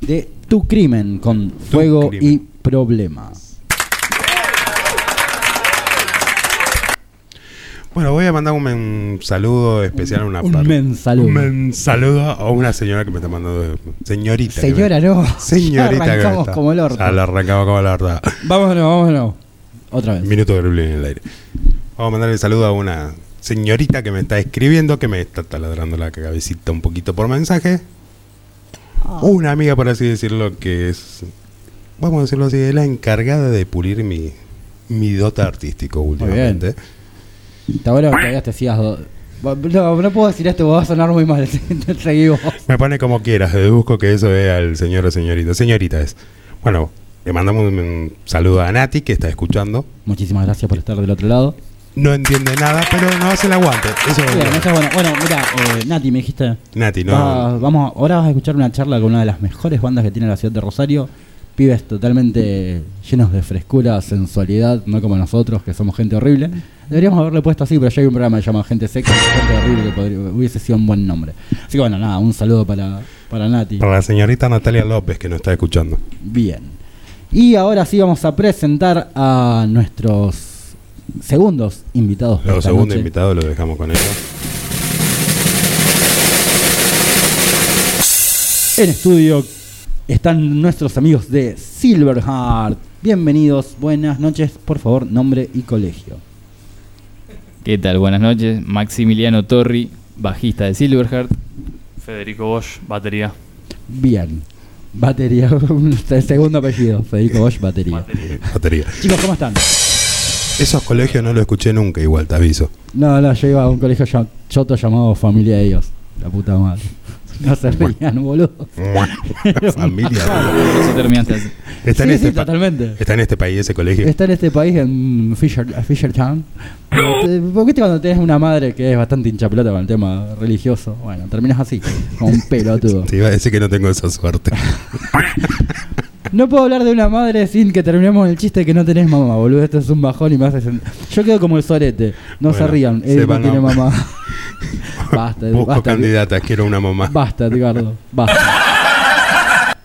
De 0.00 0.26
Tu 0.48 0.66
Crimen 0.66 1.18
con 1.18 1.50
Fuego 1.70 2.08
Crimen. 2.08 2.32
y 2.32 2.38
Problemas. 2.62 3.58
Bueno, 7.92 8.12
voy 8.12 8.24
a 8.24 8.32
mandar 8.32 8.54
un 8.54 8.62
men- 8.62 9.18
saludo 9.20 9.84
especial 9.84 10.22
a 10.22 10.24
una 10.24 10.40
Un 10.40 10.52
men 10.66 10.96
saludo. 10.96 11.26
Un 11.26 11.32
men 11.34 11.74
saludo 11.74 12.22
a 12.30 12.50
una 12.50 12.72
señora 12.72 13.04
que 13.04 13.10
me 13.10 13.16
está 13.18 13.28
mandando. 13.28 13.78
Señorita. 14.06 14.58
que 14.58 14.68
me- 14.68 14.74
Señora, 14.74 15.00
no. 15.00 15.26
Señorita 15.38 15.98
Ya 15.98 16.04
que 16.06 16.10
arrancamos 16.12 16.38
está- 16.48 16.52
como 16.54 16.72
el 16.72 16.80
orto. 16.80 16.96
Ya 16.96 17.12
la 17.12 17.24
arrancamos 17.24 17.66
como 17.66 17.78
el 17.78 17.86
orto. 17.88 18.20
Vámonos, 18.44 18.76
vámonos. 18.84 19.34
Otra 19.90 20.14
vez. 20.14 20.22
Minuto 20.24 20.54
de 20.54 20.60
en 20.60 20.92
el 20.92 21.04
aire. 21.04 21.20
Vamos 21.98 22.08
a 22.08 22.10
mandarle 22.12 22.38
saludo 22.38 22.64
a 22.64 22.72
una 22.72 23.12
señorita 23.42 24.02
que 24.02 24.10
me 24.10 24.20
está 24.20 24.38
escribiendo, 24.38 24.98
que 24.98 25.08
me 25.08 25.20
está 25.20 25.42
taladrando 25.42 25.96
la 25.98 26.10
cabecita 26.10 26.72
un 26.72 26.80
poquito 26.80 27.14
por 27.14 27.28
mensaje. 27.28 27.80
Ah. 29.04 29.18
Una 29.22 29.50
amiga, 29.50 29.76
por 29.76 29.88
así 29.88 30.06
decirlo, 30.06 30.56
que 30.58 30.88
es, 30.88 31.24
vamos 31.98 32.18
a 32.18 32.22
decirlo 32.22 32.46
así, 32.46 32.56
es 32.56 32.72
la 32.74 32.84
encargada 32.84 33.50
de 33.50 33.66
pulir 33.66 34.02
mi, 34.04 34.30
mi 34.88 35.12
dote 35.12 35.42
artístico 35.42 36.00
últimamente. 36.00 36.74
Está 37.68 37.92
bueno 37.92 38.10
que 38.10 38.16
todavía 38.16 38.42
te 38.42 38.52
do- 38.52 38.98
No, 39.42 40.00
no 40.02 40.10
puedo 40.12 40.28
decir 40.28 40.46
esto, 40.46 40.68
va 40.68 40.82
a 40.82 40.84
sonar 40.84 41.10
muy 41.10 41.26
mal. 41.26 41.48
Me 42.68 42.78
pone 42.78 42.98
como 42.98 43.22
quieras, 43.22 43.52
deduzco 43.52 43.98
que 43.98 44.12
eso 44.14 44.32
es 44.34 44.50
al 44.50 44.76
señor 44.76 45.04
o 45.06 45.10
señorita. 45.10 45.52
Señorita 45.54 46.00
es. 46.00 46.16
Bueno, 46.62 46.90
le 47.24 47.32
mandamos 47.32 47.64
un, 47.72 47.78
un 47.78 48.12
saludo 48.24 48.62
a 48.62 48.70
Nati, 48.70 49.00
que 49.00 49.12
está 49.12 49.28
escuchando. 49.28 49.84
Muchísimas 50.04 50.44
gracias 50.46 50.68
por 50.68 50.78
estar 50.78 50.96
del 50.96 51.10
otro 51.10 51.26
lado. 51.26 51.56
No 51.94 52.14
entiende 52.14 52.52
nada, 52.58 52.82
pero 52.90 53.06
no 53.18 53.26
hace 53.26 53.46
el 53.48 53.52
aguante. 53.52 53.88
Eso 54.08 54.22
es 54.24 54.34
Bien, 54.34 54.46
bueno. 54.48 54.56
es 54.56 54.72
bueno. 54.72 54.88
Bueno, 54.94 55.10
mira, 55.22 55.42
eh, 55.42 55.84
Nati, 55.86 56.10
me 56.10 56.18
dijiste. 56.20 56.56
Nati, 56.74 57.04
no. 57.04 57.12
va- 57.12 57.58
vamos, 57.58 57.92
ahora 57.96 58.16
vas 58.16 58.26
a 58.26 58.28
escuchar 58.30 58.56
una 58.56 58.72
charla 58.72 58.96
con 58.98 59.10
una 59.10 59.20
de 59.20 59.26
las 59.26 59.40
mejores 59.42 59.80
bandas 59.80 60.02
que 60.04 60.10
tiene 60.10 60.26
la 60.28 60.36
ciudad 60.36 60.52
de 60.52 60.60
Rosario. 60.60 61.08
Pibes 61.54 61.82
totalmente 61.86 62.82
llenos 63.10 63.30
de 63.30 63.42
frescura, 63.42 64.00
sensualidad, 64.00 64.82
no 64.86 65.02
como 65.02 65.16
nosotros, 65.18 65.62
que 65.62 65.74
somos 65.74 65.94
gente 65.94 66.16
horrible. 66.16 66.48
Deberíamos 66.88 67.20
haberle 67.20 67.42
puesto 67.42 67.64
así, 67.64 67.78
pero 67.78 67.90
ya 67.90 68.00
hay 68.00 68.06
un 68.06 68.14
programa 68.14 68.38
que 68.38 68.42
se 68.42 68.46
llama 68.50 68.64
Gente 68.64 68.88
Seca, 68.88 69.12
Gente 69.12 69.54
Horrible, 69.58 69.82
que 69.84 69.90
podría- 69.90 70.18
hubiese 70.18 70.58
sido 70.58 70.78
un 70.78 70.86
buen 70.86 71.06
nombre. 71.06 71.34
Así 71.52 71.72
que 71.72 71.80
bueno, 71.80 71.98
nada, 71.98 72.16
un 72.16 72.32
saludo 72.32 72.64
para, 72.64 73.00
para 73.28 73.50
Nati. 73.50 73.76
Para 73.76 73.92
la 73.92 74.02
señorita 74.02 74.48
Natalia 74.48 74.82
López, 74.86 75.18
que 75.18 75.28
nos 75.28 75.36
está 75.36 75.52
escuchando. 75.52 75.98
Bien. 76.22 76.60
Y 77.30 77.54
ahora 77.54 77.84
sí 77.84 78.00
vamos 78.00 78.24
a 78.24 78.34
presentar 78.34 79.10
a 79.14 79.66
nuestros 79.68 80.51
segundos 81.20 81.82
invitados. 81.92 82.44
Los 82.44 82.64
segundos 82.64 82.96
invitados 82.96 83.36
los 83.36 83.44
dejamos 83.44 83.76
con 83.76 83.90
ellos. 83.90 84.02
En 88.78 88.88
estudio 88.90 89.44
están 90.08 90.60
nuestros 90.60 90.96
amigos 90.96 91.30
de 91.30 91.56
Silverheart. 91.56 92.78
Bienvenidos, 93.02 93.76
buenas 93.78 94.18
noches, 94.18 94.52
por 94.64 94.78
favor, 94.78 95.06
nombre 95.06 95.50
y 95.52 95.60
colegio. 95.60 96.16
¿Qué 97.64 97.78
tal? 97.78 97.98
Buenas 97.98 98.20
noches. 98.20 98.60
Maximiliano 98.66 99.44
Torri, 99.44 99.90
bajista 100.16 100.64
de 100.64 100.74
Silverheart. 100.74 101.30
Federico 102.04 102.46
Bosch, 102.46 102.80
batería. 102.88 103.32
Bien. 103.88 104.42
Batería, 104.94 105.48
el 106.10 106.22
segundo 106.22 106.58
apellido, 106.58 107.02
Federico 107.02 107.38
Bosch, 107.40 107.60
batería. 107.60 107.98
Batería. 107.98 108.38
Batería. 108.52 108.86
Chicos, 109.00 109.20
¿cómo 109.20 109.34
están? 109.34 109.54
Esos 110.58 110.82
colegios 110.82 111.22
no 111.24 111.32
los 111.32 111.40
escuché 111.42 111.72
nunca, 111.72 112.00
igual, 112.00 112.26
te 112.26 112.34
aviso. 112.34 112.70
No, 112.94 113.20
no, 113.20 113.32
yo 113.32 113.48
iba 113.48 113.62
a 113.62 113.68
un 113.70 113.78
colegio 113.78 114.04
ya- 114.04 114.26
choto 114.48 114.76
llamado 114.76 115.14
Familia 115.14 115.56
de 115.56 115.64
Dios. 115.64 115.86
La 116.22 116.28
puta 116.28 116.56
madre. 116.56 116.82
No 117.40 117.56
se 117.56 117.72
rían, 117.72 118.22
boludo. 118.22 118.52
Familia. 119.74 120.20
Eso 120.20 120.94
terminaste 120.94 121.34
así. 121.34 121.48
Está, 121.84 122.04
en 122.04 122.10
Sí, 122.10 122.14
este 122.14 122.28
sí, 122.28 122.34
totalmente. 122.34 122.94
está 123.00 123.14
en 123.14 123.20
este 123.20 123.36
país 123.36 123.58
ese 123.58 123.74
colegio. 123.74 124.06
Está 124.06 124.24
en 124.26 124.30
este 124.32 124.50
país, 124.52 124.76
en 124.76 125.34
Fisher, 125.36 125.66
Fishertown. 125.82 126.44
¿Por 127.52 127.66
qué 127.66 127.74
cuando 127.74 128.00
tenés 128.00 128.18
una 128.18 128.38
madre 128.38 128.74
que 128.76 128.92
es 128.92 128.96
bastante 128.96 129.28
hinchapelota 129.30 129.70
con 129.70 129.80
el 129.80 129.86
tema 129.88 130.26
religioso? 130.38 130.94
Bueno, 131.02 131.24
terminas 131.28 131.58
así, 131.58 131.80
con 132.16 132.28
un 132.32 132.42
pelotudo. 132.42 133.02
Te 133.04 133.16
iba 133.16 133.26
a 133.26 133.30
decir 133.30 133.50
que 133.50 133.58
no 133.58 133.68
tengo 133.68 133.88
esa 133.88 134.08
suerte. 134.08 134.52
No 136.32 136.48
puedo 136.48 136.64
hablar 136.64 136.82
de 136.84 136.90
una 136.92 137.08
madre 137.10 137.46
sin 137.46 137.72
que 137.72 137.82
terminemos 137.82 138.26
el 138.28 138.38
chiste 138.38 138.60
de 138.60 138.66
que 138.66 138.72
no 138.74 138.84
tenés 138.84 139.06
mamá, 139.08 139.36
boludo. 139.36 139.62
Esto 139.62 139.78
es 139.78 139.88
un 139.90 140.00
bajón 140.00 140.32
y 140.32 140.38
me 140.38 140.46
hace 140.46 140.60
Yo 141.12 141.24
quedo 141.24 141.38
como 141.38 141.58
el 141.58 141.62
sorete. 141.62 142.14
No 142.40 142.52
se 142.54 142.66
rían, 142.66 143.02
él 143.04 143.26
no 143.26 143.40
tiene 143.40 143.60
mamá. 143.60 143.92
basta, 145.12 145.46
Busco 145.50 145.66
basta. 145.66 145.82
candidatas, 145.82 146.40
quiero 146.40 146.64
una 146.64 146.80
mamá. 146.80 147.10
Basta, 147.12 147.46
Edgardo, 147.46 147.94
basta. 148.10 149.76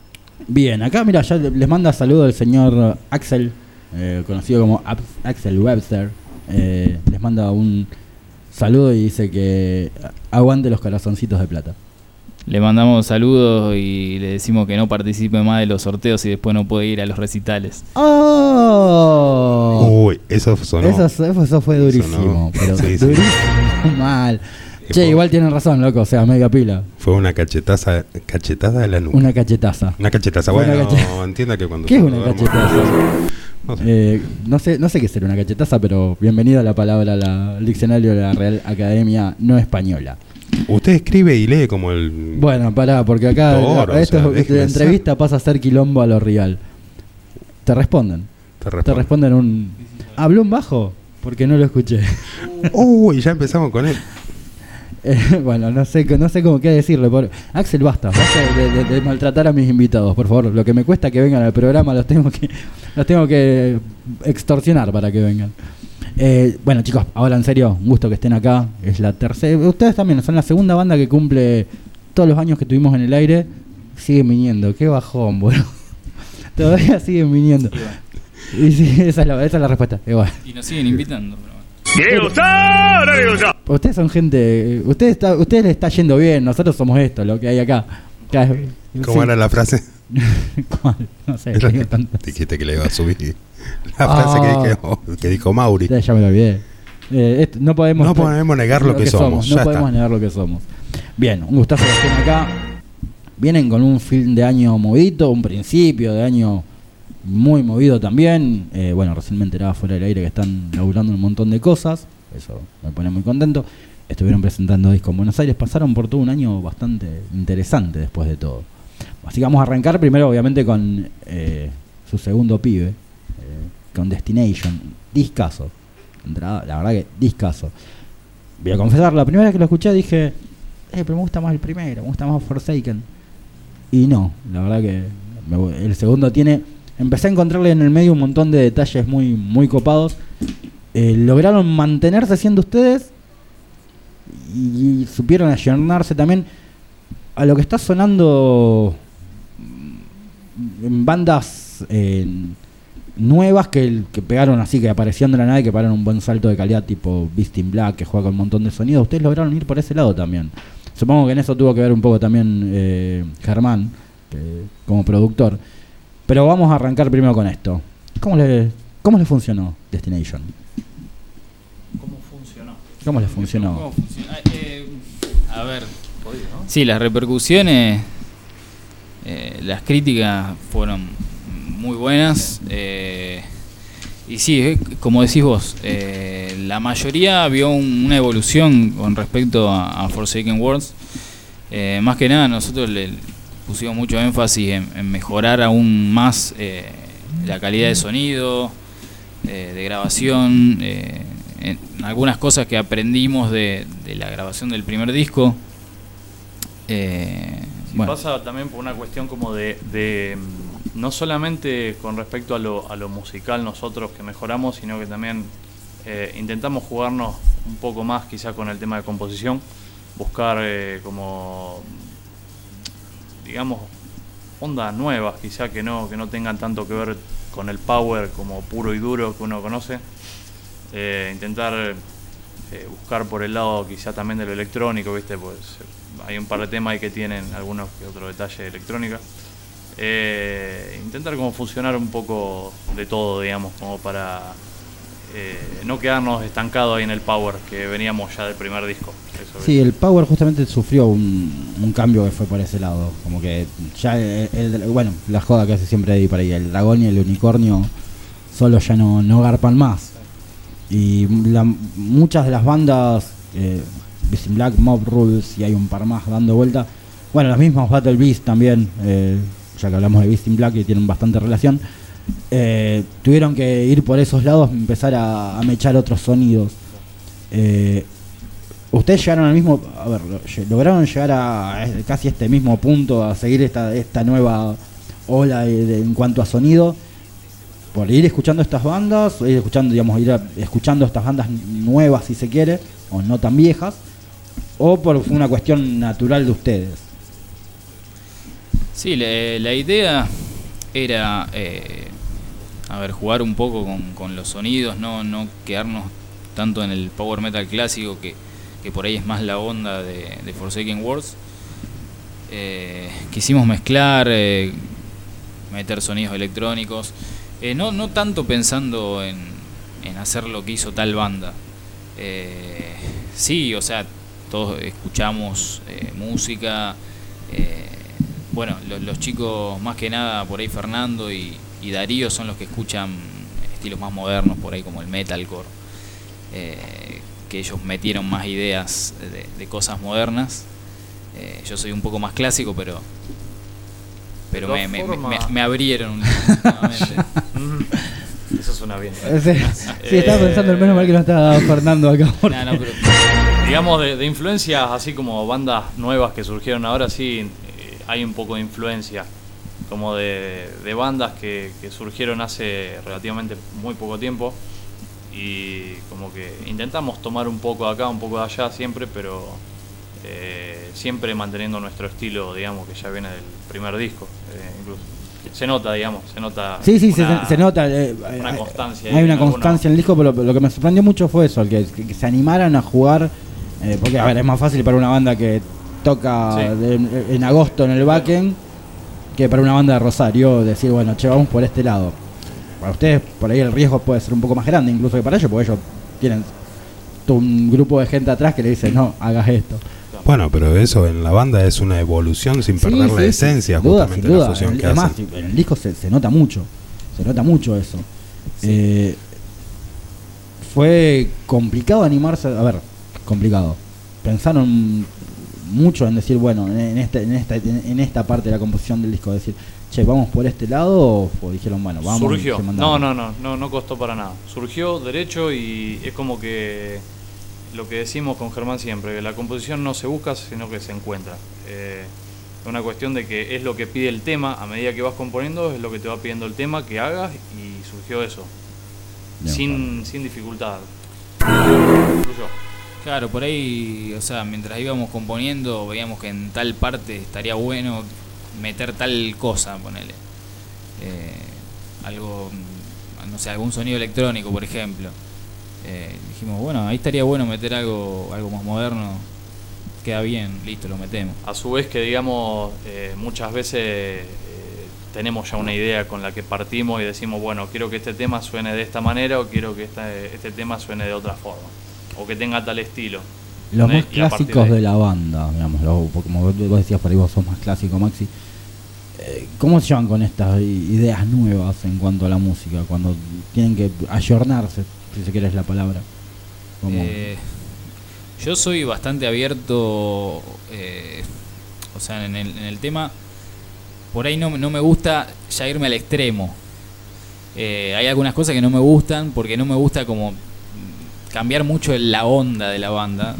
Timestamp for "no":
14.77-14.87, 16.53-16.65, 33.67-33.75, 34.47-34.59, 34.79-34.87, 39.39-39.57, 51.47-51.57, 55.71-55.85, 56.17-56.27, 91.25-91.37, 97.61-97.75, 98.07-98.13, 99.49-99.55, 134.07-134.31, 210.99-211.09, 225.83-226.09, 226.17-226.27, 245.85-245.97, 258.95-259.21, 259.23-259.41, 293.21-293.37, 304.97-305.23, 305.23-305.47, 317.75-317.91, 317.91-318.07, 351.13-351.19, 352.57-352.65, 352.73-352.79, 398.91-399.13, 422.59-422.97, 422.97-423.13, 423.13-423.33, 423.41-423.57, 423.57-423.69, 429.83-429.93, 453.31-453.39, 494.37-494.55, 494.57-494.69, 498.61-498.69, 499.57-499.65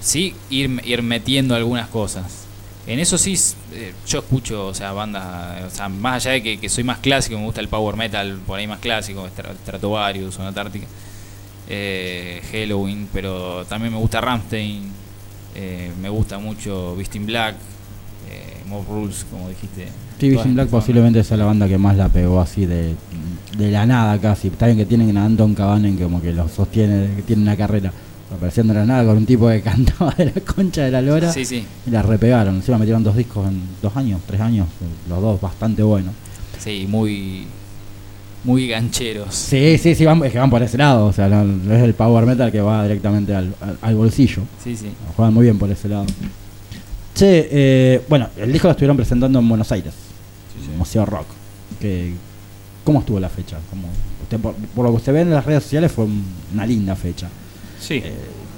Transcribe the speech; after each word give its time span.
Sí, 0.00 0.34
ir, 0.50 0.80
ir 0.84 1.02
metiendo 1.02 1.54
algunas 1.54 1.88
cosas. 1.88 2.44
En 2.86 2.98
eso 3.00 3.18
sí, 3.18 3.38
eh, 3.72 3.92
yo 4.06 4.20
escucho, 4.20 4.66
o 4.68 4.74
sea, 4.74 4.92
bandas, 4.92 5.64
o 5.70 5.74
sea, 5.74 5.88
más 5.88 6.24
allá 6.24 6.40
de 6.40 6.58
que, 6.58 6.68
soy 6.68 6.84
más 6.84 6.98
clásico, 6.98 7.36
me 7.38 7.44
gusta 7.44 7.60
el 7.60 7.68
power 7.68 7.96
metal 7.96 8.38
por 8.46 8.58
ahí 8.58 8.66
más 8.66 8.78
clásico, 8.78 9.28
Strat- 9.28 9.56
Stratovarius, 9.62 10.34
Sonata 10.36 10.62
Ártica 10.62 10.86
eh, 11.68 12.42
Halloween, 12.50 13.08
pero 13.12 13.66
también 13.66 13.92
me 13.92 13.98
gusta 13.98 14.20
Ramstein, 14.22 14.90
eh, 15.54 15.92
me 16.00 16.08
gusta 16.08 16.38
mucho 16.38 16.96
Beast 16.96 17.14
in 17.16 17.26
Black, 17.26 17.56
eh, 18.30 18.62
Mob 18.66 18.86
Rules, 18.88 19.26
como 19.30 19.48
dijiste. 19.50 19.88
Sí, 20.18 20.30
Todas 20.30 20.44
Vision 20.44 20.54
Black 20.54 20.68
posiblemente 20.68 21.22
sea 21.24 21.36
la 21.36 21.44
banda 21.44 21.68
que 21.68 21.78
más 21.78 21.96
la 21.96 22.08
pegó 22.08 22.40
así 22.40 22.66
de, 22.66 22.94
de 23.56 23.70
la 23.70 23.86
nada 23.86 24.18
casi. 24.18 24.48
Está 24.48 24.66
bien 24.66 24.78
que 24.78 24.86
tienen 24.86 25.16
a 25.16 25.24
Anton 25.24 25.54
Cabanen 25.54 25.96
que 25.96 26.02
como 26.04 26.20
que 26.20 26.32
lo 26.32 26.48
sostiene, 26.48 27.08
que 27.16 27.22
tiene 27.22 27.42
una 27.42 27.56
carrera 27.56 27.92
apareciendo 28.34 28.74
de 28.74 28.80
la 28.80 28.84
nada 28.86 29.04
con 29.06 29.16
un 29.16 29.24
tipo 29.26 29.48
que 29.48 29.60
cantaba 29.62 30.12
de 30.16 30.26
la 30.26 30.32
concha 30.54 30.82
de 30.82 30.90
la 30.90 31.00
lora. 31.02 31.32
Sí, 31.32 31.44
sí, 31.44 31.64
Y 31.86 31.90
la 31.90 32.02
repegaron. 32.02 32.56
Encima 32.56 32.78
metieron 32.78 33.02
dos 33.04 33.16
discos 33.16 33.46
en 33.48 33.60
dos 33.80 33.96
años, 33.96 34.20
tres 34.26 34.40
años. 34.40 34.66
Los 35.08 35.20
dos 35.22 35.40
bastante 35.40 35.82
buenos. 35.82 36.12
sí, 36.58 36.86
muy, 36.88 37.44
muy 38.44 38.66
gancheros. 38.68 39.34
Sí, 39.34 39.78
sí, 39.78 39.94
sí, 39.94 40.04
van, 40.04 40.22
es 40.24 40.32
que 40.32 40.38
van 40.38 40.50
por 40.50 40.62
ese 40.62 40.76
lado. 40.78 41.06
O 41.06 41.12
sea, 41.12 41.28
no, 41.28 41.44
no 41.44 41.74
es 41.74 41.82
el 41.82 41.94
power 41.94 42.26
metal 42.26 42.50
que 42.52 42.60
va 42.60 42.82
directamente 42.82 43.34
al, 43.34 43.54
al- 43.60 43.78
al 43.80 43.94
bolsillo. 43.94 44.42
Sí, 44.62 44.76
sí. 44.76 44.88
Juegan 45.16 45.32
muy 45.32 45.44
bien 45.44 45.58
por 45.58 45.70
ese 45.70 45.88
lado. 45.88 46.06
Che, 47.14 47.48
eh, 47.50 48.02
bueno, 48.08 48.28
el 48.36 48.52
disco 48.52 48.68
lo 48.68 48.72
estuvieron 48.72 48.96
presentando 48.96 49.38
en 49.38 49.48
Buenos 49.48 49.72
Aires. 49.72 49.92
Museo 50.88 51.04
Rock. 51.04 51.26
Que, 51.80 52.14
¿Cómo 52.82 53.00
estuvo 53.00 53.20
la 53.20 53.28
fecha? 53.28 53.58
¿Cómo- 53.68 53.88
usted, 54.22 54.40
por, 54.40 54.54
por 54.54 54.84
lo 54.86 54.90
que 54.92 54.96
usted 54.96 55.12
ve 55.12 55.20
en 55.20 55.30
las 55.30 55.44
redes 55.44 55.62
sociales 55.64 55.92
fue 55.92 56.04
un- 56.06 56.24
una 56.54 56.64
linda 56.64 56.96
fecha. 56.96 57.28
Sí, 57.78 58.00
Eh, 58.02 58.14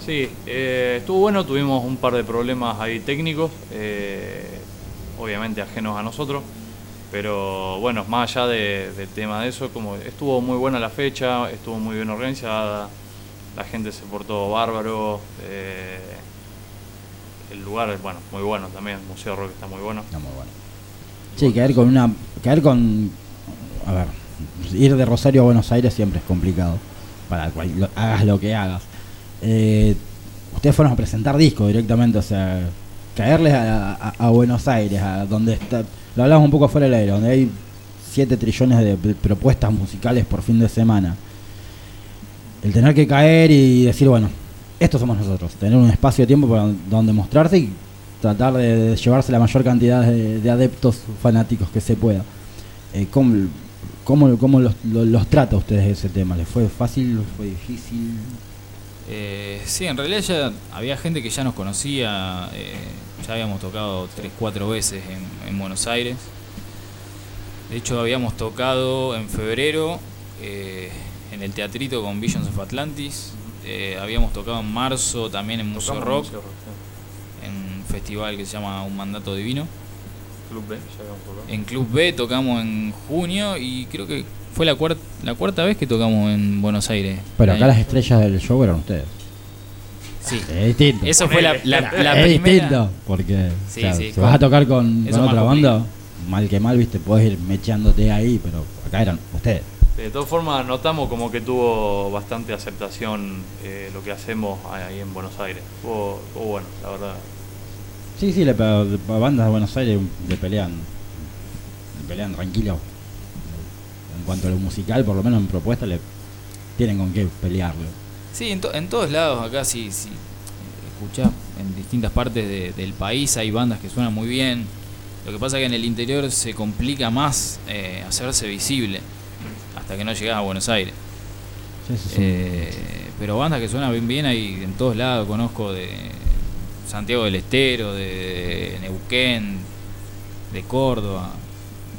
sí, 0.06 0.28
eh, 0.46 0.96
estuvo 1.00 1.18
bueno, 1.18 1.44
tuvimos 1.44 1.84
un 1.84 1.96
par 1.96 2.14
de 2.14 2.22
problemas 2.22 2.78
ahí 2.80 3.00
técnicos, 3.00 3.50
eh, 3.72 4.46
obviamente 5.18 5.60
ajenos 5.60 5.98
a 5.98 6.02
nosotros, 6.04 6.42
pero 7.10 7.80
bueno, 7.80 8.04
más 8.08 8.30
allá 8.36 8.46
de- 8.46 8.92
del 8.96 9.08
tema 9.08 9.42
de 9.42 9.48
eso, 9.48 9.70
como 9.70 9.96
estuvo 9.96 10.40
muy 10.40 10.56
buena 10.56 10.78
la 10.78 10.88
fecha, 10.90 11.50
estuvo 11.50 11.80
muy 11.80 11.96
bien 11.96 12.08
organizada, 12.10 12.88
la 13.56 13.64
gente 13.64 13.90
se 13.90 14.02
portó 14.04 14.50
bárbaro, 14.50 15.20
eh, 15.42 15.98
el 17.50 17.64
lugar 17.64 17.90
es 17.90 18.00
bueno, 18.00 18.20
muy 18.30 18.42
bueno 18.42 18.68
también, 18.68 18.98
el 19.00 19.06
Museo 19.06 19.34
Rock 19.34 19.50
está 19.50 19.66
muy 19.66 19.80
bueno. 19.80 20.04
No, 20.12 20.20
muy 20.20 20.30
bueno. 20.36 20.50
Sí, 21.36 21.52
caer 21.52 21.74
con 21.74 21.88
una. 21.88 22.10
Caer 22.42 22.62
con. 22.62 23.10
A 23.86 23.92
ver, 23.92 24.06
ir 24.74 24.96
de 24.96 25.04
Rosario 25.04 25.42
a 25.42 25.44
Buenos 25.44 25.70
Aires 25.72 25.94
siempre 25.94 26.18
es 26.18 26.24
complicado. 26.24 26.76
Para 27.28 27.50
cual- 27.50 27.72
lo- 27.78 27.88
hagas 27.94 28.24
lo 28.24 28.38
que 28.40 28.54
hagas. 28.54 28.82
Eh, 29.42 29.94
ustedes 30.54 30.74
fueron 30.76 30.92
a 30.92 30.96
presentar 30.96 31.36
discos 31.36 31.68
directamente, 31.68 32.18
o 32.18 32.22
sea, 32.22 32.68
caerles 33.16 33.54
a, 33.54 33.94
a- 33.94 34.14
a 34.18 34.30
Buenos 34.30 34.66
Aires, 34.68 35.00
a 35.00 35.24
donde 35.26 35.54
está. 35.54 35.82
Lo 36.16 36.24
hablamos 36.24 36.44
un 36.46 36.50
poco 36.50 36.68
fuera 36.68 36.86
del 36.86 36.94
aire, 36.94 37.12
donde 37.12 37.30
hay 37.30 37.50
7 38.12 38.36
trillones 38.36 38.78
de, 38.78 38.96
de 38.96 39.14
propuestas 39.14 39.72
musicales 39.72 40.26
por 40.26 40.42
fin 40.42 40.58
de 40.58 40.68
semana. 40.68 41.14
El 42.62 42.72
tener 42.72 42.94
que 42.94 43.06
caer 43.06 43.50
y 43.50 43.84
decir, 43.84 44.08
bueno, 44.08 44.28
estos 44.78 45.00
somos 45.00 45.16
nosotros. 45.16 45.52
Tener 45.52 45.78
un 45.78 45.88
espacio 45.88 46.24
de 46.24 46.26
tiempo 46.26 46.48
para 46.48 46.68
donde 46.90 47.12
mostrarse 47.12 47.58
y 47.58 47.70
tratar 48.20 48.54
de, 48.54 48.76
de 48.76 48.96
llevarse 48.96 49.32
la 49.32 49.38
mayor 49.38 49.64
cantidad 49.64 50.02
de, 50.02 50.40
de 50.40 50.50
adeptos 50.50 50.98
fanáticos 51.22 51.68
que 51.70 51.80
se 51.80 51.96
pueda. 51.96 52.24
Eh, 52.92 53.06
¿Cómo, 53.10 53.48
cómo, 54.04 54.36
cómo 54.38 54.60
los, 54.60 54.74
los, 54.84 55.06
los 55.06 55.26
trata 55.28 55.56
ustedes 55.56 55.98
ese 55.98 56.08
tema? 56.08 56.36
¿Les 56.36 56.48
fue 56.48 56.68
fácil? 56.68 57.18
¿Les 57.18 57.26
fue 57.36 57.46
difícil? 57.46 58.14
Eh, 59.08 59.60
sí, 59.64 59.86
en 59.86 59.96
realidad 59.96 60.20
ya 60.20 60.52
había 60.72 60.96
gente 60.96 61.22
que 61.22 61.30
ya 61.30 61.42
nos 61.42 61.54
conocía, 61.54 62.48
eh, 62.54 62.74
ya 63.26 63.32
habíamos 63.34 63.60
tocado 63.60 64.08
3-4 64.40 64.70
veces 64.70 65.02
en, 65.08 65.48
en 65.48 65.58
Buenos 65.58 65.86
Aires. 65.86 66.16
De 67.70 67.76
hecho, 67.76 68.00
habíamos 68.00 68.36
tocado 68.36 69.16
en 69.16 69.28
febrero 69.28 69.98
eh, 70.42 70.90
en 71.32 71.42
el 71.42 71.52
teatrito 71.52 72.02
con 72.02 72.20
Visions 72.20 72.48
of 72.48 72.58
Atlantis. 72.58 73.32
Eh, 73.64 73.98
habíamos 74.00 74.32
tocado 74.32 74.58
en 74.60 74.72
marzo 74.72 75.30
también 75.30 75.60
en 75.60 75.68
Museo 75.68 75.96
en 75.96 76.00
Rock, 76.02 76.24
Museo. 76.24 76.42
Festival 77.90 78.36
que 78.36 78.46
se 78.46 78.52
llama 78.52 78.82
Un 78.84 78.96
Mandato 78.96 79.34
Divino. 79.34 79.66
Club 80.50 80.64
B, 80.68 80.76
ya. 80.76 81.54
En 81.54 81.64
Club 81.64 81.88
B 81.92 82.12
tocamos 82.12 82.60
en 82.62 82.92
junio 83.08 83.56
y 83.56 83.86
creo 83.86 84.06
que 84.06 84.24
fue 84.54 84.66
la, 84.66 84.74
cuarta 84.74 85.00
la 85.22 85.34
cuarta 85.34 85.64
vez 85.64 85.76
que 85.76 85.86
tocamos 85.86 86.30
en 86.30 86.60
Buenos 86.60 86.90
Aires. 86.90 87.20
Pero 87.38 87.52
acá 87.52 87.64
año- 87.64 87.68
las 87.68 87.78
estrellas 87.78 88.20
del 88.20 88.40
show 88.40 88.62
eran 88.64 88.76
ustedes. 88.76 89.04
Sí, 90.22 90.40
Es 90.50 90.66
distinto. 90.76 91.06
eso 91.06 91.28
fue 91.28 91.40
la, 91.40 91.54
la, 91.64 91.80
la 91.80 92.20
es 92.20 92.24
primera. 92.40 92.52
distinto, 92.52 92.90
porque 93.06 93.50
Sí, 93.68 93.80
o 93.80 93.82
sea, 93.82 93.94
sí, 93.94 94.06
si 94.08 94.12
con- 94.12 94.24
vas 94.24 94.34
a 94.34 94.38
tocar 94.38 94.66
con, 94.66 95.02
otra 95.06 95.18
complicado. 95.20 95.46
banda, 95.46 95.84
mal 96.28 96.48
que 96.48 96.60
mal, 96.60 96.76
viste, 96.76 96.98
podés 96.98 97.32
ir 97.32 97.38
mechándote 97.38 98.10
ahí, 98.12 98.38
pero 98.42 98.64
acá 98.86 99.02
eran 99.02 99.18
ustedes. 99.34 99.62
De 99.96 100.10
todas 100.10 100.28
formas, 100.28 100.66
notamos 100.66 101.08
como 101.08 101.30
que 101.30 101.40
tuvo 101.40 102.10
bastante 102.10 102.52
aceptación 102.52 103.36
eh, 103.64 103.90
lo 103.94 104.02
que 104.02 104.12
hacemos 104.12 104.58
ahí 104.72 104.98
en 105.00 105.12
Buenos 105.14 105.38
Aires. 105.40 105.62
Estuvo 105.76 106.20
bueno, 106.34 106.66
la 106.82 106.90
verdad. 106.90 107.14
Sí, 108.20 108.32
sí, 108.34 108.44
le, 108.44 108.52
pe- 108.54 108.62
a 108.64 108.84
bandas 109.18 109.46
de 109.46 109.50
Buenos 109.50 109.74
Aires 109.78 109.98
le 110.28 110.36
pelean, 110.36 110.70
le 110.70 112.08
pelean 112.08 112.34
tranquilo. 112.34 112.78
En 114.18 114.24
cuanto 114.26 114.48
a 114.48 114.50
lo 114.50 114.58
musical, 114.58 115.04
por 115.04 115.16
lo 115.16 115.22
menos 115.22 115.40
en 115.40 115.46
propuesta, 115.46 115.86
le 115.86 115.98
tienen 116.76 116.98
con 116.98 117.12
qué 117.14 117.26
pelearlo. 117.40 117.86
Sí, 118.34 118.50
en, 118.50 118.60
to- 118.60 118.74
en 118.74 118.88
todos 118.88 119.10
lados 119.10 119.42
acá 119.48 119.64
sí, 119.64 119.90
sí. 119.90 120.10
Escuchás 120.94 121.30
en 121.58 121.74
distintas 121.74 122.12
partes 122.12 122.46
de- 122.46 122.72
del 122.76 122.92
país 122.92 123.36
hay 123.38 123.50
bandas 123.50 123.78
que 123.80 123.88
suenan 123.88 124.12
muy 124.12 124.28
bien. 124.28 124.66
Lo 125.24 125.32
que 125.32 125.38
pasa 125.38 125.56
es 125.56 125.62
que 125.62 125.66
en 125.66 125.74
el 125.74 125.84
interior 125.84 126.30
se 126.30 126.52
complica 126.54 127.08
más 127.10 127.58
eh, 127.68 128.04
hacerse 128.06 128.46
visible 128.46 129.00
hasta 129.78 129.96
que 129.96 130.04
no 130.04 130.12
llegás 130.12 130.36
a 130.36 130.40
Buenos 130.40 130.68
Aires. 130.68 130.92
Sí, 131.88 131.94
un- 131.94 132.22
Eh, 132.22 132.70
pero 133.18 133.38
bandas 133.38 133.60
que 133.60 133.68
suenan 133.68 133.92
bien 133.92 134.06
bien 134.06 134.26
hay 134.26 134.60
en 134.62 134.74
todos 134.74 134.94
lados. 134.94 135.26
Conozco 135.26 135.72
de 135.72 135.88
Santiago 136.90 137.24
del 137.24 137.36
Estero, 137.36 137.94
de 137.94 138.76
Neuquén, 138.82 139.56
de 140.52 140.62
Córdoba. 140.62 141.30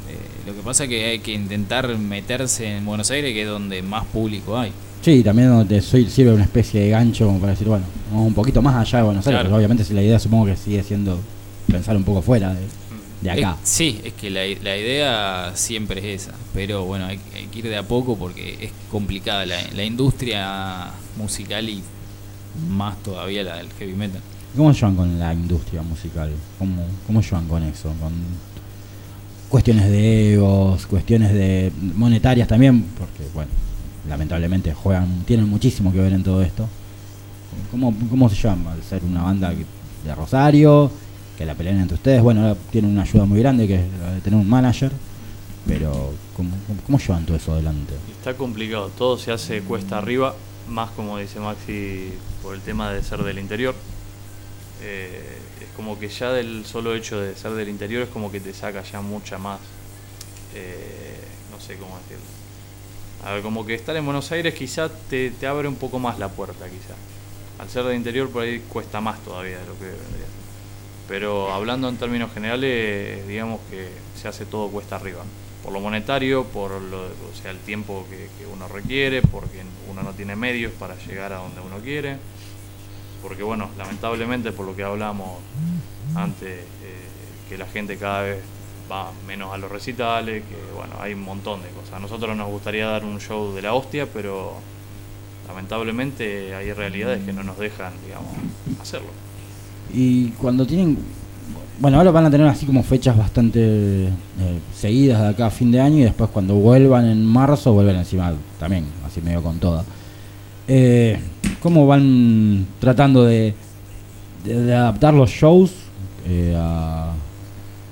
Eh, 0.08 0.16
lo 0.46 0.54
que 0.54 0.60
pasa 0.60 0.84
es 0.84 0.90
que 0.90 1.04
hay 1.06 1.18
que 1.20 1.32
intentar 1.32 1.88
meterse 1.98 2.76
en 2.76 2.84
Buenos 2.84 3.10
Aires, 3.10 3.32
que 3.32 3.42
es 3.42 3.48
donde 3.48 3.82
más 3.82 4.04
público 4.06 4.58
hay. 4.58 4.72
Sí, 5.00 5.22
también 5.24 5.48
donde 5.48 5.80
soy- 5.82 6.08
sirve 6.08 6.32
una 6.32 6.44
especie 6.44 6.80
de 6.82 6.90
gancho 6.90 7.26
como 7.26 7.40
para 7.40 7.52
decir, 7.52 7.66
bueno, 7.66 7.84
vamos 8.10 8.28
un 8.28 8.34
poquito 8.34 8.62
más 8.62 8.76
allá 8.76 8.98
de 8.98 9.04
Buenos 9.04 9.26
Aires, 9.26 9.38
Claro. 9.38 9.48
pero 9.48 9.56
obviamente 9.56 9.84
si 9.84 9.94
la 9.94 10.02
idea 10.02 10.18
supongo 10.18 10.46
que 10.46 10.56
sigue 10.56 10.82
siendo 10.84 11.18
pensar 11.68 11.96
un 11.96 12.04
poco 12.04 12.22
fuera 12.22 12.54
de, 12.54 12.60
de 13.22 13.30
acá. 13.30 13.56
Es- 13.62 13.68
sí, 13.68 14.00
es 14.04 14.12
que 14.12 14.30
la, 14.30 14.42
la 14.62 14.76
idea 14.76 15.52
siempre 15.54 15.98
es 16.14 16.22
esa, 16.22 16.34
pero 16.54 16.84
bueno, 16.84 17.06
hay, 17.06 17.18
hay 17.34 17.46
que 17.46 17.58
ir 17.60 17.68
de 17.68 17.76
a 17.78 17.82
poco 17.82 18.16
porque 18.16 18.58
es 18.60 18.70
complicada 18.90 19.44
la, 19.46 19.56
la 19.74 19.82
industria 19.84 20.90
musical 21.16 21.68
y 21.68 21.82
más 22.68 23.02
todavía 23.02 23.42
la 23.42 23.56
del 23.56 23.68
heavy 23.78 23.94
metal. 23.94 24.20
¿Cómo 24.56 24.72
llevan 24.72 24.96
con 24.96 25.18
la 25.18 25.32
industria 25.32 25.82
musical? 25.82 26.30
¿Cómo, 26.58 26.84
cómo 27.06 27.22
llevan 27.22 27.48
con 27.48 27.62
eso? 27.62 27.88
Con 28.00 28.12
cuestiones 29.48 29.90
de 29.90 30.34
egos, 30.34 30.86
cuestiones 30.86 31.32
de 31.32 31.72
monetarias 31.94 32.48
también, 32.48 32.82
porque 32.98 33.24
bueno, 33.32 33.50
lamentablemente 34.08 34.74
juegan, 34.74 35.24
tienen 35.26 35.48
muchísimo 35.48 35.92
que 35.92 36.00
ver 36.00 36.12
en 36.12 36.22
todo 36.22 36.42
esto. 36.42 36.68
¿Cómo, 37.70 37.94
cómo 38.10 38.28
se 38.28 38.36
llama? 38.36 38.72
Al 38.72 38.82
ser 38.82 39.02
una 39.04 39.22
banda 39.22 39.52
de 40.04 40.14
Rosario, 40.14 40.90
que 41.38 41.46
la 41.46 41.54
pelean 41.54 41.78
entre 41.78 41.94
ustedes. 41.94 42.22
Bueno, 42.22 42.42
ahora 42.42 42.56
tienen 42.70 42.90
una 42.90 43.02
ayuda 43.02 43.24
muy 43.24 43.40
grande 43.40 43.66
que 43.66 43.76
es 43.76 43.86
la 44.00 44.12
de 44.12 44.20
tener 44.20 44.38
un 44.38 44.48
manager. 44.48 44.92
Pero, 45.66 46.12
¿cómo, 46.36 46.50
cómo, 46.66 46.80
cómo 46.84 46.98
llevan 46.98 47.24
todo 47.24 47.36
eso 47.36 47.52
adelante? 47.52 47.94
Está 48.18 48.34
complicado, 48.36 48.90
todo 48.98 49.16
se 49.16 49.32
hace 49.32 49.62
cuesta 49.62 49.98
arriba, 49.98 50.34
más 50.68 50.90
como 50.90 51.18
dice 51.18 51.38
Maxi, 51.40 52.12
por 52.42 52.54
el 52.54 52.60
tema 52.60 52.90
de 52.90 53.02
ser 53.02 53.22
del 53.22 53.38
interior. 53.38 53.74
Eh, 54.84 55.38
es 55.60 55.68
como 55.76 55.98
que 55.98 56.08
ya 56.08 56.32
del 56.32 56.66
solo 56.66 56.94
hecho 56.94 57.20
de 57.20 57.36
ser 57.36 57.52
del 57.52 57.68
interior 57.68 58.02
es 58.02 58.08
como 58.08 58.32
que 58.32 58.40
te 58.40 58.52
saca 58.52 58.82
ya 58.82 59.00
mucha 59.00 59.38
más, 59.38 59.60
eh, 60.54 61.20
no 61.52 61.60
sé 61.60 61.76
cómo 61.76 61.96
decirlo. 61.98 62.24
A 63.24 63.34
ver, 63.34 63.42
como 63.42 63.64
que 63.64 63.74
estar 63.74 63.96
en 63.96 64.04
Buenos 64.04 64.32
Aires 64.32 64.54
quizá 64.54 64.88
te, 64.88 65.30
te 65.30 65.46
abre 65.46 65.68
un 65.68 65.76
poco 65.76 66.00
más 66.00 66.18
la 66.18 66.28
puerta, 66.28 66.66
quizá. 66.66 66.94
Al 67.60 67.68
ser 67.70 67.84
del 67.84 67.96
interior 67.96 68.28
por 68.28 68.42
ahí 68.42 68.60
cuesta 68.68 69.00
más 69.00 69.20
todavía 69.20 69.58
de 69.58 69.66
lo 69.66 69.78
que 69.78 69.84
vendría. 69.84 70.26
Pero 71.06 71.52
hablando 71.52 71.88
en 71.88 71.96
términos 71.96 72.32
generales, 72.32 73.26
digamos 73.28 73.60
que 73.70 73.88
se 74.20 74.26
hace 74.26 74.46
todo 74.46 74.68
cuesta 74.68 74.96
arriba. 74.96 75.22
Por 75.62 75.72
lo 75.72 75.78
monetario, 75.78 76.42
por 76.44 76.80
lo, 76.80 77.02
o 77.02 77.40
sea, 77.40 77.52
el 77.52 77.58
tiempo 77.58 78.04
que 78.10 78.46
uno 78.46 78.66
requiere, 78.66 79.22
porque 79.22 79.62
uno 79.88 80.02
no 80.02 80.12
tiene 80.12 80.34
medios 80.34 80.72
para 80.72 80.96
llegar 80.96 81.32
a 81.32 81.36
donde 81.36 81.60
uno 81.60 81.78
quiere. 81.78 82.16
Porque 83.22 83.42
bueno, 83.42 83.70
lamentablemente 83.78 84.52
por 84.52 84.66
lo 84.66 84.74
que 84.74 84.82
hablamos 84.82 85.38
antes, 86.14 86.50
eh, 86.50 86.64
que 87.48 87.56
la 87.56 87.66
gente 87.66 87.96
cada 87.96 88.22
vez 88.22 88.38
va 88.90 89.10
menos 89.26 89.52
a 89.52 89.58
los 89.58 89.70
recitales, 89.70 90.42
que 90.42 90.56
bueno, 90.76 90.94
hay 91.00 91.14
un 91.14 91.22
montón 91.22 91.62
de 91.62 91.68
cosas. 91.68 91.94
A 91.94 91.98
nosotros 91.98 92.36
nos 92.36 92.48
gustaría 92.50 92.86
dar 92.86 93.04
un 93.04 93.20
show 93.20 93.54
de 93.54 93.62
la 93.62 93.74
hostia, 93.74 94.06
pero 94.12 94.54
lamentablemente 95.48 96.54
hay 96.54 96.72
realidades 96.72 97.24
que 97.24 97.32
no 97.32 97.42
nos 97.42 97.58
dejan, 97.58 97.92
digamos, 98.04 98.32
hacerlo. 98.80 99.08
Y 99.92 100.28
cuando 100.30 100.66
tienen. 100.66 100.98
Bueno, 101.78 101.98
ahora 101.98 102.10
van 102.12 102.26
a 102.26 102.30
tener 102.30 102.46
así 102.46 102.64
como 102.64 102.82
fechas 102.84 103.16
bastante 103.16 104.06
eh, 104.06 104.10
seguidas 104.74 105.20
de 105.20 105.28
acá 105.28 105.46
a 105.46 105.50
fin 105.50 105.72
de 105.72 105.80
año 105.80 105.98
y 105.98 106.02
después 106.02 106.30
cuando 106.30 106.54
vuelvan 106.54 107.06
en 107.06 107.24
marzo 107.24 107.72
vuelven 107.72 107.96
encima 107.96 108.32
también, 108.60 108.84
así 109.04 109.20
medio 109.20 109.42
con 109.42 109.58
toda. 109.58 109.84
Eh, 110.68 111.18
¿Cómo 111.60 111.86
van 111.86 112.66
tratando 112.80 113.24
de, 113.24 113.54
de- 114.44 114.74
adaptar 114.74 115.14
los 115.14 115.30
shows 115.30 115.70
eh, 116.26 116.54
a, 116.58 117.12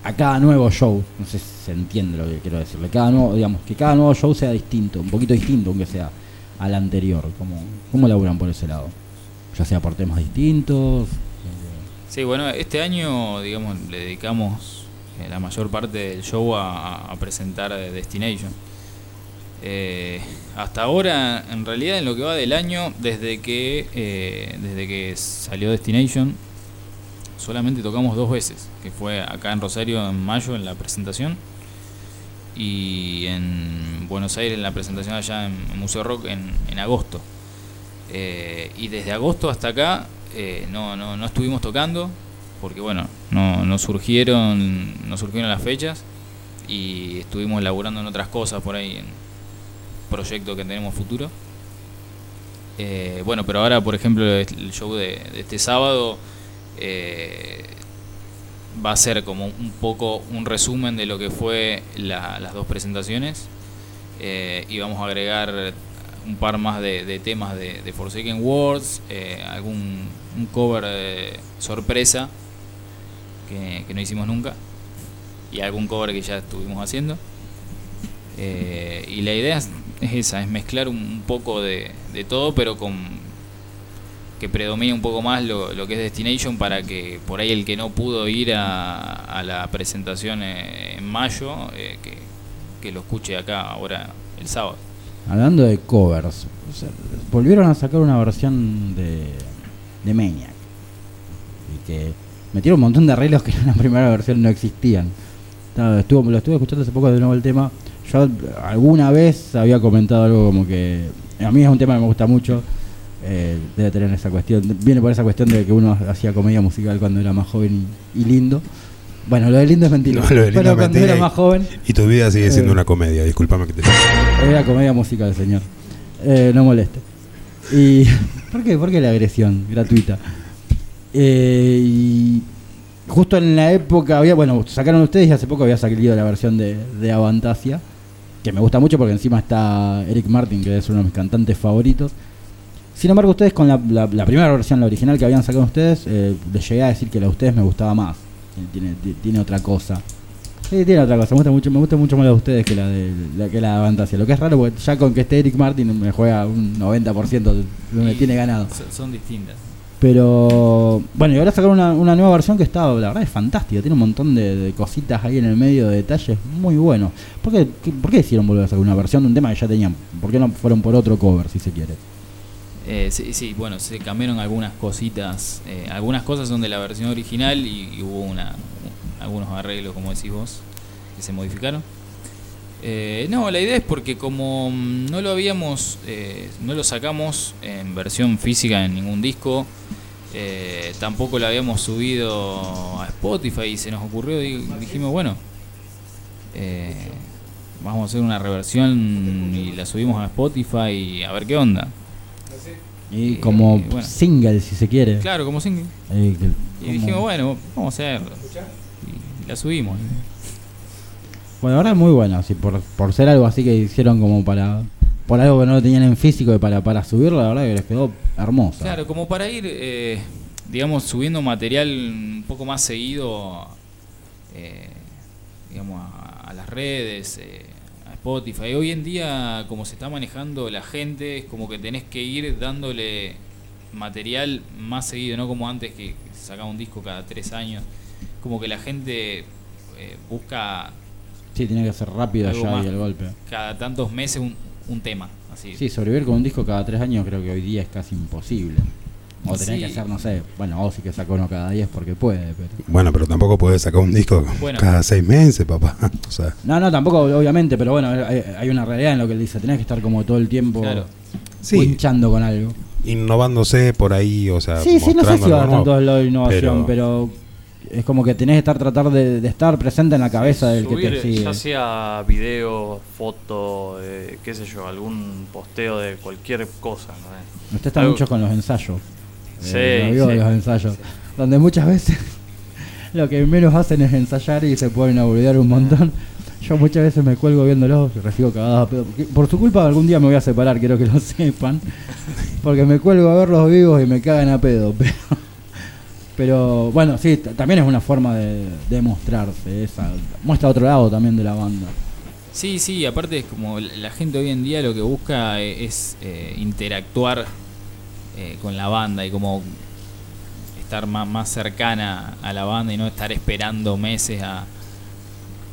a 0.05 0.13
cada 0.15 0.39
nuevo 0.41 0.71
show? 0.71 1.03
No 1.19 1.27
sé 1.27 1.39
si 1.39 1.45
se 1.67 1.73
entiende 1.73 2.19
lo 2.19 2.25
que 2.27 2.39
quiero 2.39 2.59
decirle. 2.59 2.89
Cada 2.89 3.11
nuevo, 3.11 3.35
digamos, 3.35 3.61
que 3.63 3.75
cada 3.75 3.95
nuevo 3.95 4.15
show 4.15 4.35
sea 4.35 4.51
distinto, 4.53 5.01
un 5.01 5.11
poquito 5.11 5.35
distinto 5.35 5.71
aunque 5.71 5.87
sea 5.87 6.11
al 6.59 6.75
anterior. 6.75 7.29
¿Cómo, 7.39 7.63
cómo 7.93 8.09
laburan 8.09 8.39
por 8.39 8.49
ese 8.49 8.67
lado? 8.67 8.89
Ya 9.59 9.65
sea 9.65 9.81
por 9.81 9.95
temas 9.95 10.19
distintos. 10.19 11.09
Sí, 12.09 12.25
bueno, 12.25 12.49
este 12.49 12.83
año, 12.83 13.41
digamos, 13.41 13.77
le 13.89 13.99
dedicamos 14.01 14.85
eh, 15.21 15.29
la 15.29 15.39
mayor 15.39 15.71
parte 15.71 15.97
del 15.99 16.23
show 16.23 16.57
a, 16.57 17.05
a 17.05 17.17
presentar 17.17 17.71
eh, 17.73 17.93
Destination. 17.93 18.51
Eh, 19.63 20.21
hasta 20.57 20.83
ahora, 20.83 21.45
en 21.51 21.65
realidad, 21.65 21.99
en 21.99 22.05
lo 22.05 22.17
que 22.17 22.23
va 22.23 22.35
del 22.35 22.53
año, 22.53 22.93
desde 22.99 23.41
que 23.41 23.87
eh, 23.95 24.59
desde 24.61 24.89
que 24.89 25.15
salió 25.17 25.71
Destination, 25.71 26.35
solamente 27.37 27.83
tocamos 27.83 28.17
dos 28.17 28.31
veces, 28.31 28.69
que 28.83 28.91
fue 28.91 29.21
acá 29.23 29.53
en 29.53 29.61
Rosario 29.61 30.09
en 30.09 30.25
mayo 30.25 30.55
en 30.55 30.65
la 30.65 30.75
presentación 30.75 31.37
y 32.57 33.27
en 33.27 34.07
Buenos 34.09 34.37
Aires 34.37 34.55
en 34.55 34.63
la 34.63 34.73
presentación 34.73 35.15
allá 35.15 35.47
en, 35.47 35.79
Museo 35.79 36.03
Rock 36.03 36.27
en, 36.27 36.53
en 36.69 36.79
agosto. 36.79 37.21
Eh, 38.13 38.73
y 38.77 38.89
desde 38.89 39.13
agosto 39.13 39.49
hasta 39.49 39.69
acá 39.69 40.09
eh, 40.35 40.67
no, 40.71 40.97
no, 40.97 41.17
no 41.17 41.27
estuvimos 41.27 41.61
tocando 41.61 42.11
porque 42.61 42.81
bueno, 42.81 43.07
no, 43.31 43.65
no 43.65 43.79
surgieron, 43.79 45.09
no 45.09 45.17
surgieron 45.17 45.49
las 45.49 45.63
fechas 45.63 46.05
y 46.69 47.21
estuvimos 47.21 47.63
laburando 47.63 48.01
en 48.01 48.07
otras 48.07 48.29
cosas 48.29 48.63
por 48.63 48.77
ahí, 48.77 48.97
en 48.97 49.07
proyectos 50.11 50.57
que 50.57 50.65
tenemos 50.65 50.95
futuro. 50.95 51.31
Eh, 52.83 53.23
bueno, 53.27 53.45
pero 53.45 53.61
ahora, 53.61 53.81
por 53.83 53.95
ejemplo, 53.95 54.25
el 54.25 54.73
show 54.73 54.95
de, 54.95 55.21
este 55.35 55.59
sábado 55.59 56.17
eh, 56.79 57.63
va 58.85 58.93
a 58.93 58.97
ser 58.97 59.23
como 59.23 59.47
un 59.47 59.71
poco 59.81 60.23
un 60.33 60.47
resumen 60.47 60.97
de 60.97 61.05
lo 61.05 61.19
que 61.19 61.29
fue 61.31 61.83
la- 61.97 62.41
las 62.41 62.55
dos 62.55 62.67
presentaciones 62.67 63.49
eh, 64.19 64.65
y 64.71 64.79
vamos 64.79 64.99
a 64.99 65.05
agregar 65.05 65.75
un 66.27 66.37
par 66.37 66.57
más 66.57 66.81
de, 66.81 67.21
temas 67.23 67.55
de, 67.57 67.83
de 67.83 67.93
Forsaken 67.93 68.43
Words, 68.43 69.03
algún 69.47 70.09
un 70.39 70.47
cover 70.47 71.39
sorpresa 71.59 72.31
que, 73.49 73.85
no 73.93 74.01
hicimos 74.01 74.27
nunca 74.27 74.55
y 75.53 75.61
algún 75.61 75.87
cover 75.87 76.13
que 76.13 76.23
ya 76.23 76.39
estuvimos 76.39 76.83
haciendo. 76.83 77.19
Y 78.39 79.21
la 79.23 79.35
idea 79.35 79.59
es, 79.59 79.69
es 80.01 80.13
esa, 80.13 80.43
es 80.43 80.49
mezclar 80.49 80.89
un, 80.89 81.23
poco 81.27 81.61
de, 81.61 81.91
de 82.13 82.25
todo, 82.25 82.55
pero 82.55 82.77
con 82.77 82.95
que 84.39 84.49
predomine 84.49 84.95
un 84.95 85.03
poco 85.03 85.21
más 85.21 85.45
lo, 85.45 85.75
lo 85.75 85.87
que 85.87 85.95
es 85.95 86.01
Destination 86.01 86.57
para 86.57 86.83
que 86.83 87.21
por 87.27 87.41
ahí 87.41 87.53
el 87.53 87.67
que 87.67 87.77
no 87.77 87.91
pudo 87.91 88.27
ir 88.27 88.55
a, 88.55 89.15
a 89.15 89.43
la 89.43 89.67
presentación 89.67 90.43
eh, 90.43 90.97
en 90.97 91.05
mayo, 91.05 91.55
eh, 91.75 91.99
que, 92.03 92.17
que 92.81 92.91
lo 92.91 93.01
escuche 93.01 93.37
acá 93.37 93.61
ahora 93.61 94.11
el 94.41 94.49
sábado. 94.49 94.77
Hablando 95.29 95.65
de 95.65 95.79
covers, 95.79 96.47
volvieron 97.31 97.69
a 97.69 97.75
sacar 97.75 98.01
una 98.01 98.17
versión 98.19 98.97
de, 98.97 99.27
de 100.05 100.15
Maniac. 100.15 100.51
Y 101.75 101.87
que 101.87 102.13
metieron 102.55 102.79
un 102.79 102.83
montón 102.83 103.07
de 103.07 103.13
arreglos 103.13 103.43
que 103.43 103.53
en 103.53 103.67
la 103.67 103.75
primera 103.75 104.09
versión 104.09 104.41
no 104.41 104.49
existían. 104.49 105.11
Estuvo, 105.99 106.31
lo 106.31 106.39
estuve 106.39 106.57
escuchando 106.57 106.83
hace 106.83 106.93
poco 106.93 107.13
de 107.13 107.19
nuevo 107.19 107.35
el 107.35 107.43
tema. 107.43 107.71
Yo 108.13 108.29
alguna 108.65 109.11
vez 109.11 109.55
había 109.55 109.79
comentado 109.81 110.25
algo 110.25 110.47
como 110.47 110.67
que 110.67 111.03
a 111.41 111.51
mí 111.51 111.63
es 111.63 111.69
un 111.69 111.79
tema 111.79 111.95
que 111.95 112.01
me 112.01 112.07
gusta 112.07 112.27
mucho. 112.27 112.63
eh, 113.25 113.57
debe 113.77 113.91
tener 113.91 114.11
esa 114.15 114.31
cuestión, 114.31 114.63
viene 114.83 115.01
por 115.01 115.13
esa 115.13 115.23
cuestión 115.23 115.49
de 115.51 115.65
que 115.67 115.73
uno 115.73 115.97
hacía 116.09 116.33
comedia 116.33 116.61
musical 116.63 116.99
cuando 116.99 117.21
era 117.21 117.33
más 117.35 117.47
joven 117.47 117.87
y, 118.15 118.21
y 118.21 118.25
lindo. 118.25 118.63
Bueno, 119.29 119.51
lo 119.51 119.59
de 119.59 119.67
lindo 119.67 119.87
es 119.87 119.93
mentira. 119.93 120.23
No, 120.29 120.35
lo 120.35 120.41
de 120.43 120.47
lindo 120.51 120.61
pero 120.61 120.71
es 120.71 120.77
cuando 120.79 120.99
era 120.99 121.17
más 121.17 121.33
joven 121.35 121.67
Y 121.87 121.93
tu 121.93 122.07
vida 122.07 122.31
sigue 122.31 122.51
siendo 122.51 122.71
Eh. 122.71 122.73
una 122.73 122.85
comedia, 122.87 123.23
discúlpame 123.25 123.67
que 123.67 123.75
te 123.75 123.83
era 124.49 124.65
comedia 124.65 124.93
musical, 124.95 125.35
señor. 125.35 125.61
Eh, 126.25 126.51
no 126.55 126.65
moleste. 126.65 126.99
Y, 127.73 128.05
¿Por 128.53 128.65
qué? 128.65 128.77
¿Por 128.79 128.91
qué 128.91 129.01
la 129.01 129.11
agresión 129.11 129.67
gratuita? 129.71 130.19
Eh, 131.13 131.81
y 131.85 132.43
justo 133.09 133.37
en 133.37 133.55
la 133.57 133.73
época 133.73 134.19
había, 134.19 134.35
bueno, 134.35 134.65
sacaron 134.67 135.03
ustedes 135.03 135.29
y 135.29 135.33
hace 135.33 135.47
poco 135.47 135.65
había 135.65 135.77
salido 135.77 136.15
la 136.17 136.25
versión 136.25 136.57
de, 136.57 136.77
de 137.01 137.13
Avantasia, 137.13 137.81
que 138.43 138.53
me 138.53 138.61
gusta 138.61 138.79
mucho 138.81 138.97
porque 138.99 139.13
encima 139.13 139.39
está 139.39 140.03
Eric 140.09 140.27
Martin, 140.27 140.63
que 140.63 140.79
es 140.79 140.89
uno 140.89 140.99
de 140.99 141.05
mis 141.05 141.13
cantantes 141.13 141.57
favoritos. 141.59 142.13
Sin 142.95 143.11
embargo, 143.11 143.31
ustedes 143.31 143.53
con 143.53 143.69
la, 143.69 143.81
la- 143.91 144.07
la 144.07 144.27
primera 144.27 144.51
versión, 144.53 144.81
la 144.81 144.87
original 144.87 145.19
que 145.19 145.25
habían 145.25 145.43
sacado 145.43 145.65
ustedes, 145.65 146.05
eh, 146.07 146.35
les 146.53 146.69
llegué 146.69 146.83
a 146.83 146.89
decir 146.89 147.09
que 147.09 147.19
la 147.21 147.27
de 147.27 147.31
ustedes 147.33 147.55
me 147.55 147.63
gustaba 147.63 147.95
más. 147.95 148.17
Tiene, 148.73 148.95
tiene- 149.03 149.17
tiene 149.23 149.41
otra 149.41 149.59
cosa. 149.61 150.01
Sí, 150.69 150.85
tiene 150.85 151.01
otra 151.01 151.17
cosa. 151.17 151.35
Me 151.35 151.39
gusta 151.39 151.51
mucho, 151.51 151.71
me 151.71 151.79
gusta 151.79 151.97
mucho 151.97 152.17
más 152.17 152.25
la 152.25 152.31
de 152.31 152.37
ustedes 152.37 152.65
que 152.67 152.75
la 152.77 152.87
de 152.87 153.13
la 153.37 153.49
que 153.49 153.61
la 153.61 153.73
de 153.73 153.77
Avantasia. 153.79 154.19
Lo 154.19 154.27
que 154.27 154.33
es 154.35 154.39
raro 154.41 154.57
porque 154.59 154.79
ya 154.79 154.97
con 154.97 155.13
que 155.15 155.23
esté 155.23 155.39
Eric 155.39 155.57
Martin 155.57 155.99
me 156.01 156.13
juega 156.13 156.47
un 156.47 156.79
90% 156.79 157.53
de 157.53 157.65
me 157.93 158.15
tiene 158.15 158.35
ganado. 158.37 158.67
Son 158.91 159.11
distintas. 159.13 159.57
Pero 160.01 161.03
bueno, 161.15 161.35
y 161.35 161.39
ahora 161.39 161.51
sacaron 161.51 161.73
una, 161.79 161.93
una 161.93 162.17
nueva 162.17 162.31
versión 162.33 162.57
que 162.57 162.63
está, 162.63 162.87
la 162.95 163.09
verdad 163.09 163.23
es 163.23 163.29
fantástica, 163.29 163.83
tiene 163.83 163.93
un 163.93 163.99
montón 164.01 164.35
de, 164.35 164.73
cositas 164.77 165.23
ahí 165.25 165.37
en 165.39 165.45
el 165.45 165.57
medio, 165.57 165.89
de 165.89 165.97
detalles 165.97 166.39
muy 166.59 166.77
buenos. 166.77 167.13
¿Por 167.43 167.53
qué, 167.53 167.69
qué- 167.85 167.93
¿Por 167.93 168.11
qué 168.11 168.19
decidieron 168.19 168.47
volver 168.47 168.65
a 168.65 168.69
sacar 168.69 168.81
una 168.81 168.95
versión 168.95 169.23
de 169.23 169.29
un 169.29 169.35
tema 169.35 169.53
que 169.53 169.61
ya 169.61 169.69
tenían? 169.69 169.95
¿Por 170.21 170.31
qué 170.31 170.39
no 170.39 170.49
fueron 170.49 170.81
por 170.81 170.95
otro 170.95 171.19
cover, 171.19 171.49
si 171.51 171.59
se 171.59 171.71
quiere? 171.71 171.95
Eh, 172.87 173.09
sí, 173.11 173.35
sí, 173.35 173.55
bueno, 173.57 173.79
se 173.79 173.99
cambiaron 173.99 174.39
algunas 174.39 174.73
cositas. 174.81 175.61
eh, 175.67 175.87
algunas 175.91 176.23
cosas 176.23 176.49
son 176.49 176.63
de 176.63 176.71
la 176.71 176.79
versión 176.79 177.11
original 177.11 177.59
y, 177.67 177.91
y 177.99 178.03
hubo 178.03 178.21
una, 178.23 178.55
algunos 179.21 179.51
arreglos, 179.51 179.93
como 179.93 180.15
decís 180.15 180.33
vos, 180.33 180.61
que 181.15 181.23
se 181.23 181.33
modificaron. 181.33 181.83
Eh, 182.83 183.27
no, 183.29 183.51
la 183.51 183.61
idea 183.61 183.77
es 183.77 183.83
porque 183.83 184.17
como 184.17 184.71
mm, 184.71 185.07
no 185.11 185.21
lo 185.21 185.31
habíamos, 185.31 185.99
eh, 186.07 186.49
no 186.65 186.75
lo 186.75 186.83
sacamos 186.85 187.55
en 187.63 187.95
versión 187.95 188.39
física 188.39 188.85
en 188.85 188.95
ningún 188.95 189.21
disco, 189.21 189.67
eh, 190.33 190.93
tampoco 190.99 191.39
lo 191.39 191.47
habíamos 191.47 191.81
subido 191.83 192.99
a 193.01 193.07
Spotify 193.09 193.65
y 193.67 193.77
se 193.77 193.91
nos 193.91 194.03
ocurrió, 194.03 194.43
y 194.43 194.59
dijimos, 194.81 195.11
bueno, 195.13 195.37
eh, 196.55 196.95
vamos 197.85 198.03
a 198.03 198.05
hacer 198.07 198.21
una 198.23 198.39
reversión 198.39 199.53
y 199.55 199.73
la 199.73 199.85
subimos 199.87 200.21
a 200.23 200.27
Spotify 200.27 200.91
y 200.91 201.23
a 201.23 201.33
ver 201.33 201.47
qué 201.47 201.57
onda. 201.57 201.89
Y 203.13 203.35
Eh, 203.35 203.41
como 203.41 203.79
bueno. 203.79 204.03
single, 204.07 204.61
si 204.61 204.77
se 204.77 204.87
quiere. 204.89 205.19
Claro, 205.19 205.45
como 205.45 205.61
single. 205.61 205.85
Eh, 206.13 206.33
Y 206.33 206.35
como- 206.39 206.93
dijimos, 206.93 207.21
bueno, 207.21 207.57
vamos 207.75 207.93
a 207.99 208.15
hacerlo. 208.15 208.31
Y 209.45 209.49
la 209.49 209.57
subimos. 209.57 209.99
Bueno, 211.61 211.77
la 211.77 211.83
verdad 211.83 211.93
es 211.93 211.99
muy 211.99 212.13
bueno, 212.13 212.39
así, 212.39 212.55
por, 212.55 212.81
por 212.81 213.13
ser 213.13 213.29
algo 213.29 213.45
así 213.45 213.63
que 213.63 213.75
hicieron 213.75 214.19
como 214.19 214.43
para, 214.45 214.83
por 215.27 215.41
algo 215.41 215.61
que 215.61 215.67
no 215.67 215.75
lo 215.75 215.83
tenían 215.83 216.03
en 216.05 216.17
físico 216.17 216.55
y 216.55 216.59
para, 216.59 216.83
para 216.83 217.05
subirlo, 217.05 217.43
la 217.43 217.49
verdad 217.49 217.65
que 217.65 217.75
les 217.75 217.85
quedó 217.85 218.11
hermosa. 218.39 218.83
Claro, 218.83 219.07
como 219.07 219.29
para 219.29 219.49
ir, 219.49 219.65
eh, 219.67 220.21
digamos, 220.71 221.05
subiendo 221.05 221.43
material 221.43 221.89
un 221.89 222.45
poco 222.49 222.65
más 222.65 222.81
seguido, 222.81 223.69
eh, 224.55 224.89
digamos, 225.69 226.01
a, 226.01 226.49
a 226.49 226.55
las 226.55 226.67
redes, 226.71 227.39
eh, 227.43 227.67
a 228.09 228.15
Spotify. 228.15 228.73
Hoy 228.75 228.91
en 228.91 229.05
día, 229.05 229.67
como 229.69 229.85
se 229.85 229.93
está 229.95 230.09
manejando 230.09 230.71
la 230.71 230.83
gente, 230.83 231.39
es 231.39 231.45
como 231.45 231.69
que 231.69 231.79
tenés 231.79 232.05
que 232.05 232.23
ir 232.23 232.59
dándole 232.59 233.35
material 233.93 234.63
más 234.79 235.09
seguido, 235.09 235.37
no 235.37 235.47
como 235.47 235.69
antes 235.69 235.93
que 235.93 236.15
sacaba 236.33 236.71
un 236.71 236.79
disco 236.79 237.03
cada 237.03 237.27
tres 237.27 237.53
años. 237.53 237.83
Como 238.43 238.59
que 238.61 238.69
la 238.69 238.79
gente 238.79 239.41
eh, 239.99 240.17
busca 240.31 240.93
Sí, 241.61 241.67
tiene 241.67 241.85
que 241.85 241.93
ser 241.93 242.09
rápido 242.11 242.49
Algo 242.49 242.63
allá 242.67 242.77
más. 242.77 242.85
y 242.87 242.89
el 242.89 242.97
golpe. 242.97 243.25
cada 243.51 243.77
tantos 243.77 244.11
meses 244.13 244.41
un, 244.41 244.55
un 244.89 245.01
tema. 245.01 245.29
Así. 245.53 245.75
Sí, 245.77 245.89
sobrevivir 245.89 246.25
con 246.25 246.37
un 246.37 246.43
disco 246.43 246.65
cada 246.65 246.85
tres 246.87 247.01
años 247.01 247.27
creo 247.27 247.43
que 247.43 247.51
hoy 247.51 247.61
día 247.61 247.83
es 247.83 247.89
casi 247.89 248.15
imposible. 248.15 248.77
O 249.47 249.57
tenés 249.57 249.67
Sí. 249.67 249.79
que 249.79 249.87
hacer, 249.87 250.07
no 250.07 250.19
sé, 250.19 250.43
bueno, 250.59 250.83
Ozzy 250.85 251.01
que 251.03 251.13
sacó 251.13 251.33
uno 251.35 251.49
cada 251.49 251.71
diez 251.71 251.89
porque 251.93 252.15
puede, 252.15 252.55
pero... 252.57 252.69
Bueno, 252.89 253.11
pero 253.13 253.27
tampoco 253.27 253.57
puedes 253.57 253.81
sacar 253.83 254.01
un 254.01 254.13
disco 254.13 254.45
Bueno. 254.61 254.79
cada 254.79 255.03
seis 255.03 255.27
meses, 255.27 255.65
papá. 255.67 255.97
O 256.29 256.31
sea, 256.31 256.55
No, 256.65 256.79
no, 256.79 256.91
tampoco, 256.91 257.21
obviamente, 257.23 257.77
pero 257.79 257.93
bueno, 257.93 258.09
hay, 258.09 258.43
hay 258.59 258.69
una 258.71 258.85
realidad 258.85 259.13
en 259.13 259.19
lo 259.19 259.27
que 259.27 259.33
él 259.33 259.39
dice, 259.39 259.59
tenés 259.59 259.77
que 259.77 259.83
estar 259.83 260.01
como 260.03 260.25
todo 260.25 260.37
el 260.39 260.49
tiempo 260.49 260.83
Claro. 260.83 261.07
sí, 261.63 261.79
winchando 261.79 262.31
con 262.31 262.43
algo. 262.43 262.73
innovándose 263.05 263.93
por 263.95 264.13
ahí, 264.13 264.51
o 264.51 264.61
sea, 264.61 264.81
Sí, 264.83 265.01
sí, 265.01 265.15
no 265.15 265.25
sé 265.25 265.39
si 265.39 265.51
va 265.51 265.63
algo 265.63 265.75
tanto 265.77 265.91
nuevo. 266.01 266.13
de 266.15 266.23
la 266.23 266.23
innovación, 266.29 266.85
pero, 266.87 267.31
es 267.91 268.05
como 268.05 268.23
que 268.25 268.35
tenés 268.35 268.55
que 268.55 268.59
estar 268.61 268.79
tratar 268.79 269.11
de, 269.11 269.41
de 269.41 269.49
estar 269.49 269.77
presente 269.79 270.15
en 270.15 270.21
la 270.21 270.31
cabeza 270.31 270.69
del 270.71 270.87
que 270.87 270.97
te 271.11 271.21
sigue. 271.23 271.43
Ya 271.45 271.55
sea 271.55 272.25
video, 272.27 273.01
foto, 273.19 273.99
eh, 274.03 274.39
qué 274.45 274.55
sé 274.55 274.65
yo, 274.65 274.87
algún 274.87 275.47
posteo 275.53 275.99
de 275.99 276.15
cualquier 276.15 276.67
cosa. 276.81 277.09
¿no? 277.09 277.77
Usted 277.77 277.89
está 277.89 278.01
Algo- 278.01 278.13
mucho 278.13 278.27
con 278.27 278.41
los 278.41 278.51
ensayos. 278.51 279.01
Sí, 279.61 279.73
Eh, 279.75 280.13
lo 280.15 280.29
sí. 280.31 280.37
los 280.37 280.47
ensayos. 280.53 280.95
Donde 281.37 281.59
muchas 281.59 281.87
veces 281.87 282.17
lo 283.13 283.29
que 283.29 283.45
menos 283.47 283.75
hacen 283.75 284.01
es 284.03 284.13
ensayar 284.13 284.65
y 284.65 284.77
se 284.77 284.89
ponen 284.91 285.19
a 285.19 285.25
boludear 285.25 285.59
un 285.59 285.69
montón. 285.69 286.13
Yo 286.63 286.77
muchas 286.77 287.03
veces 287.03 287.25
me 287.25 287.37
cuelgo 287.37 287.65
viéndolos 287.65 288.13
recibo 288.23 288.51
cagadas 288.51 288.87
a 288.87 288.91
pedo. 288.91 289.05
Porque 289.05 289.25
Por 289.25 289.49
su 289.49 289.59
culpa 289.59 289.87
algún 289.87 290.07
día 290.07 290.21
me 290.21 290.27
voy 290.27 290.35
a 290.35 290.41
separar, 290.41 290.79
quiero 290.79 290.97
que 290.99 291.07
lo 291.07 291.19
sepan. 291.21 291.81
Porque 292.63 292.85
me 292.85 292.99
cuelgo 293.01 293.31
a 293.31 293.35
verlos 293.35 293.71
vivos 293.71 294.03
y 294.03 294.07
me 294.07 294.21
cagan 294.21 294.51
a 294.51 294.61
pedo. 294.61 294.95
Pero, 294.99 295.11
pero 296.41 296.91
bueno, 296.91 297.19
sí, 297.19 297.37
también 297.37 297.81
es 297.81 297.87
una 297.87 298.01
forma 298.01 298.35
de, 298.35 298.65
de 298.89 299.03
mostrarse. 299.03 299.85
Esa, 299.85 300.11
muestra 300.43 300.71
otro 300.71 300.87
lado 300.87 301.11
también 301.11 301.37
de 301.37 301.45
la 301.45 301.53
banda. 301.53 301.87
Sí, 302.51 302.79
sí, 302.79 303.05
aparte 303.05 303.41
es 303.41 303.45
como 303.45 303.79
la 303.79 304.09
gente 304.09 304.39
hoy 304.39 304.49
en 304.49 304.65
día 304.65 304.81
lo 304.81 304.95
que 304.95 305.03
busca 305.03 305.61
e- 305.61 305.85
es 305.85 306.17
eh, 306.23 306.55
interactuar 306.57 307.45
eh, 308.39 308.57
con 308.63 308.75
la 308.75 308.89
banda 308.89 309.27
y 309.27 309.31
como 309.31 309.63
estar 310.81 311.07
más, 311.07 311.29
más 311.29 311.51
cercana 311.51 312.39
a 312.41 312.55
la 312.55 312.65
banda 312.65 312.95
y 312.95 312.97
no 312.97 313.07
estar 313.07 313.31
esperando 313.33 313.99
meses 313.99 314.43
a, 314.43 314.65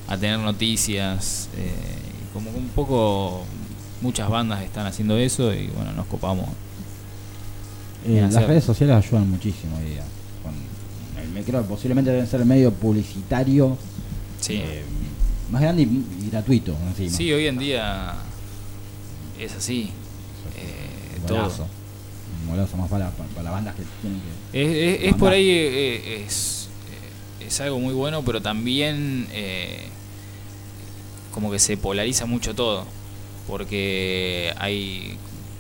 a 0.10 0.18
tener 0.18 0.38
noticias. 0.40 1.48
eh, 1.56 1.72
como 2.34 2.50
un 2.50 2.68
poco 2.76 3.46
muchas 4.02 4.28
bandas 4.30 4.62
están 4.64 4.86
haciendo 4.86 5.16
eso 5.16 5.54
y 5.54 5.68
bueno, 5.68 5.94
nos 5.94 6.08
copamos. 6.08 6.50
Eh, 8.06 8.20
las 8.22 8.36
hacer. 8.36 8.50
redes 8.50 8.66
sociales 8.66 8.98
ayudan 8.98 9.30
muchísimo 9.30 9.78
hoy 9.78 9.92
día. 9.92 10.04
Creo 11.48 11.62
que 11.64 11.68
posiblemente 11.70 12.12
deben 12.12 12.28
ser 12.28 12.42
el 12.42 12.46
medio 12.46 12.72
publicitario 12.74 13.76
Sí, 14.40 14.56
eh, 14.64 14.84
más 15.50 15.62
grande 15.62 15.82
y, 15.84 15.86
y 16.26 16.30
gratuito 16.30 16.76
encima. 16.90 17.10
sí 17.18 17.32
hoy 17.34 17.48
en 17.48 17.58
día 17.58 18.14
es 19.40 19.54
así. 19.56 19.90
eh, 20.58 21.20
todo. 21.26 21.38
Golazo. 21.40 21.68
Un 22.44 22.50
golazo 22.52 22.78
más 22.78 22.90
para, 22.90 23.06
las 23.44 23.52
bandas 23.52 23.76
que 23.76 23.84
tienen 24.02 24.22
que. 24.52 24.62
Es, 24.94 25.00
es- 25.02 25.08
es 25.10 25.16
por 25.16 25.32
ahí, 25.32 25.50
eh, 25.50 26.24
es, 26.26 26.68
eh, 27.42 27.46
es 27.48 27.62
algo 27.62 27.80
muy 27.80 27.94
bueno, 27.94 28.24
pero 28.24 28.42
también 28.42 29.28
como 31.34 31.52
que 31.52 31.60
se 31.60 31.78
polariza 31.78 32.26
mucho 32.26 32.54
todo, 32.56 32.86
porque 33.48 34.54
hay, 34.58 35.18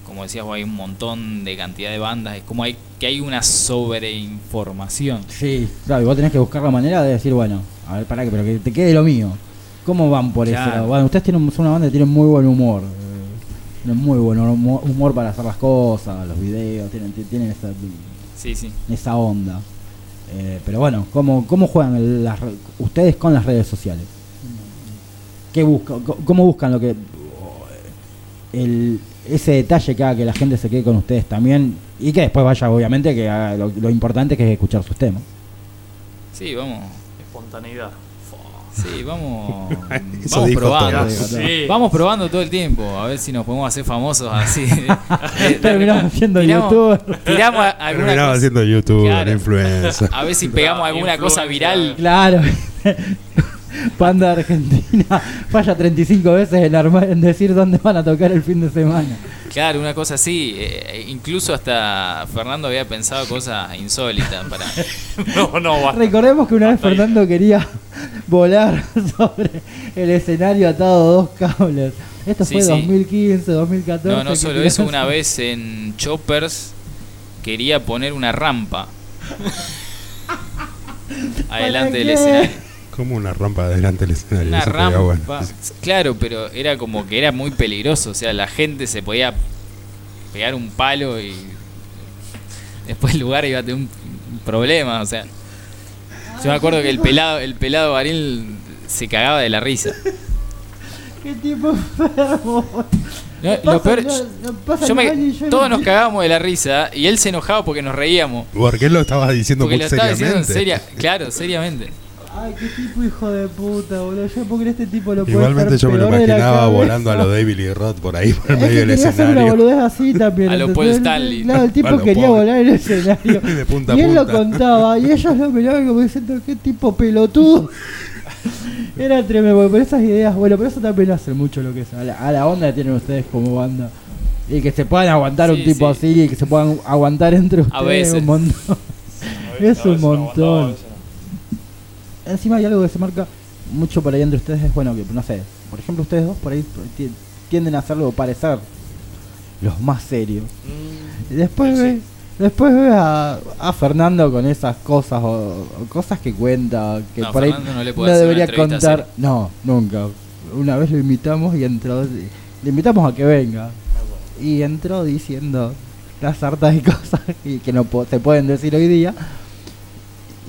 como 0.07 0.23
decías, 0.23 0.45
hay 0.51 0.63
un 0.63 0.73
montón 0.75 1.43
de 1.43 1.55
cantidad 1.57 1.91
de 1.91 1.99
bandas, 1.99 2.37
es 2.37 2.43
como 2.43 2.63
hay, 2.63 2.75
que 2.99 3.05
hay 3.07 3.19
una 3.21 3.43
sobreinformación. 3.43 5.21
Sí, 5.27 5.67
claro, 5.85 6.01
y 6.03 6.05
vos 6.05 6.15
tenés 6.15 6.31
que 6.31 6.39
buscar 6.39 6.63
la 6.63 6.71
manera 6.71 7.03
de 7.03 7.11
decir, 7.13 7.33
bueno, 7.33 7.61
a 7.87 7.97
ver, 7.97 8.05
pará, 8.05 8.23
que, 8.25 8.31
pero 8.31 8.43
que 8.43 8.59
te 8.59 8.71
quede 8.73 8.93
lo 8.93 9.03
mío. 9.03 9.29
¿Cómo 9.85 10.09
van 10.09 10.31
por 10.33 10.47
Claro. 10.47 10.65
ese 10.65 10.75
lado? 10.77 10.87
Bueno, 10.87 11.05
ustedes 11.05 11.23
tienen, 11.23 11.51
son 11.51 11.65
una 11.65 11.73
banda 11.73 11.87
que 11.87 11.91
tiene 11.91 12.05
muy 12.05 12.27
buen 12.27 12.45
humor. 12.45 12.81
eh, 12.81 13.83
Tienen 13.83 14.03
muy 14.03 14.17
buen 14.17 14.37
humo- 14.39 14.81
humor 14.83 15.13
para 15.13 15.29
hacer 15.29 15.45
las 15.45 15.55
cosas, 15.57 16.27
los 16.27 16.39
videos, 16.39 16.91
tienen, 16.91 17.11
tienen 17.13 17.51
esa, 17.51 17.69
Sí, 18.37 18.53
sí. 18.55 18.69
esa 18.89 19.15
onda. 19.15 19.61
Eh, 20.33 20.59
pero 20.65 20.79
bueno, 20.79 21.05
¿cómo, 21.13 21.45
cómo 21.47 21.67
juegan 21.67 21.95
el- 21.95 22.23
las 22.23 22.37
re- 22.39 22.51
ustedes 22.79 23.15
con 23.15 23.33
las 23.33 23.45
redes 23.45 23.65
sociales? 23.65 24.03
¿Qué 25.53 25.63
buscan? 25.63 26.01
¿Cómo 26.01 26.45
buscan 26.45 26.71
lo 26.73 26.79
que 26.81 26.95
el, 28.53 28.99
ese 29.29 29.51
detalle 29.51 29.95
que 29.95 30.03
haga 30.03 30.15
que 30.15 30.25
la 30.25 30.33
gente 30.33 30.57
se 30.57 30.69
quede 30.69 30.83
con 30.83 30.95
ustedes 30.97 31.25
también 31.25 31.75
y 31.99 32.11
que 32.11 32.21
después 32.21 32.45
vaya, 32.45 32.69
obviamente, 32.69 33.13
que 33.15 33.27
haga 33.29 33.55
lo, 33.55 33.71
lo 33.79 33.89
importante 33.89 34.35
que 34.37 34.45
es 34.47 34.53
escuchar 34.53 34.83
sus 34.83 34.95
temas? 34.97 35.21
Sí, 36.33 36.53
vamos. 36.55 36.79
Espontaneidad. 37.19 37.89
Sí, 38.75 39.01
vamos. 39.01 39.71
Eso 40.23 40.41
vamos 40.41 40.55
probando. 40.55 40.99
todo. 40.99 41.09
Sí. 41.09 41.65
Vamos 41.67 41.91
probando 41.91 42.29
todo 42.29 42.43
el 42.43 42.49
tiempo, 42.51 42.83
a 42.99 43.07
ver 43.07 43.17
si 43.17 43.31
nos 43.31 43.43
podemos 43.43 43.67
hacer 43.67 43.83
famosos 43.83 44.29
así. 44.31 44.65
Eh, 45.39 45.57
Terminamos 45.61 46.13
siendo 46.13 46.41
tiramos- 46.41 46.71
youtuber. 46.71 47.19
Tiramos 47.23 47.59
a- 47.61 47.69
alguna 47.71 48.05
Terminaba 48.05 48.29
cosa- 48.33 48.41
siendo 48.41 48.63
youtuber, 48.63 49.11
Claro. 49.11 49.31
influencer. 49.31 50.09
A 50.13 50.23
ver 50.23 50.35
si 50.35 50.49
pegamos 50.49 50.85
alguna 50.85 51.17
cosa 51.17 51.45
viral. 51.45 51.95
Claro. 51.97 52.41
Panda 53.97 54.31
Argentina 54.31 55.21
falla 55.49 55.75
35 55.75 56.31
veces 56.33 56.63
en, 56.63 56.73
armar- 56.73 57.09
en 57.11 57.21
decir 57.21 57.53
dónde 57.53 57.77
van 57.81 57.97
a 57.97 58.03
tocar 58.03 58.31
el 58.31 58.41
fin 58.43 58.61
de 58.61 58.69
semana. 58.69 59.17
Claro, 59.51 59.79
una 59.79 59.93
cosa 59.93 60.15
así. 60.15 60.55
eh, 60.57 61.05
incluso 61.07 61.53
hasta 61.53 62.25
Fernando 62.33 62.67
había 62.67 62.87
pensado 62.87 63.25
cosas 63.27 63.75
insólitas 63.79 64.45
para. 64.45 64.65
No, 65.35 65.59
no, 65.59 65.81
basta. 65.81 65.99
Recordemos 65.99 66.47
que 66.47 66.55
una 66.55 66.69
vez. 66.71 66.79
Fernando 66.81 67.27
quería 67.27 67.67
volar 68.27 68.83
sobre 69.17 69.49
el 69.95 70.09
escenario 70.09 70.69
atado 70.69 71.09
a 71.09 71.13
dos 71.13 71.29
cables. 71.55 71.93
Esto 72.25 72.43
Sí, 72.45 72.55
fue 72.55 72.61
sí. 72.63 72.69
2015, 72.69 73.51
2014. 73.51 74.09
No, 74.17 74.23
no 74.23 74.35
solo 74.35 74.61
eso, 74.61 74.83
una 74.83 75.05
vez 75.05 75.39
en 75.39 75.95
Choppers 75.97 76.73
quería 77.41 77.85
poner 77.85 78.11
una 78.13 78.31
rampa 78.33 78.87
adelante 81.49 81.97
del 81.99 82.09
escenario. 82.09 82.49
Como 82.97 83.15
una 83.15 83.31
rampa 83.33 83.69
delante 83.69 84.05
del 84.05 84.15
escenario. 84.15 84.49
Una 84.49 84.59
eso 84.59 84.69
estaría 84.69 84.89
rampa. 84.97 84.99
bueno. 85.27 85.47
Claro, 85.81 86.15
pero 86.19 86.49
era 86.51 86.77
como 86.77 87.07
que 87.07 87.17
era 87.19 87.31
muy 87.31 87.51
peligroso. 87.51 88.09
O 88.09 88.13
sea, 88.15 88.33
la 88.33 88.47
gente 88.47 88.87
se 88.87 89.01
podía 89.03 89.33
pegar 90.33 90.55
un 90.55 90.69
palo 90.71 91.19
y 91.21 91.33
después 92.87 93.13
el 93.13 93.19
lugar 93.21 93.45
iba 93.45 93.59
a 93.59 93.61
tener 93.63 93.75
un 93.75 93.89
problema. 94.43 95.01
O 95.01 95.05
sea, 95.05 95.23
yo 96.43 96.49
me 96.49 96.53
acuerdo 96.55 96.81
que 96.81 96.89
el 96.89 96.99
pelado, 96.99 97.39
el 97.39 97.53
pelado 97.55 97.93
Baril 97.93 98.55
se 98.87 99.07
cagaba 99.07 99.39
de 99.41 99.49
la 99.49 99.59
risa. 99.59 99.91
¿Qué 101.23 101.33
tipo 101.35 101.69
enfermo? 101.69 102.65
No, 103.43 103.55
Pasa- 103.57 103.71
lo 103.71 103.83
peor, 103.83 104.03
no- 104.03 104.23
no 104.43 104.53
pasa 104.65 104.87
yo 104.87 104.95
me- 104.95 105.31
yo 105.33 105.49
todos 105.49 105.69
nos 105.69 105.81
cagábamos 105.83 106.23
de 106.23 106.29
la 106.29 106.39
risa 106.39 106.89
y 106.93 107.05
él 107.05 107.19
se 107.19 107.29
enojaba 107.29 107.63
porque 107.63 107.83
nos 107.83 107.93
reíamos. 107.93 108.47
Porque 108.53 108.87
él 108.87 108.93
lo 108.93 109.01
estaba 109.01 109.31
diciendo 109.31 109.65
Porque 109.65 109.75
muy 109.75 109.79
lo 109.81 109.85
estaba 109.85 110.09
diciendo 110.09 110.37
en 110.37 110.45
seriamente. 110.45 110.79
seria, 110.81 110.97
claro, 110.97 111.29
seriamente. 111.31 111.89
Ay, 112.39 112.53
qué 112.59 112.67
tipo 112.67 113.03
hijo 113.03 113.31
de 113.31 113.47
puta, 113.47 114.01
boludo. 114.01 114.27
Yo 114.27 114.43
puedo 114.43 114.61
creer 114.61 114.67
este 114.79 114.85
tipo 114.87 115.15
lo 115.15 115.23
puede 115.25 115.37
Igualmente 115.37 115.77
yo 115.77 115.89
me 115.89 115.97
lo 115.97 116.07
imaginaba 116.07 116.67
volando 116.67 117.09
a 117.11 117.15
lo 117.15 117.27
David 117.29 117.55
Lee 117.57 117.73
Roth 117.73 117.97
por 117.99 118.15
ahí, 118.15 118.31
por 118.47 118.51
el 118.51 118.57
Es 118.57 118.59
que 118.59 118.65
medio 118.67 118.79
del 118.81 118.89
quería 118.89 119.09
hacer 119.09 119.25
una 119.29 119.41
escenario. 119.41 119.51
boludez 119.55 119.83
así 119.83 120.13
también. 120.17 120.49
A 120.49 120.55
lo. 120.57 120.73
Paul 120.73 120.87
Stanley. 120.87 121.43
Claro, 121.43 121.63
el 121.63 121.71
tipo 121.71 121.87
A 121.87 122.03
quería 122.03 122.29
volar 122.29 122.57
en 122.57 122.67
el 122.67 122.75
escenario. 122.75 123.41
De 123.41 123.65
punta 123.65 123.93
a 123.93 123.95
y 123.95 124.01
él 124.01 124.13
lo 124.13 124.27
contaba. 124.27 124.99
Y 124.99 125.11
ellos 125.11 125.37
lo 125.37 125.49
miraban 125.49 125.87
como 125.87 126.01
diciendo, 126.01 126.39
qué 126.45 126.55
tipo 126.55 126.95
pelotudo. 126.95 127.69
Era 128.97 129.21
tremendo, 129.23 129.67
pero 129.71 129.83
esas 129.83 130.01
ideas, 130.01 130.35
bueno, 130.35 130.57
pero 130.57 130.69
eso 130.69 130.79
también 130.79 131.11
hace 131.11 131.33
mucho 131.33 131.61
lo 131.61 131.73
que 131.73 131.81
es, 131.81 131.93
a 131.93 132.03
la, 132.03 132.13
a 132.15 132.31
la 132.31 132.47
onda 132.47 132.67
que 132.67 132.73
tienen 132.73 132.93
ustedes 132.93 133.25
como 133.31 133.55
banda. 133.55 133.89
Y 134.49 134.61
que 134.61 134.71
se 134.71 134.85
puedan 134.85 135.07
aguantar 135.09 135.51
un 135.51 135.63
tipo 135.63 135.93
sí. 135.93 136.07
así 136.07 136.21
y 136.23 136.29
que 136.29 136.35
se 136.35 136.45
puedan 136.45 136.77
aguantar 136.85 137.33
entre 137.33 137.61
ustedes 137.61 137.85
veces. 137.85 138.13
un 138.13 138.25
montón. 138.25 138.77
Es 139.59 139.85
un 139.85 139.99
montón. 140.01 140.86
Encima 142.29 142.57
hay 142.57 142.65
algo 142.65 142.81
que 142.81 142.89
se 142.89 142.99
marca 142.99 143.25
mucho 143.73 144.01
por 144.01 144.13
ahí 144.13 144.21
entre 144.21 144.37
ustedes, 144.37 144.63
es 144.63 144.73
bueno 144.73 144.95
que, 144.95 145.03
no 145.11 145.21
sé, 145.23 145.41
por 145.69 145.79
ejemplo 145.79 146.01
ustedes 146.03 146.25
dos 146.25 146.37
por 146.37 146.51
ahí 146.53 146.63
ti- 146.95 147.11
tienden 147.49 147.75
a 147.75 147.79
hacerlo 147.79 148.11
parecer 148.11 148.59
los 149.61 149.79
más 149.81 150.03
serios. 150.03 150.43
Y 151.29 151.33
después 151.35 151.75
sí. 151.75 151.81
ves, 151.83 152.01
después 152.39 152.73
ves 152.73 152.91
a, 152.93 153.39
a 153.59 153.73
Fernando 153.73 154.31
con 154.31 154.45
esas 154.45 154.75
cosas 154.77 155.21
o, 155.23 155.67
o 155.81 155.85
cosas 155.89 156.19
que 156.19 156.33
cuenta 156.33 157.01
que 157.15 157.21
No, 157.21 157.31
por 157.31 157.43
ahí 157.43 157.53
no 157.75 157.83
le 157.83 157.93
puede 157.93 158.17
debería 158.17 158.45
contar. 158.55 159.07
No, 159.17 159.49
nunca. 159.63 160.07
Una 160.55 160.77
vez 160.77 160.91
lo 160.91 160.97
invitamos 160.97 161.55
y 161.55 161.63
entró, 161.65 162.03
le 162.03 162.69
invitamos 162.69 163.11
a 163.11 163.15
que 163.15 163.25
venga. 163.25 163.69
y 164.41 164.61
entró 164.61 165.03
diciendo 165.03 165.73
las 166.21 166.41
hartas 166.43 166.73
de 166.73 166.81
cosas 166.93 167.21
y 167.43 167.57
que 167.59 167.73
no 167.73 167.83
po- 167.83 168.05
se 168.05 168.19
pueden 168.19 168.47
decir 168.47 168.73
hoy 168.75 168.87
día. 168.87 169.13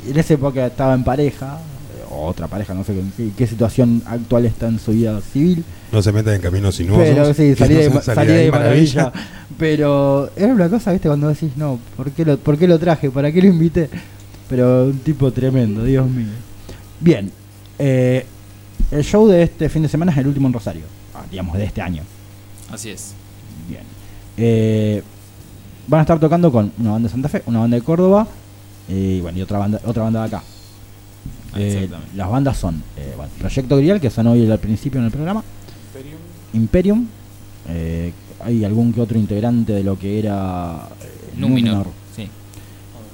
En 0.08 0.18
esa 0.18 0.34
época 0.34 0.66
estaba 0.66 0.94
en 0.94 1.04
pareja, 1.04 1.58
eh, 1.98 2.04
o 2.10 2.26
otra 2.26 2.46
pareja, 2.46 2.72
no 2.72 2.82
sé 2.82 2.92
en 2.92 3.12
qué, 3.14 3.30
qué 3.36 3.46
situación 3.46 4.02
actual 4.06 4.46
está 4.46 4.66
en 4.66 4.78
su 4.78 4.92
vida 4.92 5.20
civil. 5.20 5.62
No 5.92 6.00
se 6.00 6.12
metan 6.12 6.34
en 6.34 6.40
caminos 6.40 6.76
sinuosos. 6.76 7.06
Pero 7.06 7.34
sí, 7.34 7.54
salí 7.54 7.74
no 7.74 7.80
de, 7.80 8.02
salí 8.02 8.32
de 8.32 8.50
maravilla. 8.50 9.12
Pero 9.58 10.30
era 10.34 10.54
una 10.54 10.70
cosa, 10.70 10.92
viste, 10.92 11.08
cuando 11.08 11.28
decís, 11.28 11.50
no, 11.56 11.78
¿por 11.96 12.10
qué, 12.12 12.24
lo, 12.24 12.38
¿por 12.38 12.56
qué 12.56 12.66
lo 12.66 12.78
traje? 12.78 13.10
¿Para 13.10 13.30
qué 13.30 13.42
lo 13.42 13.48
invité? 13.48 13.90
Pero 14.48 14.84
un 14.84 14.98
tipo 15.00 15.30
tremendo, 15.30 15.84
Dios 15.84 16.08
mío. 16.08 16.28
Bien, 17.00 17.30
eh, 17.78 18.24
el 18.90 19.04
show 19.04 19.28
de 19.28 19.42
este 19.42 19.68
fin 19.68 19.82
de 19.82 19.88
semana 19.88 20.12
es 20.12 20.18
el 20.18 20.26
último 20.26 20.46
en 20.46 20.54
Rosario, 20.54 20.84
ah, 21.14 21.24
digamos, 21.30 21.56
de 21.58 21.64
este 21.64 21.82
año. 21.82 22.02
Así 22.70 22.88
es. 22.88 23.12
Bien. 23.68 23.82
Eh, 24.38 25.02
van 25.86 25.98
a 25.98 26.02
estar 26.02 26.18
tocando 26.18 26.50
con 26.50 26.72
una 26.78 26.92
banda 26.92 27.08
de 27.08 27.12
Santa 27.12 27.28
Fe, 27.28 27.42
una 27.44 27.60
banda 27.60 27.76
de 27.76 27.82
Córdoba 27.82 28.26
y 28.88 29.20
bueno, 29.20 29.38
y 29.38 29.42
otra 29.42 29.58
banda, 29.58 29.80
otra 29.84 30.02
banda 30.04 30.20
de 30.22 30.26
acá. 30.26 30.42
Eh, 31.56 31.72
Exactamente. 31.74 32.16
las 32.16 32.28
bandas 32.30 32.56
son 32.58 32.82
eh, 32.96 33.14
bueno, 33.16 33.32
Proyecto 33.38 33.76
Grial, 33.76 34.00
que 34.00 34.10
sonó 34.10 34.32
hoy 34.32 34.50
al 34.50 34.58
principio 34.58 35.00
en 35.00 35.06
el 35.06 35.12
programa, 35.12 35.42
Imperium, 36.52 37.06
eh, 37.68 38.12
hay 38.44 38.64
algún 38.64 38.92
que 38.92 39.00
otro 39.00 39.18
integrante 39.18 39.72
de 39.72 39.82
lo 39.84 39.98
que 39.98 40.18
era 40.18 40.88
eh, 41.02 41.34
Numenor. 41.36 41.86
Sí. 42.14 42.28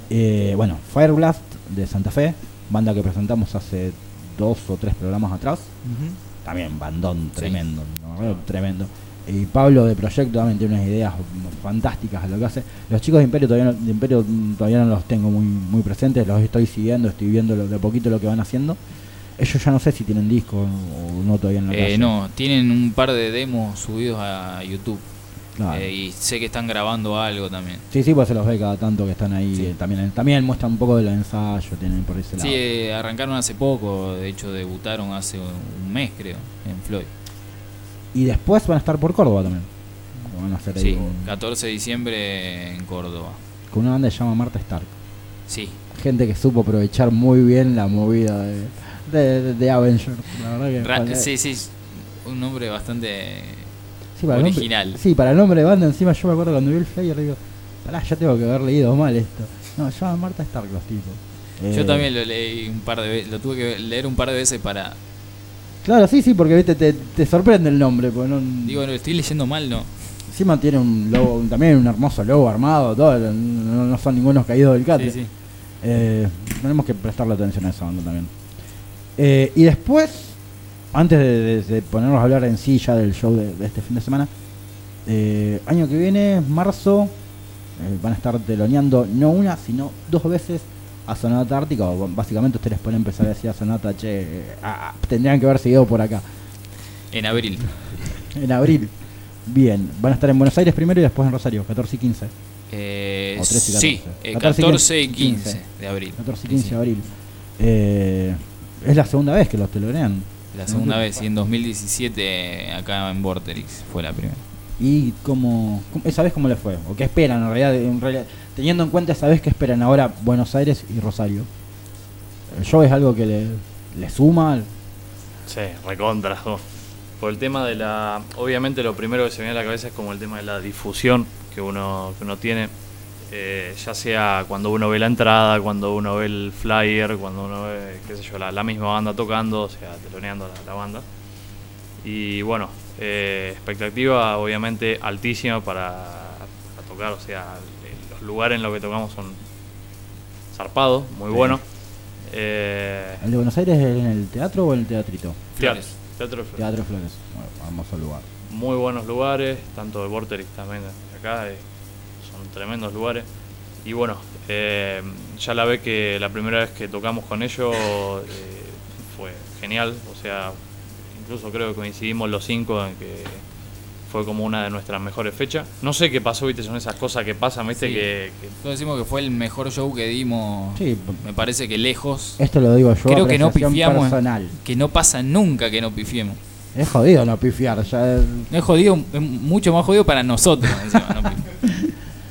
Eh, 0.09 0.53
bueno, 0.55 0.77
Fireblast 0.93 1.41
de 1.75 1.87
Santa 1.87 2.11
Fe, 2.11 2.33
banda 2.69 2.93
que 2.93 3.01
presentamos 3.01 3.53
hace 3.55 3.91
dos 4.37 4.57
o 4.69 4.77
tres 4.77 4.95
programas 4.95 5.31
atrás. 5.33 5.59
También 6.45 6.77
bandón 6.77 7.31
Sí. 7.33 7.39
tremendo, 7.39 7.83
¿no? 8.03 8.35
tremendo. 8.45 8.85
Y 9.27 9.45
Pablo 9.45 9.85
de 9.85 9.95
Proyecto 9.95 10.37
también 10.39 10.57
tiene 10.59 10.75
unas 10.75 10.87
ideas 10.87 11.13
fantásticas 11.63 12.23
a 12.23 12.27
lo 12.27 12.37
que 12.37 12.45
hace. 12.45 12.63
Los 12.89 13.01
chicos 13.01 13.17
de 13.19 13.23
Imperio 13.25 13.47
todavía 13.47 13.71
no, 13.71 13.73
de 13.73 13.91
Imperio 13.91 14.25
todavía 14.57 14.79
no 14.83 14.85
los 14.91 15.03
tengo 15.05 15.29
muy, 15.31 15.43
muy 15.45 15.81
presentes, 15.81 16.27
los 16.27 16.41
estoy 16.41 16.65
siguiendo, 16.67 17.09
estoy 17.09 17.27
viendo 17.29 17.55
lo- 17.55 17.67
de 17.67 17.75
a 17.75 17.79
poquito 17.79 18.09
lo 18.09 18.19
que 18.19 18.27
van 18.27 18.39
haciendo. 18.39 18.77
Ellos 19.37 19.63
ya 19.63 19.71
no 19.71 19.79
sé 19.79 19.91
si 19.91 20.03
tienen 20.03 20.29
disco 20.29 20.57
o 20.57 21.23
no 21.25 21.37
todavía 21.37 21.59
en 21.59 21.67
la 21.67 21.73
Eh, 21.73 21.77
calle. 21.79 21.97
no, 21.97 22.29
tienen 22.35 22.71
un 22.71 22.91
par 22.93 23.11
de 23.11 23.31
demos 23.31 23.77
subidos 23.79 24.17
a 24.19 24.63
YouTube. 24.63 24.99
Claro. 25.57 25.81
Eh, 25.81 25.91
y 25.91 26.11
sé 26.11 26.37
que 26.39 26.45
están 26.47 26.67
grabando 26.67 27.19
algo 27.19 27.49
también. 27.49 27.77
Sí, 27.89 28.03
sí, 28.03 28.13
pues 28.13 28.27
se 28.27 28.33
los 28.33 28.45
ve 28.45 28.59
cada 28.59 28.75
tanto 28.77 29.05
que 29.05 29.11
están 29.11 29.31
ahí. 29.33 29.55
Sí. 29.55 29.65
eh, 29.67 29.75
también, 29.77 30.11
también 30.11 30.43
muestran 30.43 30.73
un 30.73 30.77
poco 30.77 30.97
del 30.97 31.07
ensayo, 31.07 31.69
tienen 31.79 32.03
por 32.03 32.17
ese 32.17 32.35
lado. 32.37 32.47
Sí, 32.49 32.53
eh, 32.53 32.93
arrancaron 32.93 33.35
hace 33.35 33.55
poco, 33.55 34.13
de 34.15 34.27
hecho 34.27 34.51
debutaron 34.51 35.13
hace 35.13 35.37
un 35.39 35.93
mes 35.93 36.11
creo, 36.17 36.35
en 36.69 36.75
Floyd. 36.85 37.05
Y 38.15 38.23
después 38.25 38.65
van 38.65 38.77
a 38.77 38.79
estar 38.79 38.97
por 38.97 39.13
Córdoba 39.13 39.43
también. 39.43 39.61
Van 40.41 40.51
a 40.53 40.55
hacer 40.55 40.75
ahí 40.77 40.81
Sí, 40.83 40.93
un- 40.93 41.25
14 41.25 41.67
de 41.67 41.71
diciembre 41.73 42.75
en 42.75 42.83
Córdoba. 42.85 43.29
con 43.71 43.83
una 43.83 43.91
banda 43.91 44.07
que 44.07 44.13
se 44.13 44.19
llama 44.19 44.35
Marta 44.35 44.57
Stark. 44.59 44.85
Sí, 45.47 45.69
Gente 46.01 46.25
que 46.27 46.35
supo 46.35 46.61
aprovechar 46.61 47.11
muy 47.11 47.41
bien 47.41 47.75
la 47.75 47.87
movida 47.87 48.37
de, 48.41 48.61
de, 49.11 49.41
de- 49.41 49.53
de 49.53 49.69
Avengers. 49.71 50.17
La 50.43 50.57
verdad 50.57 50.67
que 50.67 50.83
Ra- 51.13 51.15
sí, 51.15 51.37
sí, 51.37 51.55
un 52.25 52.39
nombre 52.39 52.69
bastante 52.69 53.41
sí, 54.19 54.25
para 54.27 54.37
el 54.39 54.43
nombre- 54.43 54.57
original. 54.59 54.95
sí, 54.97 55.15
para 55.15 55.31
el 55.31 55.37
nombre 55.37 55.59
de 55.61 55.65
banda 55.65 55.85
encima 55.87 56.11
yo 56.13 56.27
me 56.27 56.33
acuerdo 56.33 56.51
cuando 56.53 56.71
vi 56.71 56.77
el 56.77 56.85
flyer 56.85 57.15
digo, 57.17 57.35
pará, 57.85 58.01
ya 58.03 58.15
tengo 58.15 58.37
que 58.37 58.43
haber 58.43 58.61
leído 58.61 58.95
mal 58.95 59.15
esto. 59.15 59.43
No, 59.77 59.89
se 59.91 59.99
llama 59.99 60.17
Marta 60.17 60.43
Stark 60.43 60.67
los 60.71 60.83
tipos. 60.83 61.13
Yo 61.75 61.81
Eh, 61.81 61.85
también 61.85 62.13
lo 62.13 62.23
leí 62.25 62.67
un 62.69 62.79
par 62.81 63.01
de 63.01 63.07
veces, 63.07 63.31
lo 63.31 63.39
tuve 63.39 63.55
que 63.55 63.79
leer 63.79 64.05
un 64.07 64.15
par 64.15 64.29
de 64.29 64.35
veces 64.35 64.59
para... 64.61 64.93
Claro, 65.85 66.07
sí, 66.07 66.21
sí, 66.21 66.33
porque 66.33 66.55
viste, 66.55 66.75
te, 66.75 66.93
te 66.93 67.25
sorprende 67.25 67.69
el 67.69 67.77
nombre. 67.79 68.09
Porque 68.09 68.29
no, 68.29 68.41
Digo, 68.65 68.85
lo 68.85 68.91
estoy 68.91 69.13
leyendo 69.13 69.45
mal, 69.45 69.69
no. 69.69 69.83
encima 70.27 70.59
tiene 70.59 70.79
un 70.79 71.09
logo, 71.11 71.43
también 71.49 71.77
un 71.77 71.87
hermoso 71.87 72.23
logo 72.23 72.49
armado, 72.49 72.95
todo, 72.95 73.17
no, 73.19 73.85
no 73.85 73.97
son 73.97 74.15
ningunos 74.15 74.45
caídos 74.45 74.73
del 74.73 74.83
catre. 74.83 75.11
Sí, 75.11 75.21
sí. 75.21 75.27
Eh, 75.83 76.27
tenemos 76.61 76.85
que 76.85 76.93
prestarle 76.95 77.35
atención 77.35 77.65
a 77.65 77.69
esa 77.69 77.85
banda 77.85 78.01
también. 78.03 78.25
Eh, 79.17 79.51
y 79.55 79.63
después, 79.63 80.09
antes 80.91 81.19
de, 81.19 81.25
de- 81.25 81.61
de 81.61 81.81
ponernos 81.83 82.19
a 82.19 82.23
hablar 82.23 82.43
en 82.45 82.57
sí 82.57 82.79
ya 82.79 82.95
del 82.95 83.13
show 83.13 83.33
de, 83.35 83.53
de 83.55 83.65
este 83.67 83.81
fin 83.81 83.95
de 83.95 84.01
semana, 84.01 84.27
eh, 85.07 85.61
año 85.67 85.87
que 85.87 85.97
viene, 85.97 86.41
marzo, 86.49 87.03
eh, 87.03 87.97
van 88.01 88.13
a 88.13 88.15
estar 88.15 88.39
teloneando 88.39 89.05
no 89.13 89.29
una, 89.29 89.55
sino 89.55 89.91
dos 90.09 90.23
veces 90.23 90.61
a 91.07 91.15
Sonata 91.15 91.57
Ártica. 91.57 91.85
o 91.85 92.07
básicamente 92.07 92.57
ustedes 92.57 92.79
pueden 92.79 92.97
empezar 93.01 93.25
a 93.27 93.29
decir 93.29 93.49
a 93.49 93.53
Sonata, 93.53 93.95
che, 93.95 94.43
tendrían 95.07 95.39
que 95.39 95.45
haber 95.45 95.59
seguido 95.59 95.85
por 95.85 96.01
acá, 96.01 96.21
En 97.11 97.25
abril. 97.25 97.57
en 98.35 98.51
abril. 98.51 98.89
Bien, 99.47 99.89
van 100.01 100.11
a 100.13 100.15
estar 100.15 100.29
en 100.29 100.37
Buenos 100.39 100.57
Aires 100.57 100.73
primero 100.73 100.99
y 100.99 101.03
después 101.03 101.25
en 101.27 101.31
Rosario, 101.31 101.63
14 101.63 101.95
y 101.95 101.99
15. 101.99 102.25
Eh, 102.71 103.37
O 103.39 103.43
13 103.45 103.71
y 103.71 103.75
sí, 103.75 103.97
14. 103.97 104.29
eh, 104.29 104.33
14 104.33 104.61
y 104.61 104.65
14 104.65 105.01
y 105.01 105.07
15 105.09 105.43
15 105.51 105.61
de 105.81 105.87
abril. 105.87 106.13
14 106.17 106.47
y 106.47 106.49
Sí, 106.49 106.55
15 106.55 106.63
sí. 106.63 106.69
de 106.71 106.75
abril. 106.77 106.97
Eh, 107.59 108.35
es 108.85 108.95
la 108.95 109.05
segunda 109.05 109.33
vez 109.33 109.47
que 109.47 109.57
los 109.57 109.69
telonean. 109.69 110.21
La 110.57 110.67
segunda 110.67 110.97
vez, 110.97 111.21
y 111.21 111.25
en 111.27 111.35
2017 111.35 112.71
acá 112.73 113.11
en 113.11 113.21
Vorterix 113.21 113.83
fue 113.91 114.01
la 114.03 114.11
primera. 114.13 114.35
¿Y 114.79 115.11
cómo, 115.23 115.81
cómo- 115.93 116.05
esa 116.05 116.21
vez 116.23 116.33
cómo 116.33 116.47
le 116.49 116.55
fue? 116.55 116.77
¿O 116.89 116.95
qué 116.95 117.05
esperan 117.05 117.41
en 117.43 117.47
realidad, 117.47 117.75
en 117.75 118.01
realidad? 118.01 118.25
Teniendo 118.55 118.83
en 118.83 118.89
cuenta 118.89 119.13
esa 119.13 119.27
vez 119.27 119.41
que 119.41 119.49
esperan 119.49 119.81
ahora 119.81 120.13
Buenos 120.23 120.53
Aires 120.55 120.83
y 120.95 120.99
Rosario. 120.99 121.43
¿El 122.57 122.65
show 122.65 122.81
es 122.83 122.91
algo 122.91 123.15
que 123.15 123.25
le, 123.25 123.47
le 123.99 124.09
suma? 124.09 124.59
Sí, 125.45 125.61
recontra. 125.85 126.37
Por 127.19 127.29
el 127.31 127.37
tema 127.37 127.65
de 127.65 127.75
la. 127.75 128.21
Obviamente, 128.37 128.83
lo 128.83 128.95
primero 128.95 129.23
que 129.25 129.31
se 129.31 129.37
viene 129.41 129.51
a 129.51 129.61
la 129.61 129.63
cabeza 129.65 129.87
es 129.87 129.93
como 129.93 130.11
el 130.11 130.19
tema 130.19 130.37
de 130.37 130.43
la 130.43 130.59
difusión 130.59 131.25
que 131.53 131.61
uno, 131.61 132.13
que 132.17 132.23
uno 132.25 132.37
tiene. 132.37 132.67
eh, 133.31 133.73
ya 133.83 133.93
sea 133.93 134.45
cuando 134.47 134.69
uno 134.69 134.87
ve 134.89 134.99
la 134.99 135.07
entrada, 135.07 135.59
cuando 135.59 135.95
uno 135.95 136.17
ve 136.17 136.25
el 136.27 136.51
flyer, 136.57 137.17
cuando 137.17 137.45
uno 137.45 137.63
ve, 137.63 137.99
qué 138.07 138.15
sé 138.15 138.23
yo, 138.23 138.37
la, 138.37 138.51
la 138.51 138.63
misma 138.63 138.87
banda 138.87 139.13
tocando, 139.13 139.63
o 139.63 139.69
sea, 139.69 139.95
teloneando 140.07 140.47
la, 140.47 140.71
la 140.71 140.73
banda. 140.73 141.01
Y 142.03 142.41
bueno, 142.43 142.69
eh, 142.99 143.51
expectativa 143.53 144.37
obviamente 144.37 144.97
altísima 145.01 145.61
para, 145.61 146.35
para 146.75 146.87
tocar, 146.87 147.11
o 147.13 147.19
sea, 147.19 147.55
el- 147.83 148.09
los 148.11 148.21
lugares 148.21 148.55
en 148.57 148.61
los 148.63 148.73
que 148.73 148.79
tocamos 148.79 149.11
son 149.13 149.33
zarpados, 150.55 151.03
muy 151.17 151.29
Sí. 151.31 151.35
buenos. 151.35 151.59
Eh, 152.33 153.15
¿El 153.23 153.31
de 153.31 153.37
Buenos 153.37 153.57
Aires 153.57 153.77
es 153.77 153.85
en 153.97 154.05
el 154.05 154.27
teatro 154.27 154.65
o 154.65 154.73
en 154.73 154.79
el 154.81 154.85
teatrito? 154.87 155.33
Flores. 155.57 155.95
Teatro 156.17 156.37
de 156.37 156.43
Flores. 156.43 156.57
Teatro 156.57 156.83
Flores. 156.83 157.11
Bueno, 157.35 157.49
vamos 157.63 157.87
al 157.93 157.99
lugar. 157.99 158.21
muy 158.51 158.77
buenos 158.77 159.05
lugares, 159.05 159.57
tanto 159.75 160.01
de 160.01 160.07
Vorterix 160.07 160.47
también 160.55 160.81
de 160.83 161.17
acá, 161.19 161.49
eh, 161.49 161.57
son 162.31 162.47
tremendos 162.53 162.93
lugares. 162.93 163.25
Y 163.83 163.91
bueno, 163.91 164.15
eh, 164.47 165.01
ya 165.37 165.53
la 165.53 165.65
ve 165.65 165.81
que 165.81 166.17
la 166.21 166.29
primera 166.29 166.59
vez 166.59 166.69
que 166.69 166.87
tocamos 166.87 167.25
con 167.25 167.43
ellos 167.43 167.75
eh, 167.75 168.63
fue 169.17 169.31
genial, 169.59 169.93
o 170.09 170.21
sea, 170.21 170.53
incluso 171.25 171.49
creo 171.51 171.69
que 171.69 171.75
coincidimos 171.75 172.29
los 172.29 172.45
cinco 172.45 172.85
en 172.85 172.95
que 172.95 173.23
fue 174.11 174.23
como 174.23 174.45
una 174.45 174.63
de 174.63 174.69
nuestras 174.69 175.01
mejores 175.01 175.33
fechas. 175.33 175.67
No 175.81 175.91
sé 175.91 176.09
qué 176.09 176.21
pasó, 176.21 176.45
viste, 176.45 176.63
son 176.63 176.77
esas 176.77 176.95
cosas 176.95 177.25
que 177.25 177.35
pasan, 177.35 177.67
viste, 177.67 177.87
Sí. 177.89 177.93
que, 177.93 178.31
que- 178.41 178.47
Todos 178.63 178.75
decimos 178.75 178.97
que 178.97 179.03
fue 179.05 179.19
el 179.21 179.29
mejor 179.31 179.71
show 179.71 179.93
que 179.93 180.07
dimos. 180.07 180.77
Sí, 180.77 180.95
Me 181.25 181.33
parece 181.33 181.67
que 181.67 181.77
lejos. 181.77 182.35
esto 182.39 182.61
lo 182.61 182.73
digo 182.75 182.93
yo. 182.95 183.03
Creo 183.03 183.27
que 183.27 183.37
no 183.37 183.51
pifiamos. 183.51 183.99
personal. 184.03 184.47
Que 184.63 184.75
no 184.75 184.87
pasa 184.89 185.21
nunca 185.21 185.69
que 185.69 185.81
no 185.81 185.91
pifiemos. 185.91 186.35
Es 186.77 186.89
jodido 186.89 187.25
no 187.25 187.37
pifiar. 187.37 187.83
Ya, 187.83 188.19
No 188.51 188.57
es 188.57 188.63
jodido, 188.63 188.97
es 189.13 189.21
mucho 189.21 189.73
más 189.73 189.85
jodido 189.85 190.05
para 190.05 190.23
nosotros. 190.23 190.71
encima, 190.83 191.07
no 191.13 191.21
pifiar. 191.29 191.45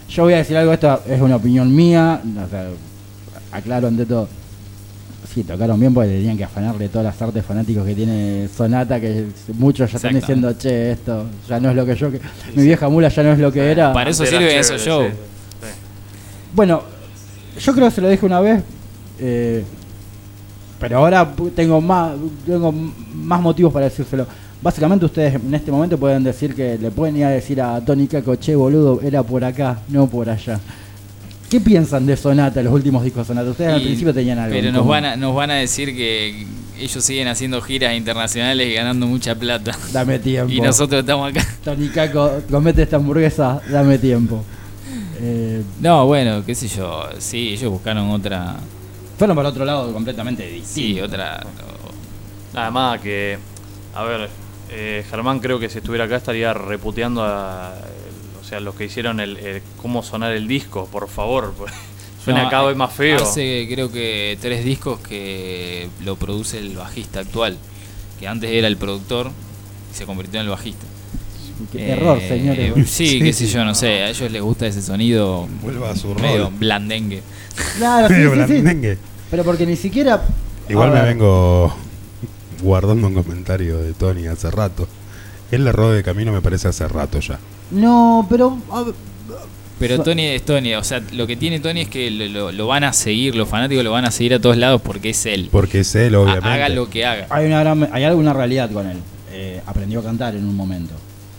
Yo 0.09 0.23
voy 0.23 0.35
a 0.35 0.37
decir 0.39 0.57
algo, 0.57 0.73
esto 0.73 1.03
es 1.09 1.21
una 1.21 1.37
opinión 1.37 1.75
mía, 1.75 2.23
o 2.47 2.49
sea, 2.49 2.69
aclaro 3.51 3.89
ante 3.89 4.07
todo. 4.07 4.29
Sí, 5.35 5.43
tocaron 5.43 5.81
bien 5.81 5.93
porque 5.93 6.11
tenían 6.11 6.37
que 6.37 6.45
afanarle 6.45 6.89
todas 6.89 7.07
las 7.07 7.21
artes 7.21 7.45
fanáticos 7.45 7.85
que 7.85 7.93
tiene 7.97 8.47
Sonata, 8.47 9.01
que 9.01 9.27
muchos 9.55 9.91
ya 9.91 9.97
están 9.97 10.15
diciendo, 10.15 10.53
che, 10.57 10.93
esto 10.93 11.27
ya 11.49 11.59
no 11.59 11.71
es 11.71 11.77
lo 11.77 11.85
que 11.85 11.97
yo, 11.97 12.09
que 12.13 12.21
mi 12.55 12.63
vieja 12.63 12.89
mula 12.89 13.09
ya 13.09 13.25
no 13.25 13.33
es 13.33 13.41
lo 13.41 13.51
que 13.51 13.69
era. 13.69 13.93
Para 13.93 14.11
eso 14.11 14.25
sí, 14.25 14.37
shows. 14.79 15.09
sí. 15.09 15.67
Bueno, 16.55 16.85
yo 17.59 17.75
creo 17.75 17.89
que 17.89 17.95
se 17.97 18.01
lo 18.01 18.09
dije 18.09 18.25
una 18.25 18.39
vez, 18.39 18.63
eh, 19.19 19.65
pero 20.79 20.99
ahora 20.99 21.29
tengo 21.57 21.81
más, 21.81 22.13
tengo 22.47 22.71
más 22.71 23.41
motivos 23.41 23.73
para 23.73 23.87
decírselo. 23.87 24.29
Básicamente 24.63 25.05
ustedes 25.05 25.35
en 25.35 25.53
este 25.53 25.73
momento 25.73 25.99
pueden 25.99 26.23
decir 26.23 26.55
que 26.55 26.79
le 26.79 26.93
pueden 26.93 27.17
ir 27.17 27.25
a 27.25 27.31
decir 27.31 27.61
a 27.61 27.81
Tony 27.81 28.07
Caco, 28.07 28.37
che 28.37 28.55
boludo, 28.55 29.01
era 29.03 29.25
por 29.25 29.43
acá, 29.43 29.81
no 29.89 30.07
por 30.07 30.31
allá. 30.31 30.61
¿Qué 31.51 31.61
piensan 31.61 32.07
de 32.07 32.17
Sonata, 32.17 32.63
los 32.63 32.73
últimos 32.73 33.05
discos 33.05 33.27
de 33.27 33.35
Sonata? 33.35 33.51
Ustedes 33.51 33.73
al 33.75 33.83
principio 33.83 34.13
tenían 34.13 34.39
algo. 34.39 34.55
Pero 34.55 34.73
nos 34.73 34.87
van, 34.87 35.05
a, 35.05 35.17
nos 35.17 35.35
van 35.35 35.51
a 35.51 35.55
decir 35.55 35.95
que 35.95 36.47
ellos 36.79 37.05
siguen 37.05 37.29
haciendo 37.29 37.61
giras 37.61 37.95
internacionales 37.95 38.67
y 38.69 38.75
ganando 38.75 39.07
mucha 39.07 39.35
plata. 39.37 39.77
Dame 39.93 40.19
tiempo. 40.19 40.53
Y 40.53 40.61
nosotros 40.61 41.01
estamos 41.01 41.31
acá. 41.31 41.47
Tony 41.65 41.89
Caco, 41.89 42.41
comete 42.51 42.83
esta 42.83 42.97
hamburguesa, 42.97 43.61
dame 43.71 43.99
tiempo. 43.99 44.45
Eh, 45.21 45.63
No, 45.81 46.07
bueno, 46.07 46.45
qué 46.45 46.55
sé 46.55 46.67
yo. 46.67 47.05
Sí, 47.19 47.51
ellos 47.51 47.71
buscaron 47.71 48.11
otra. 48.11 48.57
fueron 49.17 49.37
para 49.37 49.49
otro 49.51 49.65
lado 49.65 49.93
completamente 49.93 50.43
distinto. 50.47 50.73
Sí, 50.75 51.01
otra. 51.01 51.41
Nada 52.53 52.71
más 52.71 53.01
que, 53.01 53.39
a 53.95 54.03
ver, 54.05 54.29
eh, 54.71 55.05
Germán 55.09 55.39
creo 55.39 55.59
que 55.61 55.69
si 55.69 55.79
estuviera 55.79 56.05
acá 56.05 56.17
estaría 56.17 56.53
reputeando 56.53 57.23
a, 57.23 57.75
o 58.45 58.49
sea, 58.49 58.61
los 58.61 58.75
que 58.75 58.85
hicieron 58.85 59.21
el, 59.21 59.37
el 59.39 59.63
cómo 59.81 60.03
sonar 60.03 60.33
el 60.33 60.47
disco, 60.47 60.87
por 60.91 61.09
favor. 61.09 61.55
pues, 61.57 61.73
Suena 62.25 62.45
No, 62.45 62.51
cada 62.51 62.69
vez 62.69 62.77
más 62.77 62.93
feo. 62.93 63.23
Hace 63.23 63.67
creo 63.71 63.91
que 63.93 64.39
tres 64.41 64.65
discos 64.65 64.99
que 65.01 65.89
lo 66.05 66.17
produce 66.17 66.59
el 66.59 66.77
bajista 66.77 67.21
actual, 67.21 67.57
que 68.19 68.27
antes 68.29 68.51
era 68.51 68.67
el 68.67 68.77
productor 68.77 69.31
y 69.93 69.97
se 69.97 70.07
convirtió 70.07 70.41
en 70.41 70.47
el 70.47 70.51
bajista. 70.51 70.87
Qué 71.71 71.87
Eh, 71.87 71.93
error, 71.93 72.19
señores. 72.21 72.91
Sí, 72.91 73.19
qué 73.21 73.33
sé 73.35 73.47
yo, 73.47 73.65
no 73.65 73.75
sé. 73.75 74.03
A 74.03 74.11
ellos 74.11 74.31
les 74.31 74.43
gusta 74.43 74.67
ese 74.67 74.83
sonido 74.83 75.47
Vuelva 75.63 75.91
a 75.91 75.97
su 75.97 76.15
medio 76.15 76.45
rol. 76.45 76.55
blandengue. 76.59 77.23
Claro, 77.79 78.09
sí, 78.09 78.15
Medio 78.15 78.31
sí, 78.31 78.37
sí. 78.37 78.53
blandengue. 78.61 78.99
Pero 79.31 79.45
porque 79.45 79.67
ni 79.67 79.77
siquiera. 79.77 80.25
Igual 80.69 80.91
me 80.93 81.03
vengo 81.03 81.75
guardando 82.63 83.07
un 83.07 83.15
comentario 83.15 83.79
de 83.79 83.93
Tony 83.93 84.27
hace 84.27 84.51
rato. 84.51 84.89
El 85.51 85.67
error 85.67 85.95
de 85.95 86.03
camino 86.03 86.33
me 86.33 86.41
parece 86.41 86.69
hace 86.69 86.89
rato 86.89 87.21
ya. 87.21 87.39
No, 87.71 88.27
pero. 88.29 88.59
a 88.71 88.85
Pero 89.79 90.03
Tony 90.03 90.23
es 90.27 90.43
Tony, 90.45 90.75
o 90.75 90.85
sea, 90.85 91.03
lo 91.13 91.27
que 91.27 91.37
tiene 91.37 91.59
Tony 91.61 91.83
es 91.83 91.89
que 91.89 92.11
lo, 92.11 92.27
lo- 92.27 92.53
lo 92.53 92.67
van 92.69 92.85
a 92.85 92.93
seguir, 92.93 93.35
los 93.35 93.49
fanáticos 93.49 93.83
lo 93.85 93.91
van 93.91 94.05
a 94.05 94.11
seguir 94.11 94.35
a 94.35 94.39
todos 94.41 94.57
lados 94.57 94.81
porque 94.83 95.11
es 95.11 95.27
él. 95.27 95.49
Porque 95.51 95.81
es 95.81 95.95
él, 95.97 96.15
obviamente. 96.15 96.49
Haga 96.49 96.69
lo 96.69 96.89
que 96.89 97.05
haga. 97.05 97.27
hay, 97.31 97.47
una 97.47 97.61
gran, 97.61 97.89
hay 97.93 98.05
alguna 98.05 98.33
realidad 98.33 98.71
con 98.71 98.89
él. 98.89 98.99
Eh, 99.33 99.61
aprendió 99.67 99.99
a 100.01 100.03
cantar 100.05 100.37
en 100.37 100.45
un 100.47 100.55
momento. 100.55 100.95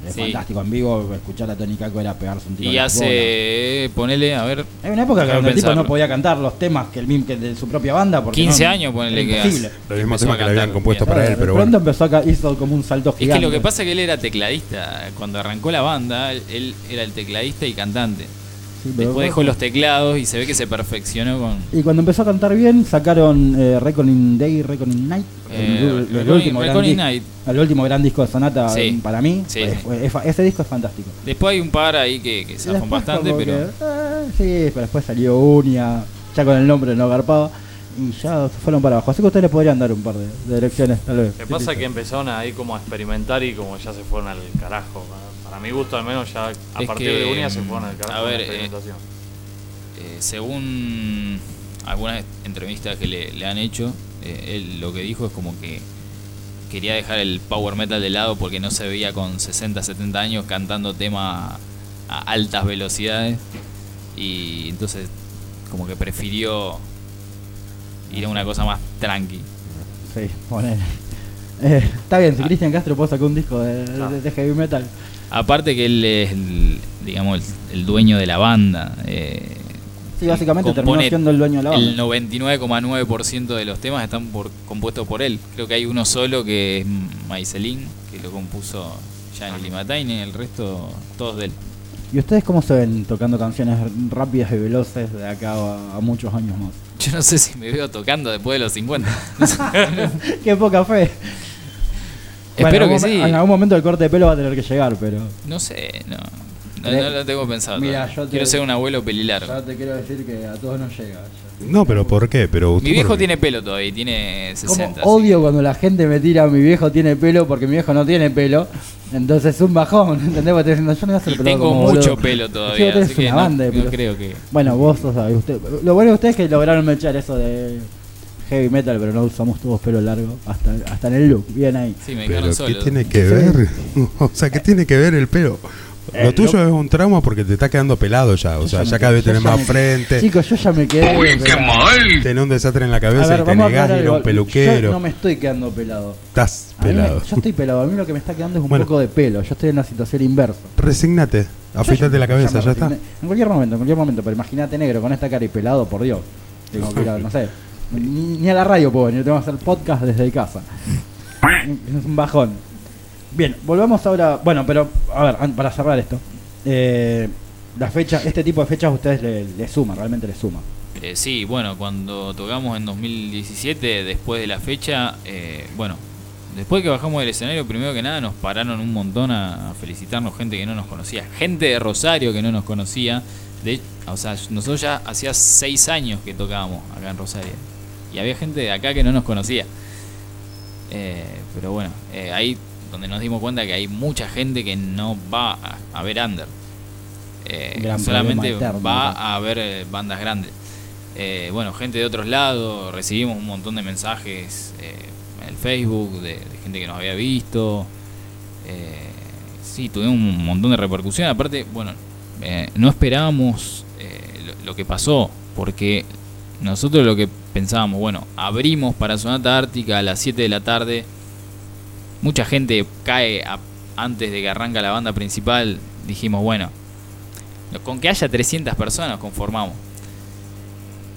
Es 0.08 0.14
Sí. 0.14 0.22
fantástico 0.22 0.62
en 0.62 0.70
vivo. 0.70 1.10
Escuchar 1.14 1.50
a 1.50 1.56
Tony 1.56 1.76
Caco 1.76 2.00
era 2.00 2.14
pegarse 2.14 2.48
un 2.48 2.56
tiro. 2.56 2.72
Y 2.72 2.78
hace, 2.78 3.90
ponele, 3.96 4.36
a 4.36 4.44
ver, 4.46 4.66
Hay 4.84 4.92
una 4.92 5.04
época 5.04 5.26
cuando 5.26 5.50
el 5.50 5.56
tipo 5.56 5.74
no 5.76 5.86
podía 5.86 6.08
cantar 6.08 6.38
los 6.38 6.58
temas 6.60 6.88
que 6.94 7.00
el 7.00 7.08
mismo 7.08 7.26
que 7.26 7.36
de 7.38 7.56
su 7.56 7.68
propia 7.68 7.94
banda. 7.94 8.24
Porque 8.24 8.42
15 8.42 8.64
no- 8.64 8.70
años, 8.70 8.94
ponele 8.94 9.26
que 9.26 9.38
imposible. 9.38 9.72
Los 9.90 9.98
mismos 10.00 10.20
temas 10.22 10.38
que 10.38 10.44
le 10.44 10.50
habían 10.52 10.72
compuesto 10.72 11.06
bien. 11.06 11.16
para 11.16 11.28
él, 11.28 11.36
pero 11.40 11.54
pronto 11.54 11.78
bueno. 11.80 11.92
empezó 11.92 12.06
a 12.06 12.24
hizo 12.30 12.58
como 12.58 12.76
un 12.76 12.84
salto 12.84 13.10
Es 13.12 13.18
gigante. 13.18 13.40
que 13.40 13.46
lo 13.46 13.52
que 13.52 13.60
pasa 13.62 13.82
es 13.84 13.88
que 13.88 13.92
él 13.94 14.00
era 14.00 14.18
tecladista. 14.18 15.10
Cuando 15.18 15.40
arrancó 15.40 15.72
la 15.72 15.82
banda, 15.82 16.32
él 16.34 16.76
era 16.90 17.04
el 17.04 17.12
tecladista 17.12 17.66
y 17.66 17.74
cantante. 17.74 18.26
Después 18.96 19.26
dejó 19.28 19.44
los 19.44 19.58
teclados 19.58 20.18
y 20.18 20.26
se 20.26 20.38
ve 20.38 20.46
que 20.46 20.54
se 20.54 20.68
perfeccionó 20.68 21.40
con. 21.40 21.58
Y 21.72 21.82
cuando 21.84 22.02
empezó 22.02 22.22
a 22.22 22.26
cantar 22.26 22.56
bien, 22.56 22.86
sacaron 22.86 23.56
eh, 23.58 23.80
Reckoning 23.80 24.38
Day, 24.38 24.62
Reckoning 24.62 25.10
Night. 25.10 25.26
Eh, 25.52 25.78
el, 25.82 25.88
el 26.18 26.26
Reckoning- 26.28 26.32
último 26.34 26.60
gran 26.60 26.76
Reckoning 26.76 26.98
Night. 26.98 27.24
el 27.48 27.60
último 27.60 27.84
gran 27.84 28.04
disco 28.04 28.22
de 28.22 28.28
Sonata 28.32 28.70
Sí. 28.70 28.80
eh, 28.82 29.00
para 29.02 29.22
mí. 29.22 29.44
Sí, 29.48 29.62
Pues, 29.84 30.02
es 30.04 30.14
ese 30.26 30.44
disco 30.44 30.62
es 30.62 30.68
fantástico. 30.68 31.10
Después 31.26 31.54
hay 31.54 31.60
un 31.62 31.70
par 31.70 31.96
ahí 31.96 32.20
que, 32.20 32.46
que 32.46 32.58
zafan 32.60 32.90
bastante, 32.90 33.34
pero. 33.34 33.54
que, 33.54 33.64
eh, 33.82 34.26
sí, 34.38 34.72
pero 34.74 34.82
después 34.82 35.04
salió 35.06 35.38
Unia, 35.38 36.04
ya 36.36 36.46
con 36.46 36.56
el 36.58 36.68
nombre 36.68 36.96
no 36.96 37.08
garpaba. 37.10 37.50
Y 37.98 38.12
ya 38.22 38.50
se 38.50 38.56
fueron 38.62 38.82
para 38.82 38.98
abajo. 38.98 39.12
Así 39.12 39.22
que 39.22 39.28
ustedes 39.28 39.44
le 39.44 39.50
podrían 39.50 39.80
dar 39.80 39.90
un 39.94 40.02
par 40.02 40.16
de, 40.16 40.28
de 40.50 40.56
direcciones, 40.56 41.00
tal 41.06 41.16
vez. 41.18 41.32
Lo 41.40 41.46
que 41.46 41.50
pasa 41.54 41.72
es 41.72 41.78
que 41.78 41.86
empezaron 41.86 42.28
ahí 42.28 42.52
como 42.52 42.76
a 42.76 42.80
experimentar 42.80 43.42
y 43.42 43.54
como 43.54 43.78
ya 43.78 43.94
se 43.94 44.04
fueron 44.04 44.28
al 44.28 44.40
carajo. 44.60 45.06
Para 45.56 45.64
mi 45.68 45.72
gusto 45.72 45.96
al 45.96 46.04
menos 46.04 46.34
ya 46.34 46.48
a 46.48 46.52
Es 46.52 46.86
partir 46.86 47.08
que, 47.08 47.14
de 47.20 47.32
Unia 47.32 47.50
se 47.50 47.62
fueron 47.62 47.86
al 47.88 47.96
carajo 47.96 48.20
a 48.20 48.22
con 48.24 48.30
ver, 48.30 48.40
la 48.42 48.46
eh, 48.46 48.50
experimentación. 48.50 48.98
Eh, 50.00 50.18
según 50.20 51.40
algunas 51.86 52.26
entrevistas 52.44 52.98
que 52.98 53.08
le, 53.08 53.32
le 53.32 53.46
han 53.46 53.58
hecho, 53.58 53.94
eh, 54.22 54.56
él 54.58 54.82
lo 54.82 54.92
que 54.92 55.00
dijo 55.00 55.28
es 55.28 55.32
como 55.32 55.58
que 55.62 55.80
quería 56.70 56.94
dejar 56.96 57.20
el 57.20 57.40
power 57.40 57.78
metal 57.78 58.02
de 58.02 58.10
lado 58.10 58.36
porque 58.36 58.60
no 58.60 58.70
se 58.70 58.86
veía 58.86 59.14
con 59.14 59.40
60, 59.40 59.82
70 59.82 60.20
años 60.20 60.44
cantando 60.46 60.94
temas 60.94 61.54
a 62.10 62.20
altas 62.24 62.66
velocidades 62.66 63.38
y 64.18 64.68
entonces 64.68 65.08
como 65.72 65.88
que 65.88 65.96
prefirió 65.96 66.80
ir 68.14 68.26
a 68.26 68.28
una 68.28 68.44
cosa 68.44 68.66
más 68.66 68.82
tranqui. 69.00 69.40
Sí, 70.14 70.30
ponele. 70.50 70.82
Eh, 71.62 71.78
está 72.04 72.18
bien, 72.20 72.36
si 72.36 72.44
Cristian 72.44 72.74
Castro 72.74 72.98
puede 72.98 73.10
sacar 73.12 73.26
un 73.28 73.36
disco 73.36 73.62
de, 73.62 73.86
de- 73.86 74.20
de 74.20 74.32
heavy 74.32 74.54
metal. 74.54 74.86
Aparte 75.36 75.76
que 75.76 75.86
él 75.86 76.04
es 76.06 76.32
el, 76.32 76.80
digamos, 77.06 77.42
el, 77.72 77.80
el 77.80 77.86
dueño 77.86 78.18
de 78.18 78.26
la 78.26 78.38
banda. 78.38 78.96
eh, 79.06 79.52
Sí, 80.18 80.28
básicamente 80.28 80.72
terminó 80.72 81.02
siendo 81.02 81.30
el 81.30 81.38
dueño 81.38 81.58
de 81.60 81.64
la 81.64 81.70
banda. 81.72 81.86
El 81.86 82.00
99,9% 82.00 83.48
de 83.48 83.66
los 83.66 83.80
temas 83.80 84.02
están 84.04 84.28
por, 84.28 84.50
compuestos 84.66 85.06
por 85.06 85.22
él. 85.22 85.40
Creo 85.56 85.68
que 85.68 85.74
hay 85.74 85.86
uno 85.86 86.06
solo 86.06 86.46
que 86.46 86.80
es 86.80 86.86
Maiselin, 87.28 87.86
que 88.10 88.20
lo 88.22 88.32
compuso 88.32 88.98
Gianni 89.38 89.62
Limataine, 89.62 90.24
el 90.24 90.32
resto 90.34 90.90
todos 91.18 91.36
de 91.38 91.46
él. 91.46 91.52
¿Y 92.14 92.20
ustedes 92.20 92.46
cómo 92.46 92.62
se 92.62 92.76
ven 92.76 93.04
tocando 93.04 93.38
canciones 93.38 93.78
rápidas 94.10 94.54
y 94.54 94.58
veloces 94.58 95.12
de 95.12 95.28
acá 95.28 95.52
a, 95.54 95.98
a 95.98 96.00
muchos 96.00 96.34
años 96.34 96.58
más? 96.58 96.70
Yo 96.98 97.12
no 97.12 97.22
sé 97.22 97.38
si 97.38 97.58
me 97.58 97.70
veo 97.70 97.90
tocando 97.90 98.32
después 98.32 98.56
de 98.58 98.64
los 98.64 98.72
50. 98.72 99.10
Qué 100.46 100.56
poca 100.56 100.86
fe. 100.86 101.12
Espero 102.58 102.88
que 102.88 102.94
algún 102.96 103.00
sí. 103.10 103.22
En 103.22 103.36
algún 103.36 103.50
momento 103.50 103.76
el 103.76 103.84
corte 103.84 104.06
de 104.06 104.10
pelo 104.10 104.28
va 104.28 104.34
a 104.34 104.36
tener 104.36 104.56
que 104.56 104.62
llegar, 104.62 104.96
pero. 105.00 105.18
No 105.48 105.60
sé, 105.60 105.90
no. 106.08 106.18
No, 106.84 106.92
no 106.92 107.10
lo 107.10 107.26
tengo 107.26 107.48
pensado. 107.48 107.80
Mira, 107.80 108.08
yo 108.14 108.26
te- 108.26 108.30
Quiero 108.32 108.46
ser 108.46 108.62
un 108.62 108.70
abuelo 108.70 109.04
pelilargo. 109.04 109.48
Ya 109.48 109.62
te 109.62 109.76
quiero 109.76 109.96
decir 109.96 110.24
que 110.26 110.46
a 110.46 110.54
todos 110.54 110.80
nos 110.80 110.96
llega. 110.98 111.20
No, 111.68 111.86
pero 111.86 112.06
¿por 112.06 112.28
qué? 112.30 112.48
Pero 112.50 112.80
Mi 112.82 112.92
viejo 112.92 113.10
por- 113.10 113.18
tiene 113.18 113.38
pelo 113.38 113.64
todavía, 113.64 113.92
tiene 113.94 114.52
60. 114.56 115.02
Como 115.02 115.16
así 115.18 115.26
odio 115.26 115.42
cuando 115.42 115.62
la 115.62 115.74
gente 115.74 116.06
me 116.06 116.20
tira 116.20 116.46
mi 116.48 116.60
viejo 116.60 116.92
tiene 116.92 117.16
pelo 117.16 117.48
porque 117.48 117.66
mi 117.66 117.72
viejo 117.72 117.94
no 117.94 118.06
tiene 118.06 118.30
pelo. 118.30 118.68
Entonces 119.14 119.56
es 119.56 119.62
un 119.62 119.74
bajón, 119.74 120.20
¿entendés? 120.26 120.54
Porque 120.54 120.70
diciendo, 120.72 120.94
yo 120.94 121.00
no 121.02 121.08
voy 121.08 121.14
a 121.14 121.18
hacer 121.18 121.34
pelo 121.34 121.44
tengo 121.46 121.70
como 121.70 121.82
mucho 121.84 122.16
boludo. 122.16 122.18
pelo 122.18 122.48
Sí, 122.48 122.54
todavía, 122.54 122.94
tenés 122.94 123.06
así 123.08 123.16
que 123.16 123.22
una 123.22 123.32
no, 123.32 123.36
banda 123.38 123.64
de 123.64 123.72
no 123.72 123.90
creo 123.90 124.18
que... 124.18 124.36
Bueno, 124.52 124.78
vos 124.78 125.00
sos, 125.00 125.16
sabés, 125.16 125.38
usted, 125.38 125.58
lo 125.84 125.94
bueno 125.94 126.12
de 126.12 126.16
ustedes 126.16 126.32
es 126.34 126.38
que 126.38 126.50
lograron 126.50 126.88
echar 126.90 127.16
eso 127.16 127.36
de 127.38 127.80
heavy 128.50 128.70
metal, 128.70 128.98
pero 129.00 129.12
no 129.14 129.24
usamos 129.24 129.60
todos 129.60 129.80
pelo 129.82 130.02
largo, 130.02 130.38
hasta, 130.46 130.72
hasta 130.92 131.08
en 131.08 131.14
el 131.16 131.30
look, 131.30 131.46
bien 131.50 131.76
ahí. 131.76 131.96
Sí, 132.06 132.14
me 132.16 132.28
Pero 132.28 132.28
quedaron 132.28 132.50
¿qué 132.50 132.56
solo. 132.56 132.80
tiene 132.84 133.06
que 133.06 133.24
ver? 133.24 133.68
o 134.20 134.30
sea, 134.34 134.50
¿qué 134.50 134.60
tiene 134.60 134.86
que 134.86 134.98
ver 134.98 135.14
el 135.16 135.28
pelo? 135.28 135.60
Eh, 136.14 136.24
Lo 136.24 136.34
tuyo 136.36 136.54
lo- 136.60 136.66
es 136.68 136.72
un 136.72 136.88
trauma 136.88 137.20
porque 137.20 137.44
te 137.44 137.54
está 137.54 137.68
quedando 137.68 137.98
pelado 137.98 138.36
ya. 138.36 138.60
O 138.60 138.62
Yo 138.62 138.68
sea, 138.68 138.84
ya 138.84 138.92
ya 138.92 139.00
cada 139.00 139.12
vez 139.14 139.24
tenés 139.24 139.42
más 139.42 139.58
me- 139.58 139.66
frente. 139.66 140.22
Chicos, 140.22 140.48
yo 140.48 140.56
ya 140.56 140.72
me 140.72 140.88
quedé. 140.88 141.18
pero- 141.18 142.22
Tenés 142.22 142.44
un 142.44 142.50
desastre 142.50 142.86
en 142.86 142.92
la 142.92 143.00
cabeza 143.00 143.28
ver, 143.28 143.40
y 143.40 143.44
te 143.44 143.56
negás 143.56 143.90
a 143.90 144.00
ir 144.00 144.08
a 144.08 144.12
un 144.12 144.22
peluquero. 144.24 144.82
Yo 144.82 144.92
no 144.92 145.00
me 145.00 145.10
estoy 145.10 145.38
quedando 145.38 145.72
pelado. 145.72 146.16
Estás 146.28 146.76
me- 146.80 146.86
pelado. 146.88 147.24
yo 147.28 147.36
estoy 147.36 147.54
pelado, 147.54 147.82
a 147.82 147.88
mí 147.88 147.96
lo 147.98 148.06
que 148.06 148.14
me 148.14 148.20
está 148.20 148.36
quedando 148.36 148.60
es 148.60 148.64
un 148.64 148.70
Bueno. 148.70 148.86
poco 148.86 149.00
de 149.00 149.08
pelo. 149.08 149.42
Yo 149.42 149.54
estoy 149.56 149.70
en 149.70 149.76
una 149.78 149.84
situación 149.84 150.22
inversa. 150.22 150.60
Resignate. 150.78 151.48
Afeitate 151.74 152.20
la 152.20 152.28
cabeza, 152.28 152.60
ya 152.60 152.72
está. 152.72 152.86
En 152.88 153.00
cualquier 153.28 153.50
momento, 153.50 153.76
en 153.76 153.80
cualquier 153.80 153.98
momento, 153.98 154.22
pero 154.24 154.36
imagínate 154.36 154.78
negro 154.78 155.02
con 155.02 155.12
esta 155.12 155.28
cara 155.28 155.44
y 155.44 155.48
pelado, 155.50 155.86
por 155.90 156.04
Dios. 156.04 156.20
Tengo 156.72 156.94
que 156.94 157.02
ir 157.02 157.10
a, 157.10 157.18
no 157.18 157.32
sé, 157.32 157.48
ni, 157.92 158.50
a 158.50 158.54
la 158.54 158.64
radio 158.64 158.92
puedo 158.92 159.08
venir, 159.08 159.24
tengo 159.24 159.38
que 159.38 159.50
hacer 159.50 159.56
podcast 159.64 160.04
desde 160.04 160.32
casa. 160.32 160.62
Es 161.44 162.06
un 162.06 162.16
bajón. 162.16 162.54
Bien, 163.32 163.56
volvamos 163.64 164.06
ahora. 164.06 164.40
Bueno, 164.44 164.66
pero 164.66 164.90
a 165.14 165.24
ver, 165.26 165.36
para 165.56 165.72
cerrar 165.72 166.00
esto. 166.00 166.20
Eh, 166.66 167.28
la 167.78 167.92
fecha, 167.92 168.22
este 168.24 168.44
tipo 168.44 168.62
de 168.62 168.68
fechas 168.68 168.90
a 168.90 168.94
ustedes 168.94 169.22
le, 169.22 169.44
le 169.44 169.68
suman, 169.68 169.98
realmente 169.98 170.28
le 170.28 170.36
suman. 170.36 170.62
Eh, 171.02 171.16
sí, 171.16 171.44
bueno, 171.44 171.78
cuando 171.78 172.34
tocamos 172.34 172.78
en 172.78 172.86
2017, 172.86 174.06
después 174.06 174.42
de 174.42 174.48
la 174.48 174.60
fecha, 174.60 175.16
eh, 175.26 175.68
bueno, 175.76 175.98
después 176.56 176.82
que 176.82 176.90
bajamos 176.90 177.20
del 177.20 177.30
escenario, 177.30 177.68
primero 177.68 177.94
que 177.94 178.02
nada 178.02 178.22
nos 178.22 178.34
pararon 178.34 178.80
un 178.80 178.94
montón 178.94 179.30
a, 179.30 179.72
a 179.72 179.74
felicitarnos 179.74 180.36
gente 180.38 180.58
que 180.58 180.66
no 180.66 180.74
nos 180.74 180.88
conocía, 180.88 181.26
gente 181.38 181.66
de 181.66 181.80
Rosario 181.80 182.32
que 182.32 182.42
no 182.42 182.52
nos 182.52 182.64
conocía. 182.64 183.22
De, 183.64 183.82
o 184.08 184.16
sea, 184.16 184.36
nosotros 184.52 184.80
ya 184.80 185.02
hacía 185.06 185.34
seis 185.34 185.90
años 185.90 186.20
que 186.24 186.34
tocábamos 186.34 186.82
acá 186.96 187.10
en 187.10 187.18
Rosario 187.18 187.75
y 188.16 188.20
había 188.20 188.36
gente 188.36 188.62
de 188.62 188.72
acá 188.72 188.94
que 188.94 189.04
no 189.04 189.12
nos 189.12 189.26
conocía. 189.26 189.66
Eh, 190.90 191.26
pero 191.54 191.74
bueno, 191.74 191.90
eh, 192.14 192.32
ahí 192.32 192.58
donde 192.92 193.10
nos 193.10 193.20
dimos 193.20 193.42
cuenta 193.42 193.66
que 193.66 193.74
hay 193.74 193.90
mucha 193.90 194.30
gente 194.30 194.64
que 194.64 194.78
no 194.78 195.18
va 195.34 195.54
a, 195.54 195.78
a 195.94 196.04
ver 196.04 196.24
Under. 196.24 196.48
Eh, 197.46 197.96
solamente 198.00 198.54
va 198.56 199.36
a 199.36 199.40
ver 199.40 199.86
bandas 199.92 200.20
grandes. 200.20 200.52
Bueno, 201.52 201.74
gente 201.74 201.98
de 201.98 202.06
otros 202.06 202.26
lados, 202.26 202.94
recibimos 202.94 203.38
un 203.38 203.46
montón 203.46 203.76
de 203.76 203.82
mensajes 203.82 204.74
en 204.80 205.50
el 205.50 205.56
Facebook 205.56 206.22
de, 206.22 206.34
de 206.34 206.58
gente 206.64 206.80
que 206.80 206.88
nos 206.88 206.98
había 206.98 207.16
visto. 207.16 207.86
Sí, 209.64 209.90
tuvimos 209.90 210.14
un 210.14 210.46
montón 210.46 210.72
de 210.72 210.78
repercusión. 210.78 211.28
Aparte, 211.28 211.66
bueno, 211.74 211.92
no 212.76 212.90
esperábamos 212.90 213.86
lo, 214.46 214.66
lo 214.66 214.76
que 214.76 214.86
pasó, 214.86 215.30
porque 215.56 216.06
nosotros 216.62 217.06
lo 217.06 217.16
que 217.16 217.28
pensábamos, 217.54 218.00
bueno, 218.00 218.26
abrimos 218.36 218.96
para 218.96 219.18
Sonata 219.18 219.58
Ártica 219.58 220.00
a 220.00 220.02
las 220.02 220.20
7 220.20 220.42
de 220.42 220.50
la 220.50 220.62
tarde. 220.62 221.06
Mucha 222.22 222.46
gente 222.46 222.86
cae 223.04 223.44
antes 223.96 224.32
de 224.32 224.42
que 224.42 224.50
arranca 224.50 224.82
la 224.82 224.92
banda 224.92 225.14
principal. 225.14 225.80
Dijimos, 226.08 226.42
bueno, 226.42 226.70
con 227.84 228.00
que 228.00 228.10
haya 228.10 228.30
300 228.30 228.76
personas 228.76 229.20
conformamos. 229.20 229.76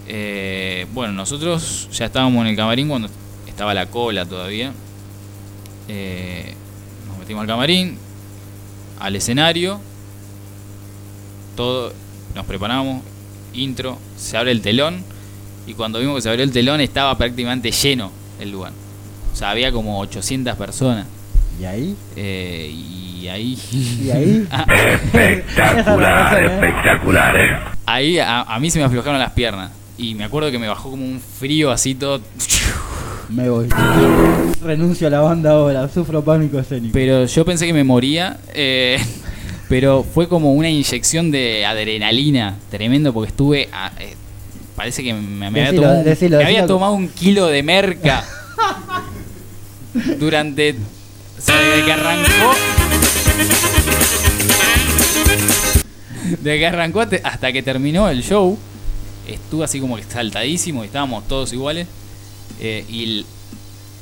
Eh, 0.07 0.87
bueno, 0.93 1.13
nosotros 1.13 1.89
ya 1.93 2.07
estábamos 2.07 2.41
en 2.43 2.49
el 2.49 2.57
camarín 2.57 2.89
cuando 2.89 3.09
estaba 3.47 3.75
la 3.75 3.87
cola 3.87 4.25
todavía. 4.27 4.73
Eh, 5.89 6.55
nos 7.07 7.19
metimos 7.19 7.43
al 7.43 7.47
camarín, 7.47 7.97
al 8.99 9.17
escenario, 9.17 9.81
todo, 11.57 11.93
nos 12.35 12.45
preparamos, 12.45 13.03
intro, 13.55 13.99
se 14.17 14.37
abre 14.37 14.51
el 14.51 14.63
telón 14.63 15.05
y 15.69 15.75
cuando 15.75 16.01
vimos 16.01 16.17
que 16.17 16.23
se 16.23 16.29
abrió 16.31 16.45
el 16.45 16.51
telón 16.51 16.81
estaba 16.81 17.17
prácticamente 17.17 17.71
lleno 17.71 18.11
el 18.41 18.51
lugar. 18.51 18.73
O 19.33 19.37
sea, 19.37 19.51
había 19.51 19.71
como 19.71 20.01
800 20.01 20.57
personas. 20.57 21.07
Y 21.61 21.65
ahí, 21.65 21.97
Eh, 22.17 22.71
y 22.73 23.29
ahí. 23.29 23.59
Y 23.73 24.11
ahí. 24.11 24.49
espectacular, 24.95 26.43
espectacular. 26.53 27.73
Ahí 27.87 28.19
a, 28.19 28.43
a 28.43 28.59
mí 28.61 28.71
se 28.71 28.79
me 28.79 28.85
aflojaron 28.85 29.19
las 29.19 29.33
piernas. 29.33 29.71
Y 29.97 30.15
me 30.15 30.25
acuerdo 30.25 30.51
que 30.51 30.59
me 30.59 30.69
bajó 30.69 30.91
como 30.91 31.05
un 31.05 31.21
frío 31.21 31.71
así 31.71 31.95
todo. 31.95 32.21
Me 33.29 33.49
voy. 33.51 33.69
Renuncio 34.63 35.07
a 35.09 35.11
la 35.11 35.21
banda 35.21 35.51
ahora, 35.51 35.89
sufro 35.89 36.23
pánico 36.25 36.59
escénico. 36.59 36.93
Pero 36.95 37.27
yo 37.27 37.45
pensé 37.45 37.67
que 37.67 37.73
me 37.73 37.85
moría. 37.85 38.39
eh, 38.55 38.99
pero 39.69 40.03
fue 40.15 40.29
como 40.29 40.53
una 40.55 40.69
inyección 40.71 41.31
de 41.31 41.67
adrenalina 41.67 42.57
tremendo 42.71 43.13
porque 43.13 43.29
estuve. 43.31 43.69
a- 43.73 43.93
eh, 43.99 44.15
parece 44.79 45.03
que 45.03 45.13
me, 45.13 45.51
me 45.51 45.61
había, 45.61 45.75
tomado, 45.75 45.99
un- 45.99 46.05
decilo, 46.05 46.37
me 46.39 46.45
había 46.45 46.57
decilo. 46.63 46.75
tomado 46.75 46.93
un 46.93 47.09
kilo 47.09 47.47
de 47.49 47.63
merca 47.65 48.25
durante. 50.19 50.77
O 51.39 51.41
sea, 51.43 51.57
desde 51.61 51.85
que 51.85 51.93
arrancó. 51.93 52.55
Desde 56.43 56.59
que 56.59 56.67
arrancó 56.67 57.01
hasta- 57.01 57.53
que 57.53 57.63
terminó 57.63 58.09
el 58.09 58.23
show, 58.23 58.57
estuve 59.27 59.65
así 59.65 59.81
como 59.81 59.97
que 59.97 60.05
saltadísimo 60.05 60.83
y 60.85 60.87
estábamos 60.87 61.27
todos 61.27 61.53
iguales. 61.53 61.87
Eh, 62.61 62.85
y 62.89 63.25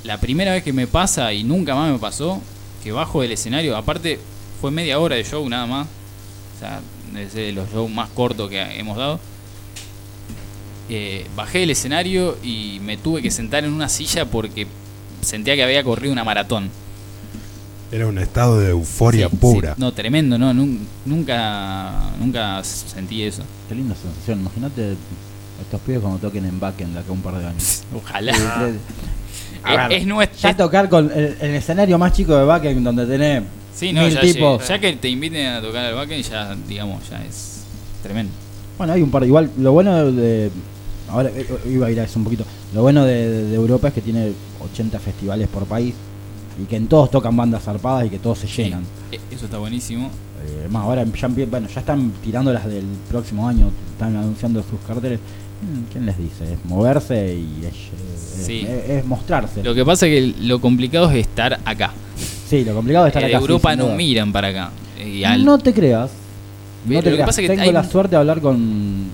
la 0.04 0.18
primera 0.20 0.52
vez 0.52 0.62
que 0.62 0.72
me 0.72 0.86
pasa, 0.86 1.32
y 1.32 1.42
nunca 1.44 1.74
más 1.74 1.90
me 1.92 1.98
pasó, 1.98 2.40
que 2.82 2.92
bajo 2.92 3.22
del 3.22 3.32
escenario, 3.32 3.76
aparte 3.76 4.18
fue 4.60 4.70
media 4.70 4.98
hora 4.98 5.16
de 5.16 5.24
show 5.24 5.48
nada 5.48 5.66
más, 5.66 5.86
o 5.86 6.60
sea, 6.60 6.80
es 7.20 7.32
de 7.34 7.52
los 7.52 7.70
shows 7.70 7.90
más 7.90 8.08
cortos 8.10 8.48
que 8.50 8.60
hemos 8.78 8.96
dado. 8.96 9.20
Eh, 10.88 11.26
bajé 11.34 11.58
del 11.60 11.70
escenario 11.70 12.36
y 12.44 12.78
me 12.82 12.96
tuve 12.96 13.20
que 13.22 13.30
sentar 13.30 13.64
en 13.64 13.72
una 13.72 13.88
silla 13.88 14.24
porque 14.26 14.66
sentía 15.20 15.56
que 15.56 15.64
había 15.64 15.82
corrido 15.82 16.12
una 16.12 16.22
maratón. 16.24 16.70
Era 17.92 18.06
un 18.06 18.18
estado 18.18 18.58
de 18.60 18.70
euforia 18.70 19.28
Sí, 19.28 19.36
pura. 19.36 19.74
sí. 19.74 19.80
No, 19.80 19.92
tremendo, 19.92 20.38
no, 20.38 20.52
nun- 20.52 20.80
nunca, 21.04 22.10
nunca 22.20 22.62
sentí 22.64 23.22
eso. 23.22 23.42
Qué 23.68 23.74
linda 23.74 23.94
sensación. 23.94 24.40
Imagínate 24.40 24.94
estos 25.62 25.80
pibes 25.82 26.00
cuando 26.00 26.18
toquen 26.18 26.44
en 26.46 26.58
Backend 26.60 26.94
de 26.94 27.00
acá 27.00 27.12
un 27.12 27.20
par 27.22 27.38
de 27.38 27.46
años. 27.46 27.82
Ojalá. 27.94 28.32
Es- 28.32 29.92
es 30.00 30.06
nuestra. 30.06 30.50
Ya 30.50 30.56
tocar 30.56 30.88
con 30.88 31.10
el, 31.12 31.36
el 31.40 31.54
escenario 31.54 31.98
más 31.98 32.12
chico 32.12 32.36
de 32.36 32.44
Backend 32.44 32.84
donde 32.84 33.06
tenés 33.06 33.42
Sí, 33.74 33.92
no, 33.92 34.02
mil 34.02 34.14
ya, 34.14 34.20
tipos. 34.20 34.66
ya 34.66 34.78
que 34.78 34.92
te 34.94 35.08
inviten 35.08 35.46
a 35.48 35.60
tocar 35.60 35.84
al 35.84 35.94
backend, 35.94 36.24
ya, 36.24 36.56
digamos, 36.66 37.02
ya 37.10 37.22
es 37.24 37.58
tremendo. 38.02 38.32
Bueno, 38.78 38.94
hay 38.94 39.02
un 39.02 39.10
par. 39.10 39.22
Igual, 39.24 39.50
lo 39.58 39.72
bueno 39.72 40.10
de. 40.12 40.50
Ahora 41.08 41.30
eh, 41.34 41.46
iba 41.68 41.86
a 41.86 41.90
ir 41.90 42.00
a 42.00 42.04
eso 42.04 42.18
un 42.18 42.24
poquito. 42.24 42.44
Lo 42.74 42.82
bueno 42.82 43.04
de, 43.04 43.54
Europa 43.54 43.88
es 43.88 43.94
que 43.94 44.00
tiene 44.00 44.32
80 44.72 44.98
festivales 44.98 45.48
por 45.48 45.64
país 45.64 45.94
y 46.60 46.64
que 46.64 46.76
en 46.76 46.86
todos 46.88 47.10
tocan 47.10 47.36
bandas 47.36 47.62
zarpadas 47.62 48.06
y 48.06 48.10
que 48.10 48.18
todos 48.18 48.38
se 48.38 48.46
llenan. 48.46 48.82
Eh, 49.12 49.18
Eso 49.30 49.44
está 49.46 49.58
buenísimo. 49.58 50.10
Eh, 50.46 50.68
más, 50.70 50.82
ahora 50.84 51.04
ya, 51.04 51.28
bueno, 51.28 51.68
ya 51.72 51.80
están 51.80 52.12
tirando 52.22 52.52
las 52.52 52.66
del 52.66 52.84
próximo 53.08 53.48
año, 53.48 53.70
están 53.92 54.16
anunciando 54.16 54.62
sus 54.62 54.78
carteles. 54.86 55.18
Mm, 55.62 55.90
¿Quién 55.92 56.06
les 56.06 56.18
dice? 56.18 56.52
Es 56.52 56.64
moverse 56.64 57.34
y 57.34 57.64
es, 57.64 57.72
es- 57.72 58.44
Sí. 58.46 58.66
es- 58.68 58.90
es 58.90 59.04
mostrarse. 59.06 59.62
Lo 59.62 59.74
que 59.74 59.84
pasa 59.84 60.06
es 60.06 60.12
que 60.34 60.42
lo 60.42 60.60
complicado 60.60 61.10
es 61.10 61.16
estar 61.18 61.58
acá. 61.64 61.92
sí, 62.48 62.64
lo 62.64 62.74
complicado 62.74 63.06
es 63.06 63.10
estar 63.10 63.22
Eh, 63.22 63.26
acá. 63.26 63.36
de 63.38 63.38
sí, 63.38 63.50
Europa 63.52 63.70
sin 63.70 63.78
no 63.78 63.84
duda. 63.86 63.96
miran 63.96 64.32
para 64.32 64.48
acá. 64.48 64.70
Y 65.04 65.24
al- 65.24 65.44
No 65.44 65.58
te 65.58 65.72
creas. 65.72 66.10
No 66.86 66.92
lo 66.94 66.98
te 67.00 67.04
que 67.10 67.14
creas. 67.14 67.26
pasa 67.26 67.40
es 67.40 67.44
que 67.46 67.52
Tengo 67.54 67.62
hay 67.62 67.72
la 67.72 67.84
suerte 67.84 68.10
de 68.14 68.20
hablar 68.20 68.40
con 68.40 68.56
eh, 68.56 69.06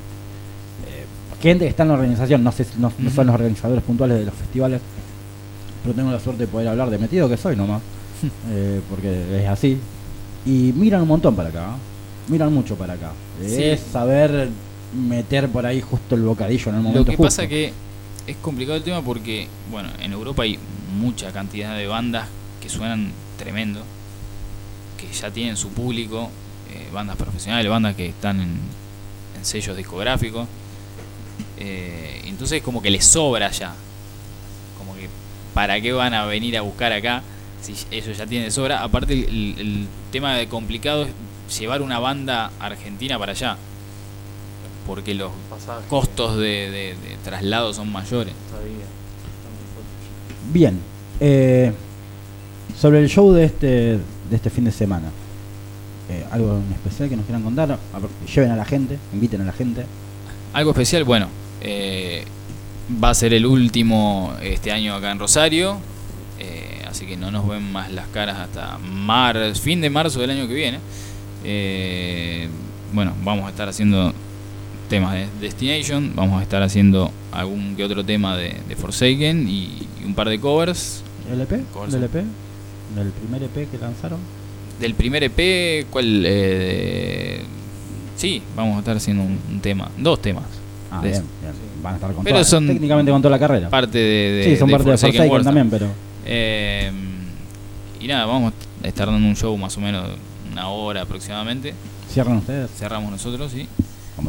que 1.43 1.67
está 1.67 1.83
en 1.83 1.89
la 1.89 1.95
organización. 1.95 2.43
No 2.45 2.53
sé, 2.53 2.65
si- 2.65 2.79
no, 2.79 2.93
no 2.99 3.11
son 3.11 3.27
los 3.27 3.35
organizadores 3.35 3.83
puntuales 3.85 4.19
de 4.19 4.25
los 4.27 4.35
festivales, 4.35 4.81
pero 5.83 5.95
tengo 5.95 6.11
la 6.11 6.21
suerte 6.21 6.43
de 6.45 6.47
poder 6.49 6.69
hablar 6.69 6.89
de 6.91 6.99
metido 6.99 7.29
que 7.29 7.37
soy 7.37 7.57
nomás, 7.57 7.83
eh, 8.51 8.81
porque 8.89 9.43
es 9.43 9.49
así. 9.49 9.79
Y 10.47 10.73
miran 10.77 11.03
un 11.03 11.09
montón 11.09 11.35
para 11.37 11.49
acá. 11.49 11.67
¿eh? 11.71 12.31
Miran 12.31 12.53
mucho 12.53 12.77
para 12.77 12.95
acá. 12.95 13.13
Sí. 13.45 13.63
Es 13.63 13.81
saber 13.81 14.49
meter 15.09 15.49
por 15.49 15.67
ahí 15.67 15.81
justo 15.81 16.15
el 16.15 16.23
bocadillo 16.23 16.69
en 16.71 16.75
el 16.77 16.83
momento 16.83 16.99
Lo 17.01 17.05
que 17.05 17.17
justo. 17.17 17.25
pasa 17.25 17.47
que 17.49 17.73
es 18.27 18.37
complicado 18.37 18.77
el 18.77 18.85
tema 18.85 19.03
porque, 19.03 19.49
bueno, 19.71 19.89
en 20.01 20.13
Europa 20.13 20.45
hay 20.45 20.59
mucha 20.99 21.33
cantidad 21.33 21.77
de 21.77 21.87
bandas 21.87 22.29
que 22.61 22.69
suenan 22.69 23.11
tremendo, 23.39 23.81
que 24.99 25.13
ya 25.13 25.31
tienen 25.33 25.57
su 25.57 25.71
público, 25.71 26.31
eh, 26.73 26.87
bandas 26.93 27.17
profesionales, 27.17 27.69
bandas 27.69 27.97
que 27.97 28.07
están 28.09 28.41
en, 28.41 28.51
en 29.39 29.45
sellos 29.45 29.77
discográficos. 29.77 30.47
Eh, 31.65 32.23
entonces 32.27 32.61
como 32.63 32.83
que 32.83 32.91
les 32.91 33.05
sobra 33.05 33.51
ya. 33.51 33.73
Como 34.79 34.95
que, 34.97 35.09
¿para 35.55 35.81
qué 35.81 35.93
van 35.93 36.13
a 36.15 36.25
venir 36.27 36.57
a 36.59 36.63
buscar 36.63 36.93
acá 36.93 37.23
si 37.63 37.75
ellos 37.91 38.17
ya 38.19 38.27
tienen 38.27 38.49
de 38.49 38.51
sobra? 38.51 38.83
Aparte, 38.83 39.13
el, 39.15 39.87
tema 40.11 40.35
de 40.37 40.49
complicado 40.49 41.05
es 41.05 41.59
llevar 41.61 41.81
una 41.83 41.99
banda 42.01 42.51
argentina 42.61 43.19
para 43.19 43.33
allá. 43.33 43.57
Porque 44.87 45.15
los 45.15 45.31
Pasaje, 45.49 45.87
costos 45.89 46.37
de, 46.37 46.43
de- 46.71 46.97
de 46.97 47.17
traslado 47.25 47.73
son 47.73 47.91
mayores. 47.93 48.35
Bien. 50.53 50.79
eh, 51.21 51.73
sobre 52.79 52.99
el 53.01 53.09
show 53.09 53.33
de 53.33 53.45
este, 53.45 53.69
de 53.69 54.37
este 54.37 54.51
fin 54.51 54.65
de 54.65 54.73
semana. 54.73 55.09
eh, 56.11 56.25
algo 56.33 56.57
en 56.57 56.73
especial 56.73 57.09
que 57.09 57.17
nos 57.17 57.25
quieran 57.25 57.43
contar. 57.43 57.71
A 57.95 57.99
ver, 57.99 58.11
lleven 58.35 58.51
a 58.51 58.57
la 58.57 58.65
gente, 58.65 58.99
inviten 59.13 59.41
a 59.43 59.45
la 59.45 59.53
gente. 59.53 59.87
Algo 60.53 60.73
especial, 60.73 61.05
bueno, 61.05 61.29
eh, 61.63 62.25
va 63.03 63.11
a 63.11 63.15
ser 63.15 63.33
el 63.35 63.47
último 63.47 64.35
este 64.43 64.73
año 64.73 64.95
acá 64.95 65.11
en 65.13 65.19
Rosario, 65.19 65.79
eh, 66.39 66.83
así 66.89 67.07
que 67.07 67.17
no 67.17 67.31
nos 67.31 67.47
ven 67.49 67.73
más 67.73 67.91
las 67.93 68.09
caras 68.09 68.39
hasta 68.39 68.79
mar, 68.79 69.39
fin 69.55 69.81
de 69.81 69.91
marzo 69.91 70.21
del 70.21 70.31
año 70.31 70.49
que 70.49 70.55
viene. 70.55 70.79
Eh, 71.45 72.49
bueno, 72.93 73.15
vamos 73.25 73.47
a 73.47 73.51
estar 73.51 73.69
haciendo 73.69 74.13
temas 74.89 75.15
de 75.15 75.27
Destination, 75.41 76.13
vamos 76.15 76.41
a 76.41 76.43
estar 76.43 76.63
haciendo 76.63 77.11
algún 77.33 77.77
que 77.77 77.85
otro 77.85 78.05
tema 78.05 78.37
de, 78.37 78.57
de 78.69 78.77
Forsaken 78.77 79.49
y, 79.49 79.87
y 80.01 80.05
un 80.05 80.15
par 80.15 80.29
de 80.29 80.39
covers. 80.39 81.03
¿LP? 81.31 81.63
Corso. 81.73 81.99
¿Del 81.99 82.05
EP? 82.05 82.25
¿Del 82.95 83.11
primer 83.13 83.43
EP 83.45 83.71
que 83.71 83.79
lanzaron? 83.79 84.19
Del 84.81 84.95
primer 84.95 85.23
EP, 85.25 85.87
¿cuál? 85.91 86.25
Eh, 86.27 87.43
sí, 88.17 88.43
vamos 88.57 88.77
a 88.77 88.79
estar 88.81 88.97
haciendo 88.97 89.23
un, 89.23 89.39
un 89.51 89.61
tema, 89.61 89.91
dos 89.97 90.21
temas. 90.21 90.45
Ah, 90.95 91.01
De- 91.01 91.09
bien, 91.11 91.23
bien. 91.41 91.53
Van 91.83 91.95
a 91.95 91.97
estar 91.97 92.13
con 92.13 92.23
Pero 92.23 92.37
toda- 92.37 92.45
son 92.45 92.67
técnicamente 92.67 93.11
con 93.11 93.23
toda 93.23 93.31
la 93.31 93.39
carrera. 93.39 93.71
Parte 93.71 93.97
de, 93.99 94.31
de- 94.33 94.45
sí, 94.45 94.57
son 94.59 94.69
parte 94.71 94.91
de 94.91 94.99
Forsaken 94.99 95.43
también, 95.43 95.71
pero 95.71 95.87
Eh, 96.27 96.91
y 97.99 98.07
nada, 98.07 98.27
vamos 98.27 98.53
a 98.85 98.87
estar 98.89 99.07
dando 99.07 99.27
un 99.27 99.35
show 99.35 99.57
más 99.57 99.77
o 99.77 99.81
menos 99.81 100.07
una 100.53 100.69
hora 100.69 101.03
aproximadamente. 101.03 101.73
cierran 102.13 102.37
ustedes. 102.37 102.71
Cerramos 102.77 103.11
nosotros, 103.11 103.51
sí. 103.51 103.67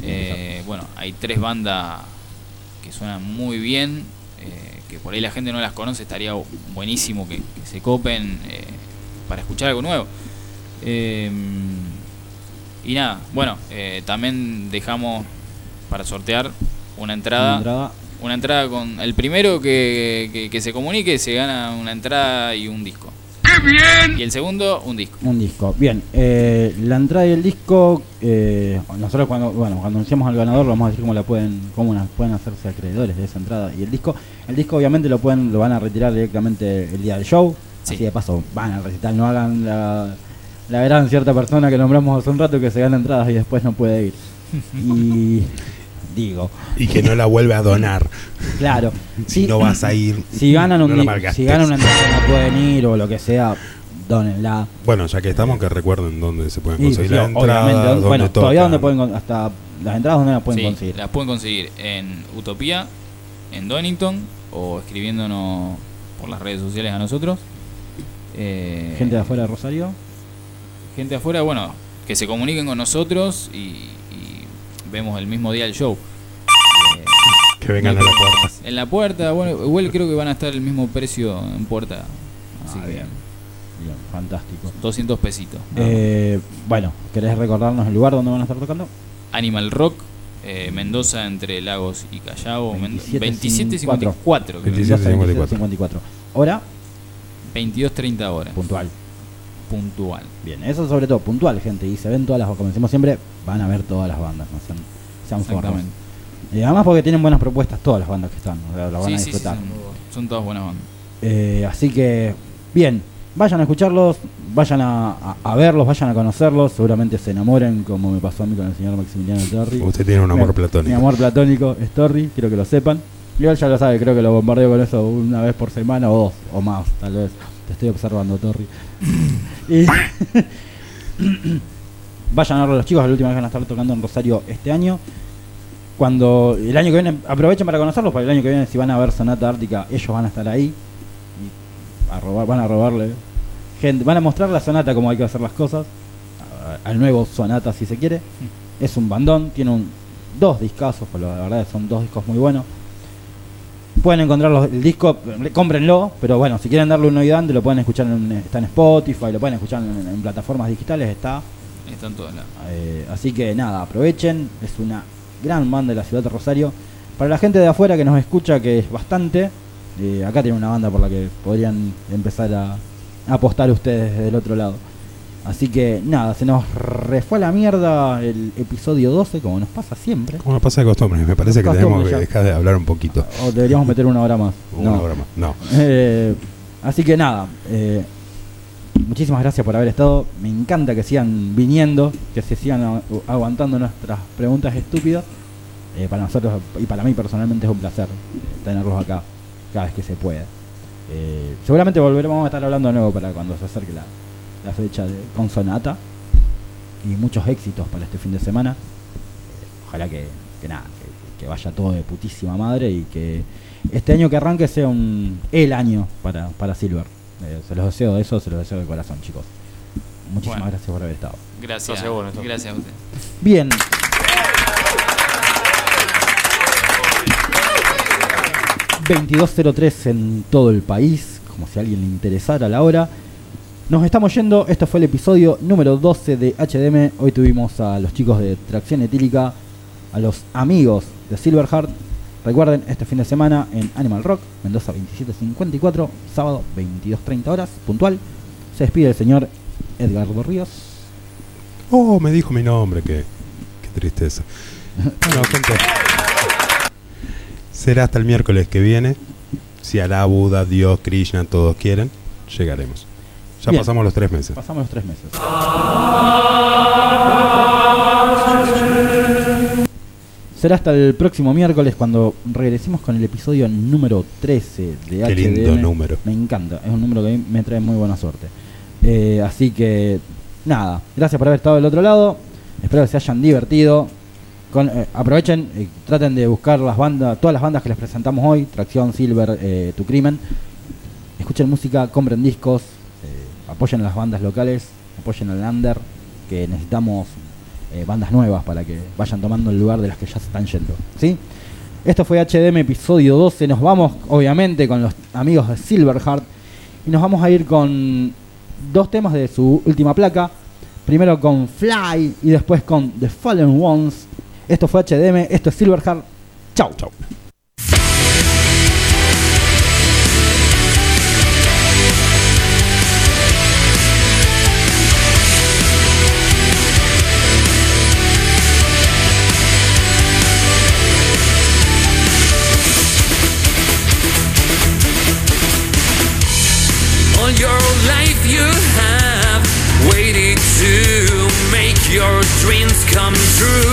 Eh, 0.03 0.64
bueno, 0.65 0.85
hay 0.95 1.11
tres 1.11 1.38
bandas 1.40 1.99
que 2.81 2.91
suenan 2.94 3.22
muy 3.22 3.60
bien, 3.60 4.03
eh, 4.40 4.80
que 4.88 4.99
por 4.99 5.14
ahí 5.14 5.19
la 5.19 5.31
gente 5.31 5.52
no 5.52 5.60
las 5.60 5.73
conoce, 5.73 6.03
estaría 6.03 6.34
buenísimo 6.73 7.27
que, 7.27 7.38
que 7.38 7.65
se 7.69 7.81
copen 7.81 8.40
eh, 8.49 8.64
para 9.27 9.41
escuchar 9.41 9.68
algo 9.69 9.81
nuevo. 9.81 10.07
Y 12.85 12.94
nada, 12.95 13.19
bueno, 13.34 13.57
también 14.06 14.69
dejamos 14.72 15.26
para 15.94 16.03
sortear 16.06 16.49
una 16.98 17.14
entrada. 17.14 17.49
Una 17.52 17.57
entrada. 17.57 17.91
Una 18.24 18.34
entrada 18.34 18.68
con 18.68 18.99
el 18.99 19.14
primero 19.14 19.61
que, 19.61 20.28
que- 20.34 20.49
que 20.49 20.60
se 20.60 20.74
comunique 20.74 21.20
se 21.20 21.36
gana 21.36 21.76
una 21.80 21.91
entrada 21.91 22.56
y 22.56 22.68
un 22.68 22.84
disco. 22.84 23.11
Y 24.18 24.24
el 24.24 24.32
segundo, 24.32 24.82
un 24.88 24.98
disco. 24.98 25.20
Un 25.22 25.38
disco. 25.38 25.76
Bien, 25.78 26.02
eh, 26.14 26.76
la 26.82 26.95
entrada 26.95 27.28
y 27.28 27.32
el 27.34 27.44
disco, 27.44 28.02
eh, 28.22 28.82
nosotros 28.98 29.28
cuando 29.28 29.52
bueno 29.52 29.76
cuando 29.76 29.98
anunciamos 29.99 30.28
al 30.28 30.36
ganador 30.36 30.65
vamos 30.65 30.88
a 30.88 30.90
decir 30.90 31.02
cómo 31.03 31.14
la 31.14 31.22
pueden 31.22 31.61
cómo 31.76 31.94
la- 31.94 32.06
pueden 32.18 32.34
hacerse 32.34 32.70
acreedores 32.70 33.15
de 33.15 33.26
esa 33.26 33.38
entrada 33.38 33.72
y 33.78 33.84
el 33.84 33.91
disco. 33.91 34.15
El 34.48 34.56
disco 34.56 34.78
obviamente 34.78 35.07
lo 35.10 35.20
pueden 35.20 35.53
lo 35.53 35.60
van 35.60 35.74
a 35.74 35.80
retirar 35.80 36.11
directamente 36.11 36.86
el 36.86 37.03
día 37.03 37.18
del 37.18 37.26
show. 37.26 37.56
Sí. 37.84 37.94
Así 37.94 38.03
de 38.03 38.11
paso 38.11 38.44
van 38.56 38.72
al 38.72 38.84
recital, 38.84 39.15
no 39.15 39.28
hagan 39.28 39.64
la, 39.64 40.15
la 40.70 40.82
gran 40.86 41.07
cierta 41.10 41.34
persona 41.36 41.70
que 41.70 41.78
nombramos 41.78 42.18
hace 42.20 42.32
un 42.32 42.40
rato 42.40 42.60
que 42.60 42.72
se 42.72 42.80
gana 42.80 42.98
entradas 42.98 43.30
y 43.30 43.34
después 43.34 43.64
no 43.64 43.74
puede 43.74 44.07
ir. 44.07 44.14
Y 44.78 45.44
digo, 46.15 46.49
Y 46.77 46.88
que 46.88 47.02
no 47.03 47.15
la 47.15 47.26
vuelve 47.26 47.53
a 47.53 47.61
donar. 47.61 48.10
claro, 48.57 48.91
Si 49.27 49.41
sí, 49.44 49.48
no 49.48 49.60
vas 49.60 49.84
a 49.84 49.94
ir. 49.94 50.23
si 50.31 50.52
ganan 50.53 50.81
un 50.81 50.95
no 50.95 51.03
la 51.03 51.34
si 51.34 51.45
ganan 51.45 51.68
una 51.68 51.76
entrada 51.76 52.19
no 52.22 52.27
pueden 52.27 52.57
ir 52.57 52.85
o 52.85 52.98
lo 52.98 53.07
que 53.07 53.19
sea, 53.19 53.56
donenla. 54.07 54.68
Bueno, 54.85 55.06
ya 55.07 55.22
que 55.22 55.30
estamos, 55.30 55.60
que 55.60 55.69
recuerden 55.69 56.19
dónde 56.19 56.49
se 56.49 56.61
pueden 56.61 56.81
conseguir 56.84 57.10
sí, 57.10 57.15
la 57.15 57.26
entrada. 57.26 57.64
obviamente, 57.65 57.88
dónde 57.90 58.07
bueno, 58.07 58.30
todavía 58.31 58.61
donde 58.64 58.80
pueden 58.80 58.99
hasta 59.15 59.52
las 59.84 59.95
entradas 59.95 60.19
donde 60.19 60.34
las 60.34 60.44
pueden 60.44 60.60
Sí, 60.60 60.65
conseguir. 60.65 60.95
las 60.98 61.10
pueden 61.10 61.27
conseguir 61.30 61.69
en 61.77 62.23
Utopía, 62.38 62.88
en 63.52 63.68
Donington 63.68 64.19
o 64.52 64.80
escribiéndonos 64.80 65.77
por 66.19 66.30
las 66.30 66.41
redes 66.41 66.61
sociales 66.61 66.91
a 66.94 66.99
nosotros. 66.99 67.40
Eh, 68.35 68.95
Gente 68.98 69.15
de 69.15 69.22
afuera 69.22 69.44
de 69.44 69.48
Rosario. 69.48 69.91
gente 70.95 71.11
de 71.11 71.15
afuera, 71.18 71.41
bueno, 71.41 71.73
que 72.07 72.15
se 72.15 72.27
comuniquen 72.27 72.65
con 72.65 72.77
nosotros 72.77 73.49
y 73.53 73.76
vemos 74.94 75.18
el 75.20 75.26
mismo 75.28 75.52
día 75.52 75.65
el 75.65 75.74
show. 75.74 75.98
Eh, 76.98 77.03
Que 77.60 77.72
vengan 77.74 77.98
a 77.98 78.02
la 78.02 78.11
puerta. 78.11 78.52
En 78.65 78.76
la 78.76 78.86
puerta, 78.86 79.32
bueno, 79.32 79.52
igual 79.65 79.90
creo 79.91 80.07
que 80.07 80.15
van 80.15 80.28
a 80.28 80.32
estar 80.32 80.53
el 80.53 80.61
mismo 80.61 80.88
precio 80.88 81.40
en 81.56 81.65
puerta. 81.65 82.03
Así 82.65 82.78
Ah, 82.82 82.86
que 82.86 82.91
bien. 82.91 83.07
Bien, 83.82 83.95
fantástico. 84.11 84.72
200 84.82 85.18
pesitos. 85.20 85.60
Eh, 85.78 86.40
bueno, 86.68 86.91
¿querés 87.14 87.38
recordarnos 87.38 87.88
el 87.88 87.94
lugar 87.94 88.11
donde 88.14 88.32
van 88.32 88.41
a 88.41 88.44
estar 88.44 88.57
tocando? 88.57 88.88
Animal 89.32 89.72
Rock, 89.72 89.95
eh, 90.45 90.72
Mendoza 90.74 91.26
entre 91.26 91.60
Lagos 91.61 92.06
y 92.11 92.20
Callao, 92.20 92.74
27, 92.74 93.20
27 93.20 93.80
54. 93.80 94.60
54, 94.60 94.61
creo. 94.61 94.74
27. 94.76 95.03
54. 95.11 95.48
54. 95.48 95.99
Hora 96.36 96.61
22.30 97.56 98.22
horas. 98.30 98.53
puntual. 98.53 98.90
Puntual. 99.70 100.24
Bien, 100.44 100.64
eso 100.65 100.88
sobre 100.90 101.07
todo 101.07 101.20
puntual, 101.20 101.60
gente. 101.61 101.88
Y 101.88 101.95
se 101.98 102.10
ven 102.10 102.26
todas 102.26 102.40
las, 102.40 102.49
como 102.49 102.68
decimos 102.70 102.90
siempre, 102.90 103.18
van 103.45 103.61
a 103.61 103.68
ver 103.68 103.84
todas 103.84 104.07
las 104.07 104.20
bandas, 104.20 104.48
no 104.52 104.60
sean, 104.65 104.78
sean 105.28 105.41
forros. 105.44 105.60
Exactamente. 105.64 105.91
Y 106.53 106.61
además 106.61 106.84
porque 106.86 107.02
tienen 107.03 107.22
buenas 107.22 107.40
propuestas 107.40 107.80
todas 107.80 107.99
las 108.02 108.10
bandas 108.10 108.30
que 108.32 108.38
están, 108.38 108.57
o 108.72 108.76
sea, 108.76 108.91
las 108.91 109.02
van 109.02 109.07
Sí, 109.10 109.14
a 109.14 109.18
sí, 109.18 109.24
sí, 109.26 109.32
disfrutar. 109.32 109.56
son, 109.57 109.65
son 110.14 110.28
todas 110.28 110.44
buenas 110.45 110.64
bandas. 110.65 110.84
Eh, 111.22 111.65
así 111.70 111.90
que, 111.90 112.36
bien, 112.74 113.02
vayan 113.36 113.60
a 113.60 113.64
escucharlos, 113.64 114.18
vayan 114.53 114.82
a, 114.82 115.11
a- 115.11 115.36
a 115.44 115.56
verlos, 115.56 115.88
vayan 115.88 116.10
a 116.10 116.14
conocerlos, 116.14 116.74
seguramente 116.74 117.18
se 117.18 117.32
enamoren, 117.32 117.84
como 117.84 118.11
me 118.11 118.20
pasó 118.20 118.44
a 118.44 118.45
mí 118.45 118.56
con 118.56 118.68
el 118.68 118.76
señor 118.76 118.95
Maximiliano 118.98 119.41
Torri. 119.49 119.82
Usted 119.82 120.06
tiene 120.06 120.22
un 120.22 120.30
amor 120.32 120.49
Mi- 120.49 120.53
platónico. 120.53 120.90
Mi 120.90 120.94
amor 120.95 121.15
platónico 121.15 121.76
es 121.82 121.90
Torri, 121.90 122.30
quiero 122.36 122.49
que 122.49 122.56
lo 122.57 122.65
sepan. 122.65 122.99
Igual 123.40 123.57
ya 123.57 123.68
lo 123.68 123.78
sabe, 123.80 123.98
creo 123.98 124.14
que 124.14 124.22
lo 124.22 124.32
bombardeo 124.34 124.70
con 124.70 124.80
eso 124.82 125.02
una 125.07 125.41
vez 125.41 125.56
por 125.56 125.72
semana 125.72 126.11
o 126.11 126.26
dos, 126.26 126.34
o 126.53 126.61
más, 126.61 126.86
tal 127.02 127.14
vez. 127.14 127.32
Te 127.65 127.74
estoy 127.74 127.90
observando, 127.90 128.38
Torri. 128.38 128.68
y 129.70 129.86
vayan 132.34 132.57
a 132.60 132.61
verlo 132.61 132.77
los 132.77 132.85
chicos, 132.85 133.03
la 133.05 133.11
última 133.11 133.30
vez 133.30 133.35
que 133.35 133.41
van 133.41 133.45
a 133.45 133.47
estar 133.47 133.65
tocando 133.65 133.93
en 133.93 134.01
Rosario 134.01 134.43
este 134.47 134.72
año. 134.72 134.99
Cuando 135.97 136.57
el 136.60 136.76
año 136.76 136.88
que 136.88 137.01
viene, 137.01 137.18
aprovechen 137.27 137.65
para 137.65 137.77
conocerlos, 137.77 138.11
porque 138.11 138.23
el 138.26 138.31
año 138.31 138.41
que 138.41 138.49
viene 138.49 138.65
si 138.65 138.77
van 138.77 138.89
a 138.91 138.97
ver 138.97 139.11
Sonata 139.11 139.49
Ártica, 139.49 139.85
ellos 139.91 140.07
van 140.07 140.26
a 140.26 140.27
estar 140.30 140.47
ahí. 140.47 140.65
Y 140.73 142.11
a 142.14 142.19
robar, 142.19 142.47
van 142.47 142.60
a 142.60 142.68
robarle 142.68 143.11
gente, 143.80 144.03
van 144.03 144.18
a 144.18 144.22
mostrar 144.22 144.49
la 144.49 144.60
sonata 144.60 144.95
como 144.95 145.10
hay 145.10 145.18
que 145.18 145.23
hacer 145.23 145.41
las 145.41 145.51
cosas. 145.51 145.85
Al 146.84 146.97
nuevo 146.97 147.26
Sonata 147.26 147.72
si 147.73 147.85
se 147.85 147.97
quiere. 147.97 148.22
Es 148.80 148.97
un 148.97 149.07
bandón, 149.07 149.51
tiene 149.51 149.72
un, 149.72 149.88
dos 150.39 150.60
discazos, 150.60 151.07
pues 151.11 151.22
la 151.23 151.35
verdad 151.35 151.68
son 151.72 151.88
dos 151.88 152.01
discos 152.01 152.26
muy 152.27 152.38
buenos. 152.38 152.64
Pueden 154.01 154.22
encontrar 154.22 154.51
los- 154.51 154.65
el 154.65 154.81
disco, 154.81 155.18
cómprenlo, 155.53 156.11
pero 156.19 156.38
bueno, 156.39 156.57
si 156.57 156.68
quieren 156.68 156.89
darle 156.89 157.07
un 157.07 157.18
oído 157.18 157.39
lo 157.41 157.61
pueden 157.61 157.80
escuchar 157.80 158.07
en, 158.07 158.31
está 158.31 158.57
en 158.57 158.64
Spotify, 158.65 159.31
lo 159.31 159.39
pueden 159.39 159.53
escuchar 159.55 159.84
en, 159.84 160.07
en 160.07 160.22
plataformas 160.22 160.69
digitales, 160.69 161.10
está. 161.10 161.41
Están 161.91 162.14
todas 162.14 162.34
las. 162.35 162.45
Eh, 162.69 163.05
así 163.11 163.31
que 163.34 163.53
nada, 163.55 163.81
aprovechen, 163.81 164.49
es 164.64 164.72
una 164.80 165.03
gran 165.43 165.69
banda 165.69 165.91
de 165.93 165.97
la 165.97 166.03
ciudad 166.03 166.23
de 166.23 166.30
Rosario. 166.30 166.72
Para 167.18 167.30
la 167.30 167.38
gente 167.38 167.60
de 167.60 167.68
afuera 167.68 167.95
que 167.97 168.05
nos 168.05 168.18
escucha, 168.19 168.60
que 168.60 168.80
es 168.80 168.91
bastante, 168.91 169.49
eh, 169.99 170.26
acá 170.26 170.41
tiene 170.41 170.57
una 170.57 170.69
banda 170.69 170.89
por 170.89 171.01
la 171.01 171.10
que 171.10 171.27
podrían 171.43 171.93
empezar 172.11 172.53
a, 172.53 172.73
a 172.73 173.34
apostar 173.34 173.69
ustedes 173.69 174.11
desde 174.11 174.27
el 174.30 174.35
otro 174.35 174.55
lado. 174.55 174.76
Así 175.45 175.68
que 175.68 176.01
nada, 176.05 176.34
se 176.34 176.45
nos 176.45 176.64
refue 176.73 177.35
a 177.38 177.41
la 177.41 177.51
mierda 177.51 178.22
el 178.23 178.53
episodio 178.57 179.11
12, 179.11 179.41
como 179.41 179.60
nos 179.60 179.68
pasa 179.68 179.93
siempre. 179.93 180.38
Como 180.38 180.57
pasa 180.61 180.81
de 180.81 180.88
costumbre, 180.88 181.19
me 181.26 181.35
parece 181.35 181.61
que 181.61 181.69
tenemos 181.69 182.05
que 182.05 182.11
ya. 182.11 182.19
dejar 182.19 182.43
de 182.45 182.53
hablar 182.53 182.77
un 182.77 182.85
poquito. 182.85 183.26
O 183.45 183.51
deberíamos 183.51 183.85
meter 183.85 184.05
una 184.05 184.22
hora 184.22 184.38
más. 184.38 184.53
Una 184.77 184.91
No. 184.91 185.01
hora 185.01 185.15
más. 185.15 185.26
No. 185.35 185.53
Eh, 185.73 186.34
así 186.81 187.03
que 187.03 187.18
nada, 187.18 187.45
eh, 187.69 188.03
muchísimas 189.07 189.41
gracias 189.41 189.65
por 189.65 189.76
haber 189.76 189.88
estado. 189.90 190.26
Me 190.41 190.49
encanta 190.49 190.95
que 190.95 191.03
sigan 191.03 191.56
viniendo, 191.56 192.11
que 192.34 192.41
se 192.41 192.56
sigan 192.56 192.82
agu- 192.82 193.22
aguantando 193.28 193.80
nuestras 193.80 194.20
preguntas 194.38 194.76
estúpidas. 194.76 195.24
Eh, 195.98 196.07
para 196.10 196.24
nosotros 196.24 196.60
y 196.80 196.86
para 196.88 197.03
mí 197.03 197.14
personalmente 197.14 197.68
es 197.68 197.72
un 197.72 197.78
placer 197.78 198.07
tenerlos 198.65 198.99
acá 198.99 199.22
cada 199.72 199.86
vez 199.86 199.94
que 199.94 200.02
se 200.02 200.15
pueda. 200.15 200.44
Eh, 201.11 201.53
seguramente 201.65 201.99
volveremos 201.99 202.44
a 202.44 202.48
estar 202.48 202.64
hablando 202.64 202.88
de 202.88 202.94
nuevo 202.94 203.11
para 203.11 203.32
cuando 203.32 203.56
se 203.57 203.65
acerque 203.65 203.94
la, 203.94 204.03
la 204.65 204.72
fecha 204.72 205.06
de 205.06 205.14
Consonata. 205.36 205.98
Y 207.06 207.10
muchos 207.18 207.45
éxitos 207.48 207.86
para 207.90 208.06
este 208.06 208.18
fin 208.18 208.32
de 208.32 208.40
semana. 208.40 208.72
Eh, 208.72 208.76
ojalá 209.88 210.07
que, 210.07 210.26
que 210.61 210.68
nada, 210.70 210.84
que, 210.84 211.44
que 211.44 211.49
vaya 211.49 211.70
todo 211.72 211.91
de 211.91 212.02
putísima 212.02 212.56
madre 212.56 212.90
y 212.90 213.03
que 213.11 213.44
este 213.91 214.14
año 214.14 214.30
que 214.30 214.38
arranque 214.38 214.68
sea 214.70 214.88
un 214.88 215.38
el 215.52 215.74
año 215.74 216.07
para, 216.24 216.48
para 216.49 216.74
Silver. 216.74 217.03
Eh, 217.45 217.61
se 217.68 217.76
los 217.76 217.86
deseo 217.86 218.18
eso, 218.18 218.40
se 218.40 218.49
los 218.49 218.60
deseo 218.60 218.80
de 218.80 218.86
corazón, 218.86 219.20
chicos. 219.22 219.44
Muchísimas 220.34 220.60
Bueno. 220.60 220.72
gracias 220.72 220.91
por 220.91 221.02
haber 221.02 221.15
estado. 221.15 221.36
Gracias. 221.61 221.88
Gracias, 221.90 222.11
bueno, 222.11 222.30
esto. 222.30 222.41
Gracias 222.44 222.74
a 222.74 222.78
usted. 222.78 222.91
Bien. 223.41 223.70
...2203 229.07 230.10
en 230.10 230.45
todo 230.49 230.70
el 230.70 230.82
país... 230.82 231.41
...como 231.52 231.68
si 231.68 231.78
a 231.78 231.82
alguien 231.82 231.99
le 231.99 232.06
interesara 232.07 232.70
la 232.70 232.82
hora... 232.82 233.10
...nos 233.90 234.06
estamos 234.06 234.34
yendo... 234.34 234.65
...esto 234.70 234.88
fue 234.88 234.99
el 234.99 235.03
episodio 235.03 235.57
número 235.61 235.98
12 235.98 236.38
de 236.38 236.56
HDM... 236.57 237.11
...hoy 237.22 237.34
tuvimos 237.34 237.82
a 237.82 237.99
los 237.99 238.14
chicos 238.14 238.40
de 238.40 238.56
Tracción 238.56 239.02
Etílica... 239.02 239.53
...a 240.14 240.20
los 240.20 240.44
amigos 240.53 241.03
de 241.30 241.36
Silverheart... 241.36 241.90
...recuerden, 242.45 242.84
este 242.88 243.06
fin 243.06 243.18
de 243.18 243.26
semana 243.26 243.68
en 243.74 243.90
Animal 243.95 244.24
Rock... 244.24 244.41
...Mendoza 244.64 244.91
2754... 244.91 246.10
...sábado 246.36 246.61
22.30 246.76 247.48
horas... 247.48 247.70
...puntual... 247.88 248.20
...se 248.78 248.84
despide 248.86 249.10
el 249.10 249.15
señor 249.15 249.48
Edgardo 249.99 250.44
Ríos... 250.44 250.70
Oh, 251.91 252.20
me 252.20 252.32
dijo 252.32 252.52
mi 252.52 252.64
nombre, 252.64 253.03
qué, 253.03 253.24
qué 253.82 253.99
tristeza. 253.99 254.41
Bueno, 254.98 255.44
gente. 255.44 255.74
Será 257.72 258.06
hasta 258.06 258.18
el 258.18 258.26
miércoles 258.26 258.68
que 258.68 258.80
viene. 258.80 259.15
Si 259.82 259.99
Alá, 259.99 260.26
Buda, 260.26 260.65
Dios, 260.65 260.99
Krishna, 261.03 261.44
todos 261.45 261.76
quieren, 261.76 262.10
llegaremos. 262.57 263.06
Ya 263.64 263.72
Bien. 263.72 263.82
pasamos 263.82 264.03
los 264.03 264.14
tres 264.14 264.32
meses. 264.32 264.56
Pasamos 264.56 264.84
los 264.84 264.90
tres 264.90 265.06
meses. 265.06 265.26
Será 270.64 270.76
hasta 270.76 270.94
el 270.94 271.14
próximo 271.15 271.53
miércoles 271.53 271.94
cuando 271.94 272.35
regresemos 272.49 273.02
con 273.02 273.18
el 273.18 273.23
episodio 273.26 273.68
número 273.68 274.23
13 274.40 274.81
de 275.10 275.18
Qué 275.18 275.22
HDM. 275.26 275.35
lindo 275.56 275.76
número. 275.76 276.15
Me 276.23 276.31
encanta, 276.31 276.80
es 276.85 276.90
un 276.90 277.02
número 277.02 277.22
que 277.22 277.27
a 277.27 277.31
mí 277.31 277.44
me 277.52 277.64
trae 277.64 277.81
muy 277.81 277.98
buena 277.98 278.15
suerte. 278.15 278.48
Eh, 279.02 279.41
así 279.45 279.72
que, 279.72 280.22
nada, 280.64 281.02
gracias 281.18 281.38
por 281.38 281.49
haber 281.49 281.57
estado 281.57 281.76
del 281.76 281.84
otro 281.84 282.02
lado. 282.02 282.38
Espero 282.81 283.03
que 283.03 283.10
se 283.10 283.18
hayan 283.18 283.41
divertido. 283.41 284.07
Con- 284.72 284.88
eh, 284.88 285.06
aprovechen, 285.14 285.68
eh, 285.76 285.90
traten 286.07 286.34
de 286.34 286.48
buscar 286.48 286.80
las 286.80 286.95
bandas, 286.95 287.41
todas 287.41 287.52
las 287.52 287.61
bandas 287.61 287.84
que 287.84 287.90
les 287.90 287.98
presentamos 287.98 288.45
hoy: 288.48 288.64
Tracción, 288.64 289.11
Silver, 289.11 289.60
eh, 289.61 289.91
Tu 289.98 290.06
Crimen. 290.06 290.40
Escuchen 291.40 291.69
música, 291.69 292.07
compren 292.07 292.41
discos, 292.41 292.84
eh, 292.84 293.69
apoyen 293.69 293.99
a 293.99 294.06
las 294.06 294.15
bandas 294.15 294.41
locales, 294.41 294.85
apoyen 295.19 295.49
al 295.49 295.60
Under, 295.60 295.98
que 296.49 296.69
necesitamos 296.69 297.27
eh, 297.94 298.03
bandas 298.06 298.32
nuevas 298.32 298.64
para 298.64 298.84
que 298.84 298.99
vayan 299.18 299.40
tomando 299.40 299.70
el 299.70 299.80
lugar 299.80 300.02
de 300.02 300.07
las 300.07 300.18
que 300.18 300.26
ya 300.26 300.34
se 300.34 300.45
están 300.45 300.65
yendo. 300.65 300.94
¿sí? 301.20 301.38
Esto 302.06 302.26
fue 302.26 302.44
HDM 302.44 302.78
episodio 302.78 303.38
12. 303.38 303.68
Nos 303.68 303.80
vamos, 303.80 304.14
obviamente, 304.28 304.88
con 304.88 305.02
los 305.02 305.14
amigos 305.34 305.70
de 305.70 305.78
Silverheart. 305.78 306.44
Y 307.06 307.10
nos 307.11 307.22
vamos 307.22 307.41
a 307.44 307.49
ir 307.49 307.65
con 307.65 308.34
dos 308.91 309.10
temas 309.10 309.34
de 309.34 309.48
su 309.48 309.82
última 309.86 310.14
placa. 310.14 310.49
Primero 311.06 311.40
con 311.40 311.68
Fly 311.68 312.36
y 312.41 312.49
después 312.49 312.84
con 312.84 313.11
The 313.11 313.30
Fallen 313.30 313.82
Ones. 313.82 314.26
Esto 314.68 314.88
fue 314.88 315.03
HDM, 315.03 315.48
esto 315.49 315.70
es 315.70 315.76
Silverheart. 315.76 316.24
Chau. 316.76 316.91
Chau. 316.95 317.10
dreams 342.64 343.03
come 343.03 343.34
true. 343.57 343.93